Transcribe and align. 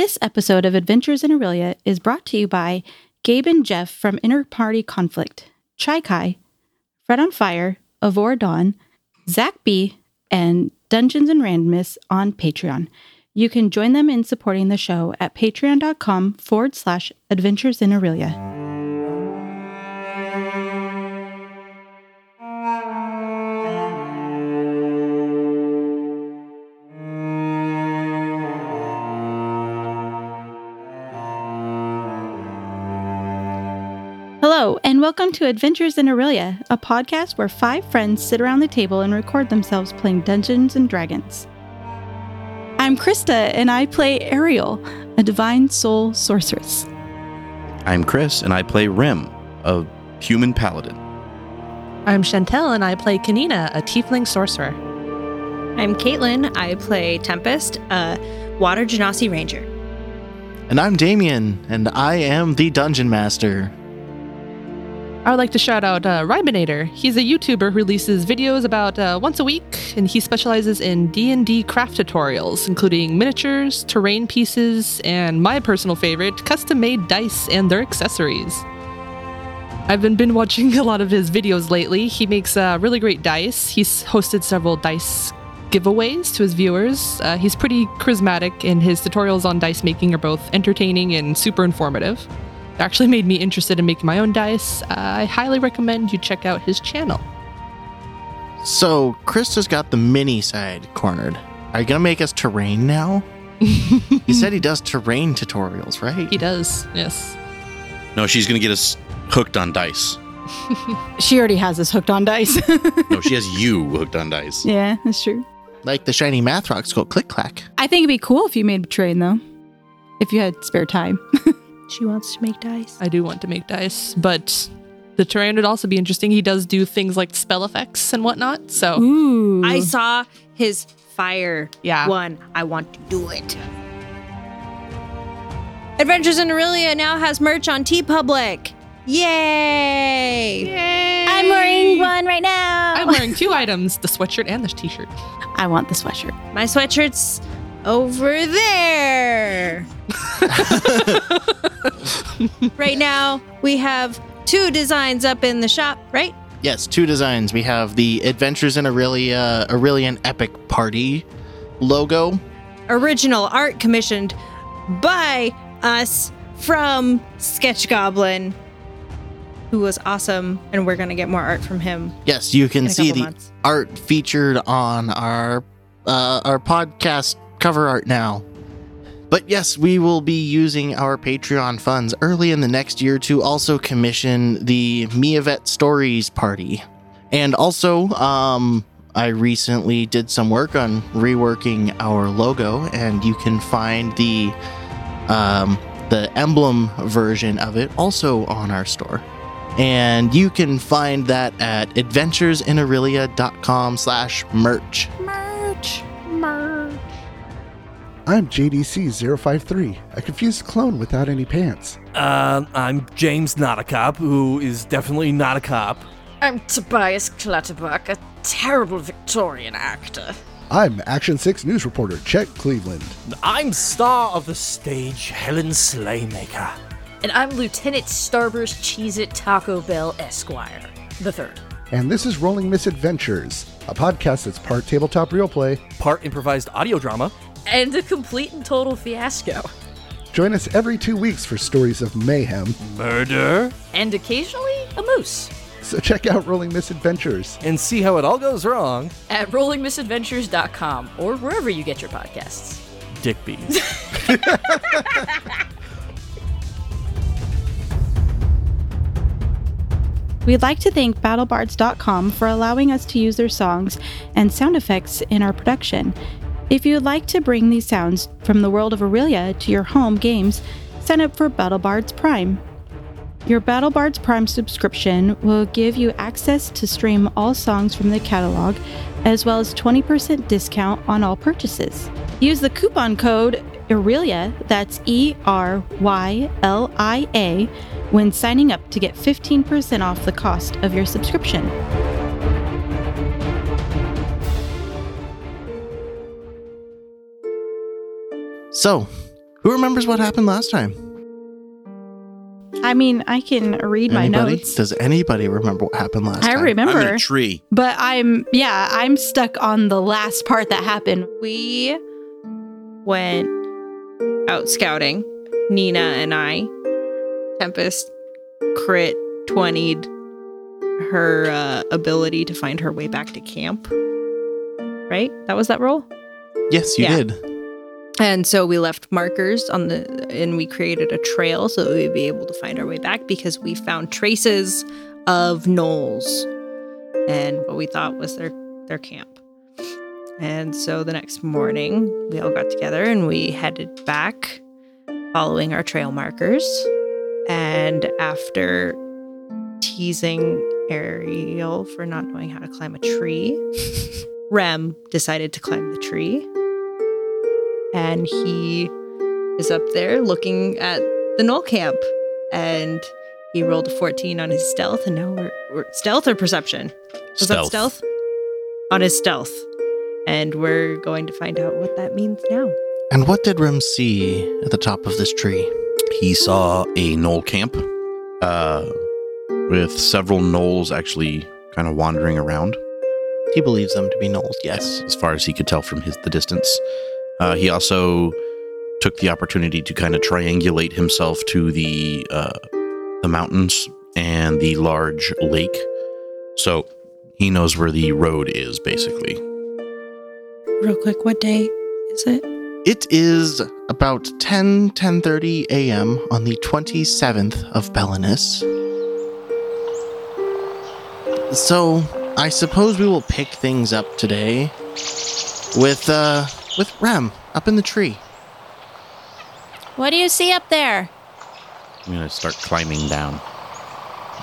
This 0.00 0.16
episode 0.22 0.64
of 0.64 0.74
Adventures 0.74 1.22
in 1.22 1.30
Aurelia 1.30 1.76
is 1.84 1.98
brought 1.98 2.24
to 2.24 2.38
you 2.38 2.48
by 2.48 2.82
Gabe 3.22 3.46
and 3.46 3.66
Jeff 3.66 3.90
from 3.90 4.18
Inner 4.22 4.44
Party 4.44 4.82
Conflict, 4.82 5.50
Chai 5.76 6.00
Kai, 6.00 6.38
Fred 7.04 7.20
on 7.20 7.30
Fire, 7.30 7.76
Avor 8.02 8.38
Dawn, 8.38 8.76
Zach 9.28 9.62
B, 9.62 9.98
and 10.30 10.70
Dungeons 10.88 11.28
and 11.28 11.42
Randomness 11.42 11.98
on 12.08 12.32
Patreon. 12.32 12.88
You 13.34 13.50
can 13.50 13.68
join 13.68 13.92
them 13.92 14.08
in 14.08 14.24
supporting 14.24 14.68
the 14.68 14.78
show 14.78 15.14
at 15.20 15.34
patreon.com 15.34 16.32
forward 16.32 16.74
slash 16.74 17.12
adventures 17.28 17.82
in 17.82 17.92
Aurelia. 17.92 18.69
And 35.00 35.04
welcome 35.04 35.32
to 35.32 35.46
Adventures 35.46 35.96
in 35.96 36.10
Aurelia, 36.10 36.58
a 36.68 36.76
podcast 36.76 37.38
where 37.38 37.48
five 37.48 37.90
friends 37.90 38.22
sit 38.22 38.38
around 38.38 38.60
the 38.60 38.68
table 38.68 39.00
and 39.00 39.14
record 39.14 39.48
themselves 39.48 39.94
playing 39.94 40.20
Dungeons 40.20 40.76
and 40.76 40.90
Dragons. 40.90 41.46
I'm 42.78 42.98
Krista, 42.98 43.50
and 43.54 43.70
I 43.70 43.86
play 43.86 44.20
Ariel, 44.20 44.78
a 45.16 45.22
divine 45.22 45.70
soul 45.70 46.12
sorceress. 46.12 46.84
I'm 47.86 48.04
Chris, 48.04 48.42
and 48.42 48.52
I 48.52 48.62
play 48.62 48.88
Rim, 48.88 49.30
a 49.64 49.86
human 50.20 50.52
paladin. 50.52 50.98
I'm 52.04 52.22
Chantel, 52.22 52.74
and 52.74 52.84
I 52.84 52.94
play 52.94 53.16
Kanina, 53.16 53.74
a 53.74 53.80
tiefling 53.80 54.28
sorcerer. 54.28 54.74
I'm 55.78 55.94
Caitlin. 55.94 56.54
I 56.58 56.74
play 56.74 57.16
Tempest, 57.16 57.78
a 57.88 58.18
Water 58.60 58.84
Genasi 58.84 59.30
Ranger. 59.30 59.64
And 60.68 60.78
I'm 60.78 60.96
Damien, 60.96 61.64
and 61.70 61.88
I 61.88 62.16
am 62.16 62.56
the 62.56 62.68
Dungeon 62.68 63.08
Master. 63.08 63.72
I 65.22 65.30
would 65.30 65.36
like 65.36 65.50
to 65.50 65.58
shout 65.58 65.84
out 65.84 66.06
uh. 66.06 66.24
He's 66.86 67.14
a 67.18 67.20
YouTuber 67.20 67.72
who 67.72 67.76
releases 67.76 68.24
videos 68.24 68.64
about 68.64 68.98
uh, 68.98 69.18
once 69.22 69.38
a 69.38 69.44
week, 69.44 69.94
and 69.94 70.08
he 70.08 70.18
specializes 70.18 70.80
in 70.80 71.08
D&D 71.08 71.64
craft 71.64 71.98
tutorials, 71.98 72.66
including 72.66 73.18
miniatures, 73.18 73.84
terrain 73.84 74.26
pieces, 74.26 74.98
and 75.04 75.42
my 75.42 75.60
personal 75.60 75.94
favorite, 75.94 76.42
custom-made 76.46 77.06
dice 77.06 77.50
and 77.50 77.70
their 77.70 77.82
accessories. 77.82 78.64
I've 79.88 80.00
been, 80.00 80.16
been 80.16 80.32
watching 80.32 80.74
a 80.78 80.82
lot 80.82 81.02
of 81.02 81.10
his 81.10 81.30
videos 81.30 81.68
lately. 81.68 82.08
He 82.08 82.26
makes 82.26 82.56
uh, 82.56 82.78
really 82.80 82.98
great 82.98 83.22
dice. 83.22 83.68
He's 83.68 84.02
hosted 84.04 84.42
several 84.42 84.76
dice 84.76 85.32
giveaways 85.68 86.34
to 86.36 86.42
his 86.42 86.54
viewers. 86.54 87.20
Uh, 87.20 87.36
he's 87.36 87.54
pretty 87.54 87.84
charismatic, 87.98 88.64
and 88.64 88.82
his 88.82 89.02
tutorials 89.02 89.44
on 89.44 89.58
dice 89.58 89.84
making 89.84 90.14
are 90.14 90.18
both 90.18 90.40
entertaining 90.54 91.14
and 91.14 91.36
super 91.36 91.62
informative. 91.62 92.26
It 92.80 92.84
actually 92.84 93.08
made 93.08 93.26
me 93.26 93.34
interested 93.34 93.78
in 93.78 93.84
making 93.84 94.06
my 94.06 94.18
own 94.18 94.32
dice. 94.32 94.80
Uh, 94.84 94.86
I 94.96 95.26
highly 95.26 95.58
recommend 95.58 96.14
you 96.14 96.18
check 96.18 96.46
out 96.46 96.62
his 96.62 96.80
channel. 96.80 97.20
So, 98.64 99.18
Chris 99.26 99.54
has 99.56 99.68
got 99.68 99.90
the 99.90 99.98
mini 99.98 100.40
side 100.40 100.88
cornered. 100.94 101.36
Are 101.74 101.80
you 101.80 101.86
going 101.86 101.98
to 101.98 102.02
make 102.02 102.22
us 102.22 102.32
terrain 102.32 102.86
now? 102.86 103.22
he 103.58 104.32
said 104.32 104.54
he 104.54 104.60
does 104.60 104.80
terrain 104.80 105.34
tutorials, 105.34 106.00
right? 106.00 106.26
He 106.30 106.38
does, 106.38 106.86
yes. 106.94 107.36
No, 108.16 108.26
she's 108.26 108.46
going 108.46 108.58
to 108.58 108.66
get 108.66 108.72
us 108.72 108.96
hooked 109.28 109.58
on 109.58 109.72
dice. 109.72 110.16
She 111.20 111.38
already 111.38 111.56
has 111.56 111.78
us 111.78 111.90
hooked 111.90 112.08
on 112.08 112.24
dice. 112.24 112.56
No, 113.10 113.20
she 113.20 113.34
has 113.34 113.46
you 113.60 113.90
hooked 113.90 114.16
on 114.16 114.30
dice. 114.30 114.64
yeah, 114.64 114.96
that's 115.04 115.22
true. 115.22 115.44
Like 115.84 116.06
the 116.06 116.14
shiny 116.14 116.40
math 116.40 116.70
rocks 116.70 116.94
go 116.94 117.04
click 117.04 117.28
clack. 117.28 117.62
I 117.76 117.86
think 117.86 118.04
it'd 118.04 118.08
be 118.08 118.16
cool 118.16 118.46
if 118.46 118.56
you 118.56 118.64
made 118.64 118.84
a 118.84 118.88
train, 118.88 119.18
though, 119.18 119.38
if 120.22 120.32
you 120.32 120.40
had 120.40 120.54
spare 120.64 120.86
time. 120.86 121.18
She 121.90 122.04
wants 122.04 122.36
to 122.36 122.42
make 122.42 122.60
dice. 122.60 122.96
I 123.00 123.08
do 123.08 123.24
want 123.24 123.40
to 123.40 123.48
make 123.48 123.66
dice, 123.66 124.14
but 124.14 124.70
the 125.16 125.24
terrain 125.24 125.56
would 125.56 125.64
also 125.64 125.88
be 125.88 125.96
interesting. 125.96 126.30
He 126.30 126.40
does 126.40 126.64
do 126.64 126.84
things 126.84 127.16
like 127.16 127.34
spell 127.34 127.64
effects 127.64 128.12
and 128.12 128.22
whatnot. 128.22 128.70
So, 128.70 129.00
Ooh. 129.00 129.64
I 129.64 129.80
saw 129.80 130.24
his 130.54 130.84
fire 131.16 131.68
yeah. 131.82 132.08
one. 132.08 132.38
I 132.54 132.64
want 132.64 132.92
to 132.94 133.00
do 133.08 133.28
it. 133.28 133.56
Adventures 135.98 136.38
in 136.38 136.50
Aurelia 136.50 136.94
now 136.94 137.18
has 137.18 137.40
merch 137.40 137.68
on 137.68 137.84
TeePublic. 137.84 138.72
Yay! 139.06 140.64
Yay! 140.64 141.26
I'm 141.28 141.48
wearing 141.48 141.98
one 141.98 142.24
right 142.24 142.42
now. 142.42 142.94
I'm 142.94 143.08
wearing 143.08 143.34
two 143.34 143.52
items 143.52 143.98
the 143.98 144.08
sweatshirt 144.08 144.48
and 144.48 144.64
the 144.64 144.68
t 144.68 144.88
shirt. 144.88 145.08
I 145.56 145.66
want 145.66 145.88
the 145.88 145.94
sweatshirt. 145.94 146.54
My 146.54 146.64
sweatshirt's 146.64 147.40
over 147.84 148.46
there. 148.46 149.86
right 152.76 152.98
now, 152.98 153.40
we 153.62 153.76
have 153.76 154.20
two 154.44 154.70
designs 154.70 155.24
up 155.24 155.44
in 155.44 155.60
the 155.60 155.68
shop, 155.68 155.98
right? 156.12 156.34
Yes, 156.62 156.86
two 156.86 157.06
designs. 157.06 157.52
We 157.52 157.62
have 157.62 157.96
the 157.96 158.20
Adventures 158.24 158.76
in 158.76 158.86
Aurelia 158.86 159.66
Aurelian 159.70 160.18
Epic 160.24 160.68
Party 160.68 161.24
logo. 161.80 162.38
Original 162.88 163.44
art 163.46 163.80
commissioned 163.80 164.34
by 165.00 165.54
us 165.82 166.32
from 166.56 167.24
Sketch 167.38 167.88
Goblin, 167.88 168.52
who 169.70 169.80
was 169.80 169.98
awesome, 170.04 170.58
and 170.72 170.86
we're 170.86 170.96
gonna 170.96 171.14
get 171.14 171.28
more 171.28 171.40
art 171.40 171.62
from 171.62 171.80
him. 171.80 172.12
Yes, 172.26 172.52
you 172.52 172.68
can 172.68 172.88
see 172.88 173.12
the 173.12 173.20
months. 173.20 173.52
art 173.64 173.98
featured 173.98 174.58
on 174.66 175.10
our 175.10 175.64
uh, 176.06 176.40
our 176.44 176.58
podcast 176.58 177.36
cover 177.60 177.88
art 177.88 178.06
now. 178.06 178.42
But 179.30 179.48
yes, 179.48 179.78
we 179.78 179.98
will 180.00 180.20
be 180.20 180.42
using 180.42 180.96
our 180.96 181.16
Patreon 181.16 181.80
funds 181.80 182.14
early 182.20 182.50
in 182.50 182.60
the 182.60 182.68
next 182.68 183.00
year 183.00 183.18
to 183.20 183.42
also 183.42 183.78
commission 183.78 184.64
the 184.64 185.06
Miavet 185.12 185.68
Stories 185.68 186.28
party. 186.28 186.82
And 187.30 187.54
also, 187.54 188.08
um, 188.08 188.84
I 189.14 189.28
recently 189.28 190.06
did 190.06 190.28
some 190.30 190.50
work 190.50 190.74
on 190.74 191.02
reworking 191.12 191.94
our 192.00 192.28
logo, 192.28 192.88
and 192.92 193.24
you 193.24 193.36
can 193.36 193.60
find 193.60 194.16
the 194.16 194.52
um, 195.28 195.78
the 196.08 196.28
emblem 196.36 196.90
version 196.98 197.60
of 197.60 197.76
it 197.76 197.92
also 197.96 198.44
on 198.46 198.72
our 198.72 198.84
store. 198.84 199.22
And 199.78 200.34
you 200.34 200.50
can 200.50 200.80
find 200.80 201.24
that 201.28 201.54
at 201.60 201.90
adventuresinaurelia.com 201.90 203.96
slash. 203.96 204.44
Merch. 204.52 205.08
Merch. 205.20 206.02
I'm 208.30 208.46
JDC053, 208.46 210.16
a 210.16 210.22
confused 210.22 210.64
clone 210.64 211.00
without 211.00 211.28
any 211.28 211.44
pants. 211.44 211.98
Um, 212.14 212.68
I'm 212.74 213.04
James 213.16 213.56
Not 213.56 213.80
a 213.80 213.82
Cop, 213.82 214.16
who 214.18 214.60
is 214.60 214.84
definitely 214.84 215.32
not 215.32 215.56
a 215.56 215.60
cop. 215.60 215.98
I'm 216.40 216.60
Tobias 216.60 217.30
Clutterbuck, 217.30 218.08
a 218.08 218.16
terrible 218.44 219.00
Victorian 219.00 219.74
actor. 219.74 220.32
I'm 220.70 221.02
Action 221.06 221.38
6 221.38 221.64
news 221.64 221.84
reporter 221.84 222.18
Chet 222.18 222.46
Cleveland. 222.54 223.02
I'm 223.42 223.72
star 223.72 224.30
of 224.30 224.46
the 224.46 224.54
stage, 224.54 225.30
Helen 225.30 225.70
Slaymaker. 225.70 226.70
And 227.24 227.32
I'm 227.32 227.50
Lieutenant 227.50 228.04
Starburst 228.04 228.80
Cheez 228.80 229.18
It 229.18 229.30
Taco 229.30 229.80
Bell 229.80 230.14
Esquire, 230.20 230.88
the 231.20 231.32
third. 231.32 231.58
And 231.90 232.08
this 232.08 232.24
is 232.24 232.38
Rolling 232.38 232.70
Misadventures, 232.70 233.66
a 233.88 233.94
podcast 233.94 234.44
that's 234.44 234.60
part 234.60 234.86
tabletop 234.86 235.32
real 235.32 235.48
play. 235.48 235.80
Part 235.98 236.24
improvised 236.24 236.68
audio 236.72 237.00
drama. 237.00 237.32
And 237.66 237.94
a 237.94 238.02
complete 238.02 238.52
and 238.52 238.64
total 238.64 238.96
fiasco. 238.96 239.62
Join 240.32 240.54
us 240.54 240.72
every 240.74 240.96
two 240.96 241.16
weeks 241.16 241.44
for 241.44 241.58
stories 241.58 242.02
of 242.02 242.14
mayhem. 242.16 242.74
Murder. 242.96 243.70
And 243.92 244.14
occasionally, 244.14 244.84
a 244.96 245.02
moose. 245.02 245.50
So 245.82 245.98
check 245.98 246.26
out 246.26 246.46
Rolling 246.46 246.72
Misadventures. 246.72 247.58
And 247.62 247.78
see 247.78 248.02
how 248.02 248.16
it 248.18 248.24
all 248.24 248.38
goes 248.38 248.64
wrong. 248.64 249.10
At 249.28 249.48
rollingmisadventures.com 249.48 251.10
or 251.18 251.36
wherever 251.36 251.68
you 251.68 251.82
get 251.82 252.00
your 252.00 252.10
podcasts. 252.10 252.80
Dick 253.22 253.36
bees. 253.44 253.82
We'd 260.46 260.62
like 260.62 260.78
to 260.80 260.90
thank 260.90 261.20
BattleBards.com 261.20 262.30
for 262.30 262.48
allowing 262.48 262.90
us 262.92 263.04
to 263.06 263.18
use 263.18 263.36
their 263.36 263.48
songs 263.48 263.98
and 264.34 264.50
sound 264.52 264.74
effects 264.74 265.20
in 265.22 265.42
our 265.42 265.52
production. 265.52 266.14
If 266.70 266.86
you 266.86 266.94
would 266.94 267.04
like 267.04 267.26
to 267.26 267.40
bring 267.40 267.68
these 267.68 267.86
sounds 267.86 268.28
from 268.44 268.62
the 268.62 268.70
world 268.70 268.92
of 268.92 269.02
Aurelia 269.02 269.54
to 269.54 269.72
your 269.72 269.82
home 269.82 270.14
games, 270.14 270.62
sign 271.00 271.20
up 271.20 271.34
for 271.34 271.50
BattleBards 271.50 272.16
Prime. 272.16 272.60
Your 273.44 273.60
BattleBards 273.60 274.22
Prime 274.22 274.46
subscription 274.46 275.36
will 275.42 275.66
give 275.66 275.96
you 275.96 276.12
access 276.12 276.70
to 276.70 276.86
stream 276.86 277.28
all 277.36 277.54
songs 277.54 277.96
from 277.96 278.10
the 278.10 278.20
catalog, 278.20 278.76
as 279.24 279.44
well 279.44 279.58
as 279.58 279.74
20% 279.74 280.46
discount 280.46 281.02
on 281.08 281.24
all 281.24 281.34
purchases. 281.34 282.08
Use 282.38 282.60
the 282.60 282.70
coupon 282.70 283.16
code 283.16 283.64
Aurelia, 283.90 284.54
that's 284.68 285.00
E 285.06 285.34
R 285.46 285.82
Y 286.00 286.48
L 286.62 286.88
I 286.98 287.28
A, 287.34 287.64
when 288.12 288.30
signing 288.30 288.70
up 288.70 288.88
to 288.90 289.00
get 289.00 289.16
15% 289.16 290.02
off 290.02 290.24
the 290.24 290.30
cost 290.30 290.76
of 290.76 290.94
your 290.94 291.04
subscription. 291.04 291.68
So, 298.80 299.06
Who 299.62 299.72
remembers 299.72 300.06
what 300.06 300.18
happened 300.20 300.46
last 300.46 300.70
time? 300.70 300.94
I 302.82 302.94
mean, 302.94 303.22
I 303.26 303.42
can 303.42 303.72
read 303.72 304.10
my 304.10 304.26
notes. 304.26 304.74
Does 304.74 304.94
anybody 304.94 305.48
remember 305.48 305.84
what 305.84 305.94
happened 305.96 306.24
last 306.26 306.44
I 306.44 306.54
time? 306.54 306.60
I'm 306.60 306.60
in 306.60 306.64
remember, 306.64 307.14
a 307.14 307.18
tree. 307.18 307.62
but 307.70 307.94
I'm 307.98 308.46
yeah, 308.54 308.88
I'm 308.90 309.18
stuck 309.18 309.62
on 309.62 309.88
the 309.88 310.00
last 310.00 310.46
part 310.46 310.70
that 310.70 310.82
happened. 310.82 311.26
We 311.42 311.98
went 313.04 313.48
out 314.48 314.66
scouting. 314.70 315.24
Nina 315.68 315.98
and 316.00 316.32
I. 316.32 316.66
Tempest 317.60 318.10
crit 318.86 319.14
20'd 319.48 320.06
her 321.12 321.50
uh, 321.50 321.82
ability 321.92 322.46
to 322.46 322.54
find 322.54 322.80
her 322.80 322.90
way 322.92 323.08
back 323.08 323.32
to 323.34 323.40
camp. 323.42 323.88
Right? 325.10 325.30
That 325.48 325.56
was 325.56 325.66
that 325.68 325.80
roll? 325.80 326.02
Yes, 326.70 326.96
you 326.98 327.04
Yeah. 327.04 327.24
did. 327.24 327.49
And 328.20 328.46
so 328.46 328.66
we 328.66 328.78
left 328.78 329.10
markers 329.10 329.66
on 329.70 329.88
the 329.88 330.26
and 330.30 330.58
we 330.58 330.66
created 330.66 331.10
a 331.10 331.16
trail 331.16 331.70
so 331.70 331.84
that 331.84 331.94
we'd 331.94 332.12
be 332.12 332.26
able 332.26 332.44
to 332.44 332.52
find 332.60 332.78
our 332.78 332.84
way 332.84 332.98
back 332.98 333.26
because 333.26 333.58
we 333.58 333.74
found 333.74 334.12
traces 334.12 334.84
of 335.26 335.64
gnolls 335.64 336.26
and 337.30 337.56
what 337.66 337.76
we 337.76 337.86
thought 337.86 338.18
was 338.18 338.36
their 338.36 338.52
their 338.88 338.98
camp. 338.98 339.40
And 340.38 340.76
so 340.76 341.02
the 341.02 341.14
next 341.14 341.42
morning 341.42 342.12
we 342.30 342.38
all 342.40 342.50
got 342.50 342.68
together 342.68 343.04
and 343.04 343.26
we 343.26 343.52
headed 343.52 344.04
back 344.04 344.60
following 345.32 345.72
our 345.72 345.82
trail 345.82 346.12
markers. 346.12 346.66
And 347.48 348.10
after 348.20 348.94
teasing 349.80 350.60
Ariel 350.90 351.86
for 351.96 352.04
not 352.04 352.26
knowing 352.26 352.50
how 352.50 352.58
to 352.58 352.68
climb 352.68 352.94
a 352.94 352.98
tree, 352.98 353.58
Rem 354.50 354.94
decided 355.10 355.54
to 355.54 355.60
climb 355.60 355.90
the 355.94 355.98
tree 356.00 356.46
and 357.94 358.26
he 358.26 358.90
is 359.58 359.70
up 359.70 359.82
there 359.92 360.20
looking 360.20 360.78
at 360.78 361.00
the 361.36 361.44
Gnoll 361.44 361.64
camp. 361.66 361.96
And 362.52 363.00
he 363.52 363.62
rolled 363.62 363.88
a 363.88 363.90
14 363.90 364.40
on 364.40 364.50
his 364.50 364.68
stealth, 364.70 365.06
and 365.06 365.16
now 365.16 365.30
we're, 365.30 365.52
we're 365.72 365.84
stealth 365.92 366.26
or 366.26 366.34
perception? 366.34 366.92
Was 367.38 367.48
that 367.48 367.66
stealth? 367.66 368.02
On 368.90 369.00
his 369.00 369.16
stealth. 369.16 369.52
And 370.26 370.54
we're 370.56 370.96
going 370.96 371.26
to 371.26 371.32
find 371.32 371.58
out 371.58 371.74
what 371.76 371.96
that 371.96 372.14
means 372.14 372.40
now. 372.50 372.72
And 373.12 373.26
what 373.26 373.42
did 373.42 373.58
Rem 373.58 373.80
see 373.80 374.48
at 374.62 374.70
the 374.70 374.78
top 374.78 375.04
of 375.06 375.16
this 375.16 375.32
tree? 375.32 375.68
He 376.20 376.34
saw 376.34 376.84
a 376.96 377.16
gnoll 377.16 377.44
camp 377.44 377.76
uh, 378.42 378.88
with 379.70 379.90
several 379.98 380.40
gnolls 380.40 380.96
actually 380.96 381.46
kind 381.74 381.88
of 381.88 381.96
wandering 381.96 382.38
around. 382.38 382.76
He 383.54 383.60
believes 383.60 383.94
them 383.94 384.08
to 384.08 384.18
be 384.18 384.28
gnolls, 384.28 384.54
yes. 384.62 385.00
as 385.02 385.14
far 385.16 385.32
as 385.32 385.44
he 385.44 385.52
could 385.52 385.66
tell 385.66 385.82
from 385.82 386.02
his 386.02 386.16
the 386.18 386.30
distance. 386.30 386.68
Uh, 387.40 387.54
he 387.54 387.70
also 387.70 388.30
took 389.00 389.16
the 389.16 389.30
opportunity 389.30 389.80
to 389.80 389.94
kind 389.94 390.14
of 390.14 390.20
triangulate 390.20 390.92
himself 390.92 391.42
to 391.46 391.72
the 391.72 392.26
uh, 392.30 392.52
the 393.22 393.28
mountains 393.28 393.88
and 394.14 394.60
the 394.60 394.76
large 394.76 395.32
lake, 395.40 395.76
so 396.56 396.86
he 397.36 397.48
knows 397.48 397.78
where 397.78 397.90
the 397.90 398.12
road 398.12 398.50
is 398.50 398.78
basically. 398.78 399.36
Real 400.82 400.96
quick, 401.02 401.24
what 401.24 401.40
day 401.40 401.62
is 402.12 402.24
it? 402.26 402.44
It 402.86 403.06
is 403.10 403.62
about 403.88 404.28
10 404.38 404.90
10:30 404.90 405.66
a.m. 405.70 406.18
on 406.30 406.44
the 406.44 406.56
27th 406.58 407.64
of 407.72 407.90
Belinus. 407.94 408.60
So, 411.54 412.02
I 412.36 412.50
suppose 412.50 412.98
we 412.98 413.06
will 413.06 413.22
pick 413.22 413.48
things 413.48 413.92
up 413.92 414.18
today 414.18 414.70
with 415.76 416.08
uh 416.08 416.46
with 416.78 416.92
Rem 417.00 417.32
up 417.54 417.68
in 417.68 417.76
the 417.76 417.82
tree. 417.82 418.18
What 419.96 420.10
do 420.10 420.16
you 420.16 420.28
see 420.28 420.52
up 420.52 420.68
there? 420.68 421.08
I'm 422.06 422.12
gonna 422.12 422.28
start 422.30 422.54
climbing 422.54 423.08
down 423.08 423.40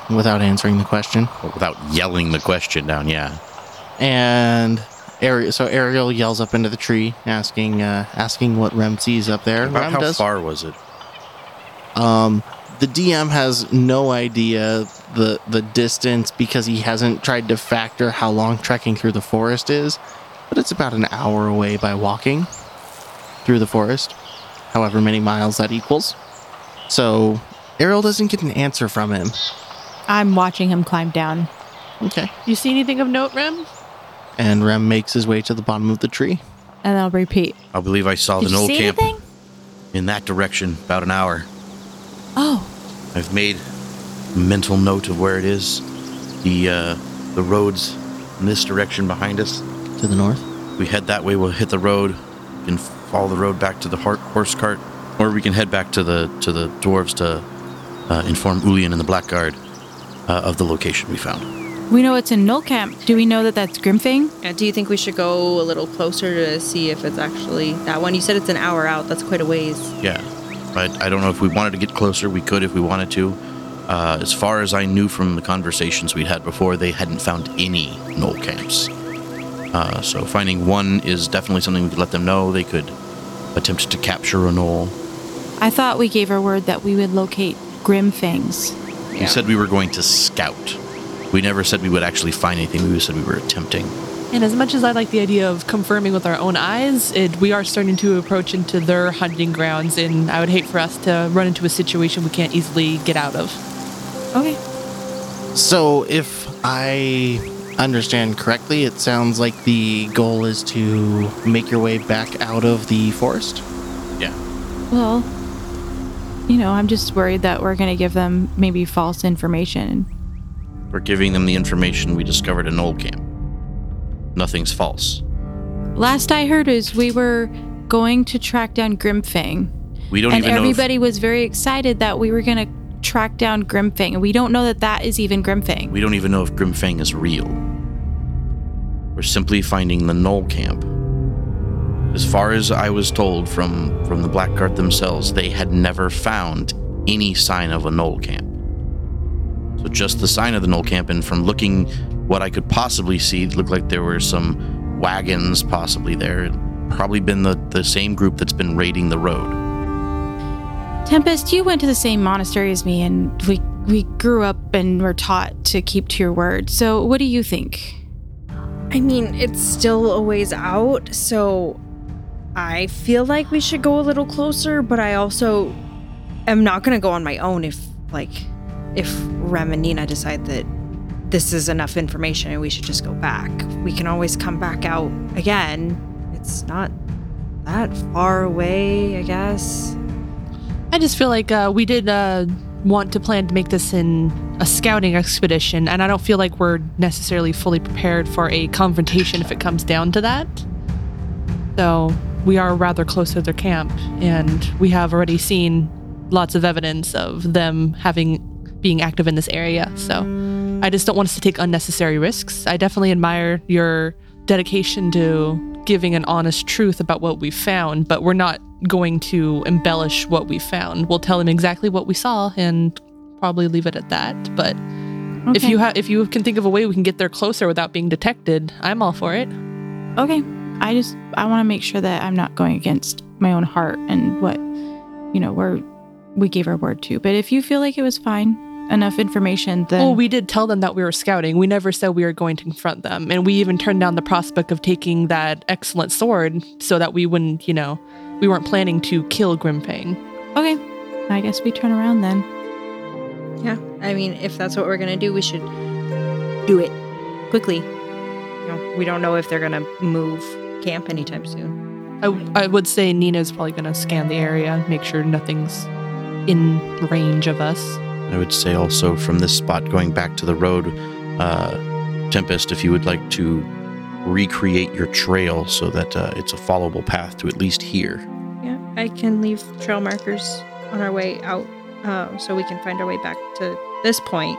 Without 0.10 0.42
answering 0.42 0.78
the 0.78 0.84
question. 0.86 1.28
but 1.42 1.54
without 1.54 1.76
yelling 1.92 2.32
the 2.32 2.40
question 2.40 2.88
down. 2.88 3.10
Yeah, 3.10 3.38
And 4.00 4.82
Ariel, 5.22 5.52
so 5.52 5.66
Ariel 5.66 6.12
yells 6.12 6.40
up 6.40 6.54
into 6.54 6.70
the 6.70 6.78
tree, 6.78 7.14
asking 7.26 7.82
uh, 7.82 8.06
asking 8.14 8.58
what 8.58 8.74
Rem 8.74 8.98
sees 9.00 9.28
up 9.28 9.44
there. 9.44 9.66
about 9.68 9.82
Rem 9.82 9.92
how 9.94 10.00
does. 10.00 10.18
far 10.18 10.40
was 10.40 10.64
it? 10.64 10.74
Um, 11.96 12.42
the 12.80 12.86
DM 12.86 13.30
has 13.30 13.72
no 13.74 14.12
idea 14.12 14.86
the 15.16 15.40
the 15.48 15.62
distance 15.64 16.32
because 16.32 16.68
he 16.68 16.82
hasn't 16.82 17.24
tried 17.24 17.48
to 17.50 17.58
factor 17.58 18.12
how 18.12 18.30
long 18.30 18.60
trekking 18.60 18.96
through 18.96 19.14
the 19.14 19.22
forest 19.22 19.70
is, 19.70 19.98
but 20.58 20.62
it's 20.62 20.72
about 20.72 20.92
an 20.94 21.06
hour 21.12 21.46
away 21.46 21.78
by 21.78 21.94
walking 21.94 22.46
through 23.46 23.60
the 23.60 23.68
forest, 23.68 24.14
however 24.72 25.00
many 25.00 25.20
miles 25.20 25.58
that 25.58 25.72
equals. 25.72 26.16
So 26.90 27.40
Ariel 27.80 28.02
doesn't 28.02 28.32
get 28.32 28.42
an 28.42 28.50
answer 28.50 28.90
from 28.90 29.12
him. 29.12 29.28
I'm 30.08 30.34
watching 30.34 30.70
him 30.70 30.84
climb 30.84 31.12
down. 31.12 31.48
Okay. 32.02 32.32
You 32.48 32.56
see 32.56 32.72
anything 32.72 33.00
of 33.00 33.08
note, 33.08 33.36
Rem? 33.36 33.68
And 34.40 34.66
Rem 34.66 34.88
makes 34.88 35.14
his 35.14 35.28
way 35.28 35.44
to 35.44 35.54
the 35.54 35.62
bottom 35.62 35.92
of 35.92 36.00
the 36.00 36.08
tree. 36.08 36.42
And 36.84 36.98
I'll 36.98 37.12
repeat. 37.12 37.56
I 37.76 37.80
believe 37.80 38.08
I 38.08 38.16
saw 38.16 38.40
Did 38.40 38.50
the 38.50 38.54
you 38.54 38.58
gnoll 38.58 38.66
see 38.68 38.78
camp 38.80 39.00
anything? 39.00 39.22
in 39.94 40.08
that 40.08 40.26
direction 40.26 40.76
about 40.86 41.04
an 41.04 41.12
hour. 41.12 41.44
Oh, 42.36 42.68
I've 43.14 43.32
made 43.32 43.58
a 44.34 44.40
mental 44.40 44.78
note 44.78 45.08
of 45.08 45.20
where 45.20 45.38
it 45.38 45.46
is. 45.46 45.84
The 46.42 46.70
uh, 46.70 46.96
the 47.36 47.44
roads 47.44 47.96
in 48.40 48.48
this 48.48 48.66
direction 48.66 49.06
behind 49.06 49.40
us. 49.40 49.62
To 50.00 50.08
the 50.08 50.16
north. 50.16 50.42
we 50.78 50.86
head 50.86 51.08
that 51.08 51.24
way, 51.24 51.36
we'll 51.36 51.50
hit 51.52 51.70
the 51.70 51.80
road. 51.80 52.16
and 52.68 52.80
follow 52.80 53.28
the 53.30 53.38
road 53.38 53.58
back 53.60 53.80
to 53.82 53.88
the 53.88 53.96
horse 53.98 54.54
cart, 54.54 54.80
or 55.18 55.32
we 55.32 55.42
can 55.42 55.54
head 55.54 55.72
back 55.72 55.92
to 55.94 56.04
the 56.04 56.30
to 56.42 56.52
the 56.52 56.68
dwarves 56.82 57.14
to 57.16 57.42
uh, 58.14 58.22
inform 58.28 58.60
Ulian 58.62 58.92
and 58.92 59.00
the 59.00 59.06
Blackguard 59.06 59.56
uh, 60.28 60.42
of 60.50 60.58
the 60.58 60.66
location 60.66 61.10
we 61.10 61.18
found. 61.18 61.42
we 61.92 62.02
know 62.04 62.16
it's 62.16 62.32
in 62.32 62.46
Gnoll 62.46 62.64
Camp. 62.66 62.96
Do 63.06 63.16
we 63.16 63.26
know 63.26 63.44
that 63.44 63.56
that's 63.56 63.78
Grimfang? 63.80 64.30
And 64.44 64.58
do 64.58 64.66
you 64.66 64.74
think 64.74 64.90
we 64.90 64.98
should 64.98 65.16
go 65.16 65.62
a 65.62 65.64
little 65.64 65.88
closer 65.88 66.34
to 66.46 66.60
see 66.60 66.90
if 66.92 67.06
it's 67.06 67.18
actually 67.18 67.72
that 67.86 68.02
one? 68.02 68.14
You 68.14 68.22
said 68.22 68.36
it's 68.36 68.50
an 68.50 68.58
hour 68.58 68.86
out. 68.86 69.08
That's 69.08 69.24
quite 69.24 69.40
a 69.42 69.46
ways. 69.46 69.80
Yeah, 70.04 70.22
but 70.74 71.02
I 71.02 71.08
don't 71.10 71.22
know 71.22 71.30
if 71.30 71.40
we 71.42 71.48
wanted 71.48 71.72
to 71.72 71.78
get 71.78 71.96
closer. 71.96 72.30
We 72.30 72.42
could 72.42 72.62
if 72.64 72.74
we 72.74 72.82
wanted 72.82 73.10
to. 73.12 73.34
Uh, 73.88 74.18
as 74.22 74.34
far 74.34 74.62
as 74.62 74.74
I 74.74 74.84
knew 74.86 75.08
from 75.08 75.36
the 75.38 75.42
conversations 75.42 76.14
we'd 76.14 76.28
had 76.28 76.44
before, 76.44 76.76
they 76.76 76.92
hadn't 76.92 77.22
found 77.22 77.48
any 77.58 77.88
gnoll 78.18 78.36
camps. 78.44 78.90
Uh, 79.74 80.02
so 80.02 80.26
finding 80.26 80.66
one 80.66 81.02
is 81.02 81.28
definitely 81.28 81.62
something 81.62 81.84
we 81.84 81.90
could 81.90 82.00
let 82.00 82.12
them 82.12 82.26
know. 82.26 82.52
They 82.52 82.64
could 82.64 82.92
attempt 83.56 83.92
to 83.92 83.98
capture 83.98 84.48
a 84.48 84.52
gnoll. 84.52 84.88
I 85.60 85.70
thought 85.70 85.98
we 85.98 86.10
gave 86.10 86.30
our 86.30 86.42
word 86.42 86.64
that 86.64 86.84
we 86.84 86.96
would 86.96 87.12
locate 87.12 87.56
Grimfangs. 87.84 88.76
We 89.20 89.26
said 89.26 89.48
we 89.48 89.56
were 89.56 89.68
going 89.68 89.90
to 89.92 90.04
scout. 90.04 90.78
We 91.34 91.42
never 91.42 91.64
said 91.64 91.82
we 91.82 91.90
would 91.90 92.04
actually 92.04 92.32
find 92.32 92.60
anything. 92.60 92.90
We 92.92 93.00
said 93.00 93.16
we 93.16 93.24
were 93.24 93.38
attempting. 93.38 93.86
And 94.34 94.44
as 94.44 94.54
much 94.54 94.74
as 94.74 94.84
I 94.84 94.92
like 94.92 95.10
the 95.10 95.22
idea 95.22 95.50
of 95.50 95.68
confirming 95.68 96.14
with 96.14 96.26
our 96.26 96.38
own 96.38 96.58
eyes, 96.58 97.12
it, 97.14 97.38
we 97.38 97.54
are 97.54 97.64
starting 97.64 97.96
to 97.98 98.20
approach 98.20 98.54
into 98.54 98.80
their 98.80 99.12
hunting 99.12 99.54
grounds, 99.54 99.98
and 99.98 100.30
I 100.30 100.42
would 100.42 100.50
hate 100.50 100.66
for 100.66 100.80
us 100.80 100.98
to 101.06 101.30
run 101.32 101.48
into 101.48 101.66
a 101.66 101.70
situation 101.70 102.24
we 102.24 102.30
can't 102.30 102.54
easily 102.54 102.98
get 103.00 103.16
out 103.16 103.36
of. 103.36 103.50
Okay. 104.36 104.56
So, 105.56 106.04
if 106.04 106.48
I 106.64 107.40
understand 107.78 108.38
correctly, 108.38 108.84
it 108.84 109.00
sounds 109.00 109.40
like 109.40 109.64
the 109.64 110.08
goal 110.08 110.46
is 110.46 110.64
to 110.64 111.30
make 111.46 111.70
your 111.70 111.80
way 111.80 111.98
back 111.98 112.42
out 112.42 112.66
of 112.66 112.88
the 112.88 113.12
forest. 113.12 113.62
Yeah. 114.20 114.34
Well, 114.92 115.24
you 116.48 116.58
know, 116.58 116.72
I'm 116.72 116.88
just 116.88 117.16
worried 117.16 117.42
that 117.42 117.62
we're 117.62 117.76
going 117.76 117.90
to 117.90 117.96
give 117.96 118.14
them 118.14 118.50
maybe 118.58 118.86
false 118.86 119.24
information. 119.24 120.06
We're 120.92 121.00
giving 121.00 121.34
them 121.34 121.46
the 121.46 121.56
information 121.56 122.16
we 122.16 122.24
discovered 122.24 122.68
a 122.68 122.80
Old 122.80 123.00
camp. 123.00 123.22
Nothing's 124.36 124.72
false. 124.72 125.22
Last 125.96 126.32
I 126.32 126.46
heard 126.46 126.68
is 126.68 126.96
we 126.96 127.12
were 127.12 127.50
going 127.88 128.24
to 128.26 128.40
track 128.40 128.74
down 128.74 128.98
Grimfang. 128.98 129.70
We 130.10 130.22
don't 130.22 130.32
and 130.32 130.44
even 130.44 130.56
know. 130.56 130.62
if- 130.62 130.70
everybody 130.70 130.98
was 130.98 131.18
very 131.18 131.44
excited 131.44 132.00
that 132.00 132.18
we 132.20 132.32
were 132.32 132.42
going 132.42 132.66
to 132.66 133.02
track 133.02 133.38
down 133.38 133.64
Grimfang. 133.64 134.14
And 134.14 134.22
we 134.22 134.32
don't 134.32 134.52
know 134.52 134.66
that 134.66 134.80
that 134.80 135.04
is 135.04 135.20
even 135.20 135.44
Grimfang. 135.44 135.92
We 135.92 136.00
don't 136.00 136.14
even 136.14 136.32
know 136.32 136.44
if 136.44 136.54
Grimfang 136.54 137.02
is 137.02 137.14
real. 137.14 137.46
We're 139.18 139.24
simply 139.24 139.64
finding 139.64 140.06
the 140.06 140.14
Gnoll 140.14 140.48
camp. 140.48 140.86
As 142.14 142.24
far 142.24 142.52
as 142.52 142.70
I 142.70 142.92
was 142.92 143.10
told 143.10 143.50
from 143.50 144.06
from 144.06 144.22
the 144.22 144.30
Blackguard 144.30 144.76
themselves, 144.76 145.34
they 145.34 145.50
had 145.50 145.74
never 145.74 146.12
found 146.12 146.76
any 147.08 147.34
sign 147.34 147.72
of 147.72 147.88
a 147.88 147.90
Gnoll 147.90 148.22
camp. 148.22 148.46
So 149.82 149.88
just 149.88 150.20
the 150.20 150.28
sign 150.28 150.54
of 150.54 150.62
the 150.62 150.68
Gnoll 150.68 150.86
camp, 150.86 151.10
and 151.10 151.26
from 151.26 151.46
looking 151.46 151.88
what 152.28 152.44
I 152.44 152.52
could 152.52 152.70
possibly 152.70 153.18
see, 153.18 153.42
it 153.42 153.56
looked 153.56 153.72
like 153.72 153.90
there 153.90 154.04
were 154.04 154.20
some 154.20 155.00
wagons 155.00 155.64
possibly 155.64 156.14
there. 156.14 156.44
It 156.44 156.54
probably 156.92 157.20
been 157.20 157.42
the, 157.42 157.60
the 157.72 157.84
same 157.84 158.14
group 158.14 158.38
that's 158.38 158.54
been 158.54 158.78
raiding 158.78 159.10
the 159.10 159.18
road. 159.18 159.50
Tempest, 161.08 161.52
you 161.52 161.64
went 161.64 161.82
to 161.82 161.88
the 161.88 161.96
same 161.96 162.22
monastery 162.22 162.70
as 162.70 162.86
me, 162.86 163.02
and 163.02 163.42
we 163.48 163.60
we 163.88 164.04
grew 164.20 164.44
up 164.44 164.76
and 164.76 165.02
were 165.02 165.16
taught 165.16 165.66
to 165.66 165.82
keep 165.82 166.08
to 166.10 166.22
your 166.22 166.34
word. 166.34 166.70
So, 166.70 167.04
what 167.04 167.18
do 167.18 167.26
you 167.26 167.42
think? 167.42 167.97
I 168.90 169.00
mean, 169.02 169.36
it's 169.36 169.62
still 169.62 170.12
a 170.14 170.22
ways 170.22 170.54
out, 170.54 171.14
so 171.14 171.80
I 172.56 172.88
feel 172.88 173.26
like 173.26 173.52
we 173.52 173.60
should 173.60 173.82
go 173.82 174.00
a 174.00 174.02
little 174.02 174.26
closer, 174.26 174.82
but 174.82 175.00
I 175.00 175.16
also 175.16 175.76
am 176.48 176.64
not 176.64 176.84
going 176.84 176.96
to 176.96 177.02
go 177.02 177.12
on 177.12 177.24
my 177.24 177.38
own 177.38 177.64
if, 177.64 177.78
like, 178.12 178.32
if 178.96 179.14
Rem 179.34 179.74
and 179.74 179.82
Nina 179.82 180.08
decide 180.08 180.46
that 180.46 180.66
this 181.30 181.52
is 181.52 181.68
enough 181.68 181.98
information 181.98 182.52
and 182.52 182.62
we 182.62 182.70
should 182.70 182.86
just 182.86 183.04
go 183.04 183.14
back. 183.14 183.52
We 183.84 183.92
can 183.92 184.08
always 184.08 184.38
come 184.38 184.60
back 184.60 184.86
out 184.86 185.12
again. 185.36 186.02
It's 186.34 186.64
not 186.64 186.90
that 187.66 187.96
far 188.14 188.44
away, 188.44 189.18
I 189.18 189.24
guess. 189.24 189.96
I 190.94 191.00
just 191.00 191.18
feel 191.18 191.28
like 191.28 191.52
uh, 191.52 191.70
we 191.76 191.86
did 191.86 192.08
uh, 192.08 192.46
want 192.88 193.12
to 193.14 193.20
plan 193.20 193.48
to 193.48 193.54
make 193.54 193.70
this 193.70 193.94
in 193.94 194.32
a 194.60 194.66
scouting 194.66 195.16
expedition, 195.16 195.88
and 195.88 196.02
I 196.02 196.08
don't 196.08 196.22
feel 196.22 196.38
like 196.38 196.58
we're 196.60 196.80
necessarily 196.98 197.52
fully 197.52 197.80
prepared 197.80 198.28
for 198.30 198.50
a 198.50 198.68
confrontation 198.70 199.42
if 199.42 199.52
it 199.52 199.60
comes 199.60 199.84
down 199.84 200.12
to 200.14 200.22
that. 200.22 200.48
So 201.78 202.14
we 202.46 202.58
are 202.58 202.74
rather 202.76 203.04
close 203.04 203.34
to 203.34 203.42
their 203.42 203.54
camp, 203.54 203.92
and 204.22 204.66
we 204.80 204.90
have 204.92 205.14
already 205.14 205.38
seen 205.38 205.90
lots 206.30 206.56
of 206.56 206.64
evidence 206.64 207.14
of 207.14 207.54
them 207.54 207.94
having 207.94 208.38
being 208.82 209.02
active 209.02 209.28
in 209.28 209.36
this 209.36 209.50
area. 209.50 209.92
So 209.96 210.22
I 210.82 210.90
just 210.90 211.06
don't 211.06 211.16
want 211.16 211.28
us 211.30 211.36
to 211.36 211.42
take 211.42 211.58
unnecessary 211.58 212.18
risks. 212.18 212.66
I 212.68 212.78
definitely 212.78 213.12
admire 213.12 213.62
your 213.68 214.16
dedication 214.46 215.12
to 215.12 215.84
giving 215.86 216.16
an 216.16 216.24
honest 216.26 216.68
truth 216.68 217.00
about 217.00 217.22
what 217.22 217.40
we 217.40 217.52
found, 217.52 218.08
but 218.08 218.24
we're 218.24 218.34
not 218.34 218.62
going 218.84 219.20
to 219.20 219.64
embellish 219.66 220.28
what 220.28 220.48
we 220.48 220.60
found. 220.60 221.10
We'll 221.10 221.20
tell 221.20 221.40
them 221.40 221.48
exactly 221.48 221.90
what 221.90 222.08
we 222.08 222.14
saw 222.14 222.52
and 222.58 223.00
probably 223.40 223.68
leave 223.68 223.86
it 223.86 223.96
at 223.96 224.10
that. 224.10 224.56
But 224.56 224.76
if 225.56 225.64
you 225.64 225.78
have 225.78 225.98
if 225.98 226.10
you 226.10 226.26
can 226.28 226.44
think 226.44 226.58
of 226.58 226.66
a 226.66 226.70
way 226.70 226.86
we 226.86 226.94
can 226.94 227.04
get 227.04 227.18
there 227.18 227.30
closer 227.30 227.68
without 227.68 227.94
being 227.94 228.10
detected, 228.10 228.74
I'm 228.82 229.02
all 229.02 229.14
for 229.14 229.34
it. 229.34 229.48
Okay. 230.18 230.44
I 230.80 230.94
just 230.94 231.16
I 231.36 231.46
want 231.46 231.62
to 231.62 231.64
make 231.64 231.82
sure 231.82 232.02
that 232.02 232.22
I'm 232.24 232.36
not 232.36 232.56
going 232.56 232.76
against 232.76 233.24
my 233.40 233.54
own 233.54 233.64
heart 233.64 233.98
and 234.10 234.42
what 234.42 234.58
you 235.34 235.40
know 235.40 235.54
we're 235.54 235.82
we 236.36 236.50
gave 236.50 236.68
our 236.68 236.78
word 236.78 237.02
to. 237.04 237.20
But 237.20 237.34
if 237.34 237.52
you 237.52 237.62
feel 237.64 237.80
like 237.80 237.98
it 237.98 238.04
was 238.04 238.18
fine, 238.18 238.56
enough 238.92 239.20
information, 239.20 239.86
then 239.90 240.02
Well, 240.02 240.16
we 240.16 240.28
did 240.28 240.48
tell 240.48 240.68
them 240.68 240.80
that 240.82 240.96
we 240.96 241.04
were 241.04 241.12
scouting. 241.12 241.58
We 241.58 241.68
never 241.68 241.92
said 241.92 242.10
we 242.10 242.24
were 242.24 242.34
going 242.34 242.56
to 242.58 242.64
confront 242.64 243.04
them. 243.04 243.32
And 243.32 243.46
we 243.46 243.54
even 243.56 243.78
turned 243.78 244.00
down 244.00 244.16
the 244.16 244.22
prospect 244.22 244.72
of 244.72 244.82
taking 244.82 245.28
that 245.28 245.66
excellent 245.68 246.12
sword 246.12 246.64
so 246.80 247.00
that 247.00 247.14
we 247.14 247.26
wouldn't, 247.26 247.68
you 247.68 247.74
know, 247.74 248.00
we 248.40 248.48
weren't 248.48 248.66
planning 248.66 249.02
to 249.02 249.24
kill 249.26 249.58
Grimfang. 249.58 250.16
okay. 250.56 250.78
I 251.30 251.42
guess 251.42 251.62
we 251.62 251.72
turn 251.72 251.92
around 251.92 252.22
then. 252.22 252.42
Yeah, 253.64 253.78
I 254.02 254.14
mean, 254.14 254.34
if 254.34 254.58
that's 254.58 254.78
what 254.78 254.86
we're 254.86 254.98
gonna 254.98 255.18
do, 255.18 255.34
we 255.34 255.42
should 255.42 255.66
do 256.68 256.80
it 256.80 256.92
quickly. 257.50 257.78
You 257.78 258.68
know, 258.68 258.96
we 258.98 259.04
don't 259.04 259.22
know 259.22 259.36
if 259.36 259.50
they're 259.50 259.60
gonna 259.60 259.86
move 260.02 260.42
camp 260.84 261.10
anytime 261.10 261.46
soon. 261.46 261.88
I, 262.24 262.64
I 262.64 262.68
would 262.68 262.88
say 262.88 263.14
Nina's 263.14 263.52
probably 263.52 263.74
going 263.74 263.84
to 263.84 263.94
scan 263.94 264.28
the 264.28 264.36
area, 264.36 264.84
make 264.90 265.04
sure 265.04 265.24
nothing's 265.24 265.86
in 266.50 266.80
range 267.08 267.46
of 267.46 267.62
us. 267.62 267.80
I 268.32 268.38
would 268.38 268.52
say 268.52 268.74
also 268.74 269.16
from 269.16 269.40
this 269.40 269.56
spot 269.56 269.88
going 269.90 270.12
back 270.12 270.36
to 270.38 270.46
the 270.46 270.56
road, 270.56 270.88
uh, 271.40 272.30
Tempest, 272.32 272.72
if 272.72 272.84
you 272.84 272.92
would 272.92 273.06
like 273.06 273.30
to 273.32 273.62
recreate 274.28 274.94
your 274.94 275.08
trail 275.08 275.66
so 275.66 275.90
that 275.90 276.16
uh, 276.16 276.32
it's 276.36 276.54
a 276.54 276.58
followable 276.58 277.06
path 277.06 277.38
to 277.38 277.48
at 277.48 277.58
least 277.58 277.82
here. 277.82 278.20
Yeah, 278.64 278.80
I 278.96 279.08
can 279.08 279.42
leave 279.42 279.64
trail 279.82 280.02
markers 280.02 280.62
on 280.92 281.02
our 281.02 281.12
way 281.12 281.42
out, 281.42 281.66
uh, 282.04 282.38
so 282.38 282.56
we 282.56 282.64
can 282.64 282.82
find 282.84 283.00
our 283.00 283.06
way 283.06 283.18
back 283.24 283.38
to 283.56 283.78
this 284.04 284.20
point, 284.22 284.58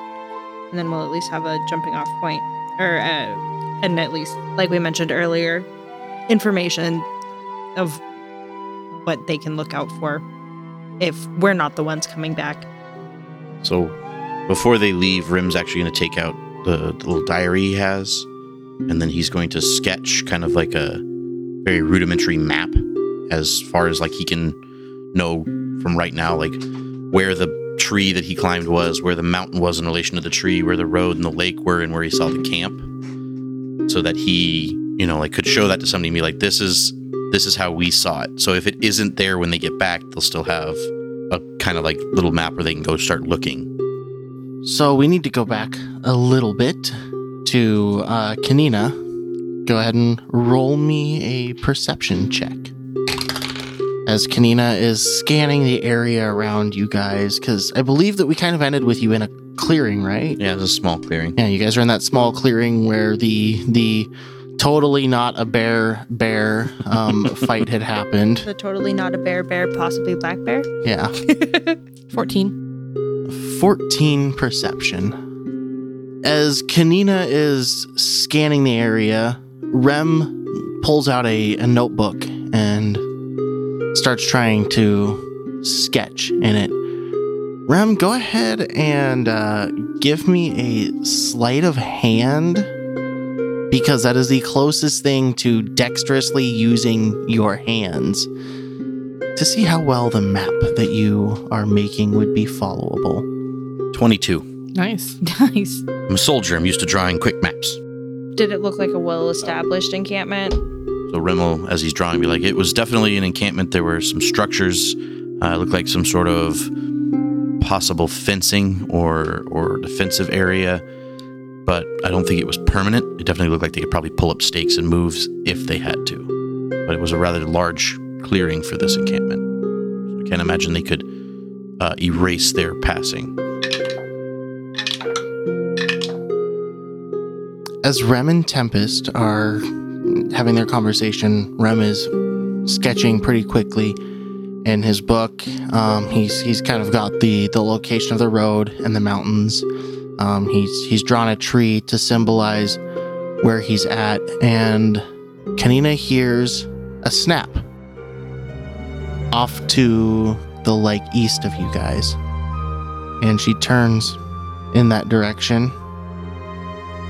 and 0.70 0.78
then 0.78 0.90
we'll 0.90 1.04
at 1.04 1.10
least 1.10 1.30
have 1.30 1.44
a 1.44 1.58
jumping 1.68 1.94
off 1.94 2.08
point, 2.20 2.42
or 2.80 2.98
uh, 2.98 3.82
and 3.82 3.98
at 4.00 4.12
least, 4.12 4.36
like 4.56 4.70
we 4.70 4.78
mentioned 4.78 5.12
earlier, 5.12 5.64
information 6.28 7.02
of 7.76 8.00
what 9.04 9.26
they 9.26 9.38
can 9.38 9.56
look 9.56 9.72
out 9.72 9.90
for 10.00 10.22
if 11.00 11.26
we're 11.38 11.54
not 11.54 11.76
the 11.76 11.84
ones 11.84 12.06
coming 12.06 12.34
back. 12.34 12.66
So 13.62 13.86
before 14.48 14.78
they 14.78 14.92
leave, 14.92 15.30
Rim's 15.30 15.56
actually 15.56 15.82
going 15.82 15.92
to 15.92 15.98
take 15.98 16.18
out 16.18 16.34
the, 16.64 16.92
the 16.92 17.06
little 17.06 17.24
diary 17.24 17.60
he 17.62 17.74
has, 17.74 18.26
and 18.80 19.02
then 19.02 19.08
he's 19.08 19.30
going 19.30 19.48
to 19.50 19.60
sketch 19.60 20.24
kind 20.26 20.44
of 20.44 20.52
like 20.52 20.74
a 20.74 20.98
very 21.64 21.82
rudimentary 21.82 22.38
map 22.38 22.70
as 23.30 23.60
far 23.60 23.88
as 23.88 24.00
like 24.00 24.12
he 24.12 24.24
can 24.24 24.54
know 25.14 25.44
from 25.82 25.96
right 25.96 26.14
now, 26.14 26.34
like 26.34 26.54
where 27.10 27.34
the 27.34 27.48
tree 27.78 28.12
that 28.12 28.24
he 28.24 28.34
climbed 28.34 28.68
was, 28.68 29.02
where 29.02 29.14
the 29.14 29.22
mountain 29.22 29.60
was 29.60 29.78
in 29.78 29.86
relation 29.86 30.16
to 30.16 30.20
the 30.20 30.30
tree, 30.30 30.62
where 30.62 30.76
the 30.76 30.86
road 30.86 31.16
and 31.16 31.24
the 31.24 31.30
lake 31.30 31.58
were, 31.60 31.80
and 31.80 31.92
where 31.92 32.02
he 32.02 32.10
saw 32.10 32.28
the 32.28 32.42
camp, 32.42 32.78
so 33.90 34.02
that 34.02 34.16
he, 34.16 34.68
you 34.98 35.06
know, 35.06 35.18
like 35.18 35.32
could 35.32 35.46
show 35.46 35.68
that 35.68 35.80
to 35.80 35.86
somebody 35.86 36.08
and 36.08 36.14
be 36.14 36.22
like, 36.22 36.38
"This 36.38 36.60
is 36.60 36.92
this 37.32 37.46
is 37.46 37.56
how 37.56 37.70
we 37.70 37.90
saw 37.90 38.22
it." 38.22 38.40
So 38.40 38.54
if 38.54 38.66
it 38.66 38.76
isn't 38.82 39.16
there 39.16 39.38
when 39.38 39.50
they 39.50 39.58
get 39.58 39.78
back, 39.78 40.02
they'll 40.10 40.20
still 40.20 40.44
have 40.44 40.74
a 41.32 41.40
kind 41.60 41.78
of 41.78 41.84
like 41.84 41.98
little 42.12 42.32
map 42.32 42.54
where 42.54 42.64
they 42.64 42.74
can 42.74 42.82
go 42.82 42.96
start 42.96 43.22
looking. 43.22 43.74
So 44.64 44.94
we 44.94 45.08
need 45.08 45.24
to 45.24 45.30
go 45.30 45.44
back 45.44 45.76
a 46.04 46.14
little 46.14 46.54
bit 46.54 46.92
to 47.50 48.02
uh, 48.06 48.34
Kanina. 48.36 48.90
Go 49.66 49.78
ahead 49.78 49.94
and 49.94 50.20
roll 50.28 50.76
me 50.76 51.22
a 51.50 51.54
perception 51.54 52.30
check. 52.30 52.56
As 54.08 54.26
Kanina 54.26 54.78
is 54.80 55.02
scanning 55.18 55.64
the 55.64 55.82
area 55.82 56.26
around 56.26 56.74
you 56.74 56.88
guys, 56.88 57.38
because 57.38 57.72
I 57.76 57.82
believe 57.82 58.16
that 58.16 58.26
we 58.26 58.34
kind 58.34 58.54
of 58.54 58.62
ended 58.62 58.84
with 58.84 59.02
you 59.02 59.12
in 59.12 59.20
a 59.20 59.28
clearing, 59.56 60.02
right? 60.02 60.38
Yeah, 60.38 60.54
it's 60.54 60.62
a 60.62 60.68
small 60.68 60.98
clearing. 60.98 61.36
Yeah, 61.36 61.46
you 61.46 61.58
guys 61.58 61.76
are 61.76 61.82
in 61.82 61.88
that 61.88 62.02
small 62.02 62.32
clearing 62.32 62.86
where 62.86 63.16
the 63.16 63.62
the 63.70 64.08
totally 64.58 65.06
not 65.06 65.38
a 65.38 65.44
bear 65.44 66.06
bear 66.08 66.70
um, 66.86 67.24
fight 67.46 67.68
had 67.68 67.82
happened. 67.82 68.38
So 68.38 68.54
totally 68.54 68.94
not 68.94 69.14
a 69.14 69.18
bear, 69.18 69.42
bear, 69.42 69.70
possibly 69.74 70.14
black 70.14 70.38
bear. 70.44 70.62
Yeah, 70.86 71.08
14. 72.12 73.58
14 73.60 74.32
perception. 74.32 75.27
As 76.24 76.62
Kanina 76.64 77.26
is 77.28 77.86
scanning 77.94 78.64
the 78.64 78.76
area, 78.76 79.40
Rem 79.60 80.80
pulls 80.82 81.08
out 81.08 81.26
a, 81.26 81.56
a 81.56 81.66
notebook 81.66 82.24
and 82.52 82.98
starts 83.96 84.28
trying 84.28 84.68
to 84.70 85.62
sketch 85.62 86.30
in 86.30 86.56
it. 86.56 86.70
Rem, 87.70 87.94
go 87.94 88.14
ahead 88.14 88.62
and 88.72 89.28
uh, 89.28 89.68
give 90.00 90.26
me 90.26 90.88
a 90.88 91.04
sleight 91.04 91.62
of 91.62 91.76
hand 91.76 92.56
because 93.70 94.02
that 94.02 94.16
is 94.16 94.28
the 94.28 94.40
closest 94.40 95.04
thing 95.04 95.34
to 95.34 95.62
dexterously 95.62 96.44
using 96.44 97.28
your 97.28 97.56
hands 97.56 98.26
to 98.26 99.44
see 99.44 99.62
how 99.62 99.80
well 99.80 100.10
the 100.10 100.20
map 100.20 100.50
that 100.74 100.90
you 100.90 101.46
are 101.52 101.64
making 101.64 102.10
would 102.12 102.34
be 102.34 102.44
followable. 102.44 103.22
22. 103.94 104.57
Nice. 104.74 105.16
Nice. 105.40 105.82
I'm 105.88 106.14
a 106.14 106.18
soldier. 106.18 106.56
I'm 106.56 106.66
used 106.66 106.80
to 106.80 106.86
drawing 106.86 107.18
quick 107.18 107.40
maps. 107.42 107.74
Did 108.34 108.52
it 108.52 108.60
look 108.60 108.78
like 108.78 108.90
a 108.90 108.98
well-established 108.98 109.92
encampment? 109.92 110.52
So 111.10 111.18
Rimmel, 111.18 111.68
as 111.68 111.80
he's 111.80 111.92
drawing, 111.92 112.20
be 112.20 112.26
like, 112.26 112.42
it 112.42 112.54
was 112.56 112.72
definitely 112.72 113.16
an 113.16 113.24
encampment. 113.24 113.70
There 113.72 113.82
were 113.84 114.00
some 114.00 114.20
structures. 114.20 114.94
Uh, 115.42 115.54
it 115.54 115.56
looked 115.58 115.72
like 115.72 115.88
some 115.88 116.04
sort 116.04 116.28
of 116.28 116.58
possible 117.60 118.08
fencing 118.08 118.86
or 118.90 119.42
or 119.50 119.78
defensive 119.78 120.28
area, 120.30 120.80
but 121.64 121.84
I 122.04 122.10
don't 122.10 122.26
think 122.26 122.40
it 122.40 122.46
was 122.46 122.58
permanent. 122.58 123.20
It 123.20 123.24
definitely 123.24 123.48
looked 123.50 123.62
like 123.62 123.72
they 123.72 123.80
could 123.80 123.90
probably 123.90 124.10
pull 124.10 124.30
up 124.30 124.42
stakes 124.42 124.76
and 124.76 124.88
moves 124.88 125.28
if 125.46 125.66
they 125.66 125.78
had 125.78 126.06
to. 126.06 126.84
But 126.86 126.94
it 126.94 127.00
was 127.00 127.12
a 127.12 127.18
rather 127.18 127.40
large 127.40 127.98
clearing 128.22 128.62
for 128.62 128.76
this 128.76 128.96
encampment. 128.96 129.40
So 129.40 130.26
I 130.26 130.28
can't 130.28 130.42
imagine 130.42 130.72
they 130.72 130.82
could 130.82 131.02
uh, 131.80 131.94
erase 132.00 132.52
their 132.52 132.74
passing. 132.80 133.34
As 137.88 138.02
Rem 138.02 138.28
and 138.28 138.46
Tempest 138.46 139.08
are 139.14 139.60
having 140.34 140.54
their 140.54 140.66
conversation, 140.66 141.56
Rem 141.56 141.80
is 141.80 142.06
sketching 142.70 143.18
pretty 143.18 143.42
quickly 143.42 143.92
in 144.66 144.82
his 144.82 145.00
book. 145.00 145.42
Um, 145.72 146.06
he's 146.10 146.38
he's 146.42 146.60
kind 146.60 146.82
of 146.82 146.92
got 146.92 147.18
the 147.20 147.48
the 147.54 147.62
location 147.62 148.12
of 148.12 148.18
the 148.18 148.28
road 148.28 148.68
and 148.68 148.94
the 148.94 149.00
mountains. 149.00 149.62
Um, 150.18 150.50
he's 150.50 150.84
he's 150.84 151.02
drawn 151.02 151.28
a 151.28 151.36
tree 151.36 151.80
to 151.86 151.96
symbolize 151.96 152.76
where 153.40 153.62
he's 153.62 153.86
at, 153.86 154.20
and 154.42 154.98
Kanina 155.56 155.94
hears 155.94 156.64
a 157.04 157.10
snap 157.10 157.48
off 159.32 159.66
to 159.68 160.36
the 160.64 160.74
like 160.74 161.02
east 161.14 161.46
of 161.46 161.54
you 161.54 161.72
guys, 161.72 162.12
and 163.22 163.40
she 163.40 163.54
turns 163.54 164.14
in 164.74 164.90
that 164.90 165.08
direction 165.08 165.72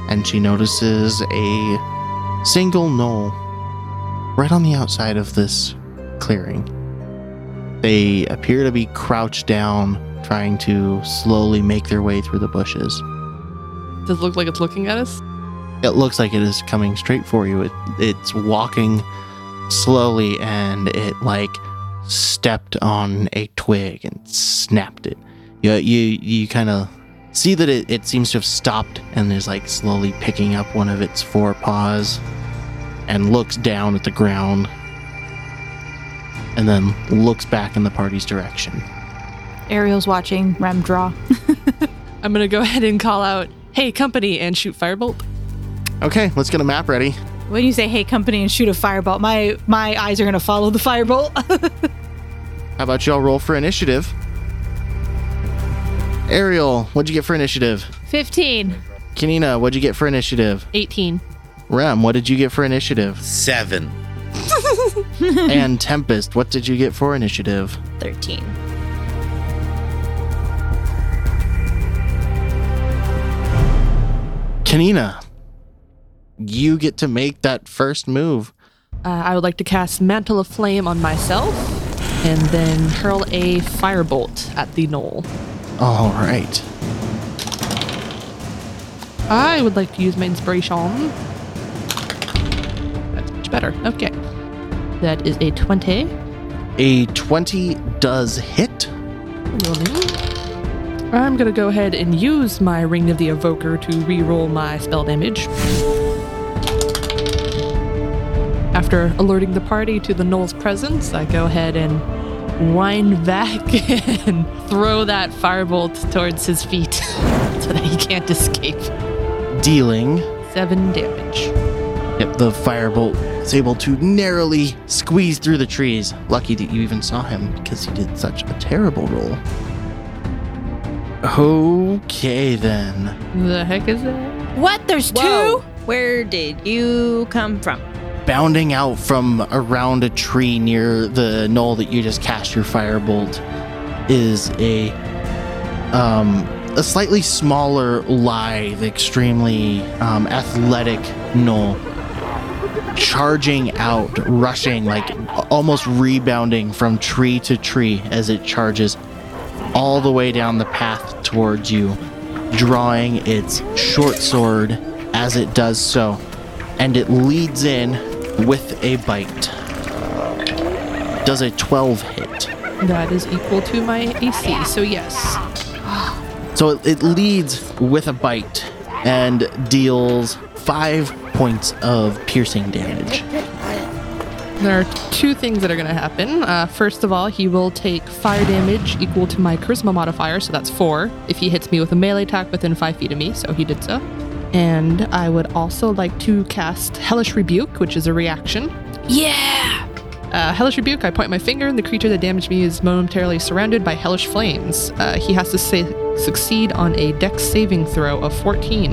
and 0.08 0.26
she 0.26 0.40
notices 0.40 1.20
a 1.20 2.44
single 2.44 2.88
gnoll 2.88 3.30
right 4.36 4.52
on 4.52 4.62
the 4.62 4.74
outside 4.74 5.16
of 5.16 5.34
this 5.34 5.74
clearing. 6.20 6.64
They 7.82 8.26
appear 8.26 8.64
to 8.64 8.72
be 8.72 8.86
crouched 8.86 9.46
down, 9.46 9.94
trying 10.24 10.58
to 10.58 11.02
slowly 11.04 11.62
make 11.62 11.88
their 11.88 12.02
way 12.02 12.20
through 12.20 12.40
the 12.40 12.48
bushes. 12.48 13.02
Does 14.06 14.18
it 14.18 14.22
look 14.22 14.36
like 14.36 14.48
it's 14.48 14.60
looking 14.60 14.86
at 14.88 14.98
us? 14.98 15.20
It 15.82 15.90
looks 15.90 16.18
like 16.18 16.34
it 16.34 16.42
is 16.42 16.62
coming 16.62 16.96
straight 16.96 17.26
for 17.26 17.46
you. 17.46 17.62
It, 17.62 17.72
it's 17.98 18.34
walking 18.34 19.02
slowly 19.70 20.38
and 20.40 20.88
it 20.88 21.14
like 21.22 21.50
stepped 22.08 22.76
on 22.80 23.28
a 23.34 23.48
twig 23.56 24.04
and 24.04 24.20
snapped 24.26 25.06
it. 25.06 25.18
You 25.62 25.72
you 25.74 26.18
you 26.20 26.48
kind 26.48 26.70
of 26.70 26.88
see 27.38 27.54
that 27.54 27.68
it, 27.68 27.90
it 27.90 28.04
seems 28.04 28.32
to 28.32 28.38
have 28.38 28.44
stopped 28.44 29.00
and 29.12 29.32
is 29.32 29.46
like 29.46 29.68
slowly 29.68 30.12
picking 30.20 30.54
up 30.54 30.74
one 30.74 30.88
of 30.88 31.00
its 31.00 31.22
forepaws 31.22 32.18
and 33.06 33.32
looks 33.32 33.56
down 33.56 33.94
at 33.94 34.04
the 34.04 34.10
ground 34.10 34.68
and 36.56 36.68
then 36.68 36.92
looks 37.10 37.44
back 37.44 37.76
in 37.76 37.84
the 37.84 37.90
party's 37.90 38.26
direction. 38.26 38.82
Ariel's 39.70 40.06
watching 40.06 40.54
Rem 40.54 40.80
draw. 40.80 41.12
I'm 42.22 42.32
gonna 42.32 42.48
go 42.48 42.60
ahead 42.60 42.82
and 42.82 42.98
call 42.98 43.22
out, 43.22 43.48
"Hey, 43.72 43.92
company!" 43.92 44.40
and 44.40 44.56
shoot 44.58 44.76
firebolt. 44.76 45.14
Okay, 46.02 46.32
let's 46.34 46.50
get 46.50 46.60
a 46.60 46.64
map 46.64 46.88
ready. 46.88 47.12
When 47.48 47.64
you 47.64 47.72
say 47.72 47.86
"Hey, 47.86 48.02
company" 48.02 48.42
and 48.42 48.50
shoot 48.50 48.68
a 48.68 48.72
firebolt, 48.72 49.20
my 49.20 49.56
my 49.66 49.94
eyes 49.96 50.20
are 50.20 50.24
gonna 50.24 50.40
follow 50.40 50.70
the 50.70 50.78
firebolt. 50.80 51.30
How 52.78 52.84
about 52.84 53.06
y'all 53.06 53.20
roll 53.20 53.38
for 53.38 53.54
initiative? 53.54 54.12
Ariel, 56.30 56.84
what'd 56.92 57.08
you 57.08 57.14
get 57.14 57.24
for 57.24 57.34
initiative? 57.34 57.82
15. 58.08 58.74
Kanina, 59.14 59.58
what'd 59.58 59.74
you 59.74 59.80
get 59.80 59.96
for 59.96 60.06
initiative? 60.06 60.66
18. 60.74 61.20
Rem, 61.70 62.02
what 62.02 62.12
did 62.12 62.28
you 62.28 62.36
get 62.36 62.52
for 62.52 62.64
initiative? 62.64 63.18
Seven. 63.22 63.90
and 65.20 65.80
Tempest, 65.80 66.34
what 66.34 66.50
did 66.50 66.68
you 66.68 66.76
get 66.76 66.94
for 66.94 67.16
initiative? 67.16 67.78
13. 68.00 68.40
Kanina, 74.64 75.24
you 76.36 76.76
get 76.76 76.98
to 76.98 77.08
make 77.08 77.40
that 77.40 77.66
first 77.66 78.06
move. 78.06 78.52
Uh, 79.02 79.08
I 79.08 79.34
would 79.34 79.42
like 79.42 79.56
to 79.56 79.64
cast 79.64 80.02
Mantle 80.02 80.38
of 80.38 80.46
Flame 80.46 80.86
on 80.86 81.00
myself 81.00 81.54
and 82.26 82.38
then 82.48 82.78
hurl 82.90 83.24
a 83.30 83.60
firebolt 83.60 84.54
at 84.56 84.74
the 84.74 84.86
gnoll. 84.86 85.24
All 85.80 86.10
right. 86.10 86.62
I 89.30 89.60
would 89.62 89.76
like 89.76 89.94
to 89.94 90.02
use 90.02 90.16
my 90.16 90.26
inspiration. 90.26 91.12
That's 93.14 93.30
much 93.30 93.50
better. 93.50 93.74
Okay. 93.84 94.10
That 95.00 95.26
is 95.26 95.36
a 95.40 95.50
20. 95.52 96.08
A 96.78 97.06
20 97.06 97.74
does 98.00 98.38
hit. 98.38 98.88
I'm 101.12 101.36
gonna 101.36 101.52
go 101.52 101.68
ahead 101.68 101.94
and 101.94 102.20
use 102.20 102.60
my 102.60 102.80
Ring 102.80 103.10
of 103.10 103.18
the 103.18 103.28
Evoker 103.28 103.76
to 103.78 103.98
re-roll 104.00 104.48
my 104.48 104.78
spell 104.78 105.04
damage. 105.04 105.46
After 108.74 109.12
alerting 109.18 109.52
the 109.52 109.60
party 109.60 110.00
to 110.00 110.12
the 110.14 110.24
Gnoll's 110.24 110.52
presence, 110.52 111.14
I 111.14 111.24
go 111.24 111.46
ahead 111.46 111.76
and 111.76 112.00
wind 112.60 113.24
back 113.24 113.62
and 114.26 114.44
throw 114.68 115.04
that 115.04 115.30
firebolt 115.30 116.10
towards 116.12 116.44
his 116.46 116.64
feet 116.64 116.94
so 116.94 117.72
that 117.72 117.82
he 117.84 117.96
can't 117.96 118.28
escape. 118.30 118.78
Dealing. 119.62 120.18
Seven 120.52 120.92
damage. 120.92 121.40
Yep, 122.20 122.36
the 122.36 122.50
firebolt 122.50 123.14
is 123.42 123.54
able 123.54 123.74
to 123.76 123.90
narrowly 124.04 124.74
squeeze 124.86 125.38
through 125.38 125.58
the 125.58 125.66
trees. 125.66 126.14
Lucky 126.28 126.54
that 126.56 126.70
you 126.70 126.82
even 126.82 127.00
saw 127.00 127.22
him 127.22 127.52
because 127.54 127.84
he 127.84 127.94
did 127.94 128.18
such 128.18 128.42
a 128.42 128.54
terrible 128.54 129.06
roll. 129.08 129.36
Okay, 131.24 132.56
then. 132.56 133.16
The 133.48 133.64
heck 133.64 133.88
is 133.88 134.02
that? 134.02 134.38
what? 134.58 134.86
There's 134.88 135.10
Whoa. 135.12 135.60
two? 135.60 135.64
Where 135.86 136.24
did 136.24 136.66
you 136.66 137.26
come 137.30 137.60
from? 137.60 137.80
Bounding 138.28 138.74
out 138.74 138.98
from 138.98 139.40
around 139.50 140.04
a 140.04 140.10
tree 140.10 140.58
near 140.58 141.08
the 141.08 141.46
gnoll 141.48 141.78
that 141.78 141.90
you 141.90 142.02
just 142.02 142.20
cast 142.20 142.54
your 142.54 142.62
firebolt 142.62 143.40
is 144.10 144.50
a 144.58 144.90
um, 145.96 146.46
a 146.76 146.82
slightly 146.82 147.22
smaller, 147.22 148.02
lithe, 148.02 148.82
extremely 148.82 149.80
um, 150.00 150.26
athletic 150.26 151.00
gnoll, 151.32 151.74
charging 152.98 153.74
out, 153.78 154.10
rushing, 154.28 154.84
like 154.84 155.10
almost 155.50 155.86
rebounding 155.86 156.70
from 156.70 156.98
tree 156.98 157.40
to 157.40 157.56
tree 157.56 158.02
as 158.10 158.28
it 158.28 158.44
charges 158.44 158.98
all 159.74 160.02
the 160.02 160.12
way 160.12 160.32
down 160.32 160.58
the 160.58 160.66
path 160.66 161.22
towards 161.22 161.72
you, 161.72 161.96
drawing 162.52 163.26
its 163.26 163.62
short 163.74 164.16
sword 164.16 164.72
as 165.14 165.34
it 165.34 165.54
does 165.54 165.80
so, 165.80 166.20
and 166.78 166.94
it 166.94 167.08
leads 167.08 167.64
in 167.64 168.17
with 168.46 168.82
a 168.82 168.96
bite. 168.96 169.50
Does 171.24 171.42
a 171.42 171.50
12 171.50 172.02
hit? 172.02 172.48
That 172.86 173.10
is 173.10 173.26
equal 173.26 173.60
to 173.62 173.82
my 173.82 174.14
AC, 174.20 174.64
so 174.64 174.80
yes. 174.82 175.36
So 176.54 176.70
it, 176.70 176.86
it 176.86 177.02
leads 177.02 177.72
with 177.80 178.08
a 178.08 178.12
bite 178.12 178.64
and 179.04 179.48
deals 179.68 180.36
five 180.54 181.10
points 181.34 181.74
of 181.82 182.24
piercing 182.26 182.70
damage. 182.70 183.22
There 184.62 184.80
are 184.80 184.84
two 185.12 185.34
things 185.34 185.60
that 185.60 185.70
are 185.70 185.76
going 185.76 185.86
to 185.86 185.94
happen. 185.94 186.42
Uh, 186.42 186.66
first 186.66 187.04
of 187.04 187.12
all, 187.12 187.28
he 187.28 187.46
will 187.46 187.70
take 187.70 188.02
fire 188.02 188.44
damage 188.44 189.00
equal 189.00 189.26
to 189.28 189.40
my 189.40 189.56
charisma 189.56 189.94
modifier, 189.94 190.40
so 190.40 190.50
that's 190.50 190.68
four, 190.68 191.10
if 191.28 191.38
he 191.38 191.48
hits 191.48 191.70
me 191.70 191.78
with 191.78 191.92
a 191.92 191.96
melee 191.96 192.24
attack 192.24 192.50
within 192.50 192.74
five 192.74 192.96
feet 192.96 193.12
of 193.12 193.18
me, 193.18 193.32
so 193.32 193.52
he 193.52 193.64
did 193.64 193.82
so. 193.84 194.00
And 194.52 195.02
I 195.14 195.28
would 195.28 195.52
also 195.52 195.92
like 195.92 196.18
to 196.20 196.44
cast 196.44 196.96
Hellish 196.96 197.34
Rebuke, 197.34 197.80
which 197.80 197.96
is 197.96 198.06
a 198.06 198.12
reaction. 198.12 198.72
Yeah. 199.08 199.86
Uh, 200.32 200.52
Hellish 200.52 200.76
Rebuke, 200.76 201.04
I 201.04 201.10
point 201.10 201.30
my 201.30 201.38
finger, 201.38 201.66
and 201.66 201.78
the 201.78 201.82
creature 201.82 202.08
that 202.10 202.20
damaged 202.20 202.50
me 202.50 202.62
is 202.62 202.82
momentarily 202.82 203.38
surrounded 203.38 203.82
by 203.82 203.94
hellish 203.94 204.26
flames. 204.26 204.90
Uh, 204.96 205.18
he 205.18 205.32
has 205.32 205.50
to 205.52 205.58
sa- 205.58 206.16
succeed 206.16 206.72
on 206.72 206.94
a 206.98 207.12
dex 207.18 207.42
saving 207.42 207.86
throw 207.86 208.20
of 208.22 208.36
14. 208.42 208.92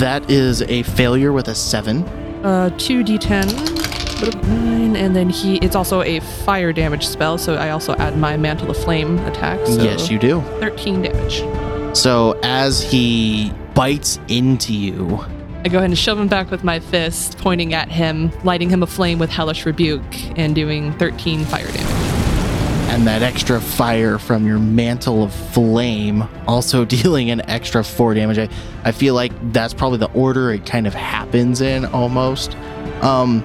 That 0.00 0.30
is 0.30 0.62
a 0.62 0.82
failure 0.84 1.32
with 1.32 1.48
a 1.48 1.54
seven. 1.54 2.02
Uh, 2.44 2.70
2d10, 2.76 4.42
nine, 4.42 4.96
and 4.96 5.14
then 5.14 5.28
he. 5.28 5.56
It's 5.58 5.76
also 5.76 6.02
a 6.02 6.20
fire 6.20 6.72
damage 6.72 7.06
spell, 7.06 7.36
so 7.38 7.54
I 7.54 7.70
also 7.70 7.94
add 7.96 8.16
my 8.16 8.36
Mantle 8.36 8.70
of 8.70 8.76
Flame 8.76 9.18
attack. 9.20 9.66
So 9.66 9.82
Yes, 9.82 10.10
you 10.10 10.18
do. 10.18 10.40
13 10.60 11.02
damage. 11.02 11.40
So 11.98 12.38
as 12.44 12.80
he 12.80 13.52
bites 13.74 14.20
into 14.28 14.72
you, 14.72 15.18
I 15.64 15.68
go 15.68 15.78
ahead 15.78 15.90
and 15.90 15.98
shove 15.98 16.16
him 16.16 16.28
back 16.28 16.48
with 16.48 16.62
my 16.62 16.78
fist, 16.78 17.38
pointing 17.38 17.74
at 17.74 17.88
him, 17.90 18.30
lighting 18.44 18.70
him 18.70 18.84
aflame 18.84 19.18
with 19.18 19.30
Hellish 19.30 19.66
Rebuke, 19.66 20.38
and 20.38 20.54
doing 20.54 20.92
13 20.92 21.44
fire 21.44 21.66
damage. 21.66 21.80
and 22.92 23.04
that 23.08 23.22
extra 23.22 23.60
fire 23.60 24.16
from 24.16 24.46
your 24.46 24.60
mantle 24.60 25.24
of 25.24 25.34
flame 25.34 26.22
also 26.46 26.84
dealing 26.96 27.30
an 27.30 27.40
extra 27.50 27.82
four 27.82 28.14
damage. 28.14 28.38
I, 28.38 28.48
I 28.84 28.92
feel 28.92 29.14
like 29.14 29.32
that's 29.52 29.74
probably 29.74 29.98
the 29.98 30.12
order 30.12 30.52
it 30.52 30.64
kind 30.64 30.86
of 30.86 30.94
happens 30.94 31.60
in 31.60 31.84
almost. 31.86 32.54
Um, 33.02 33.42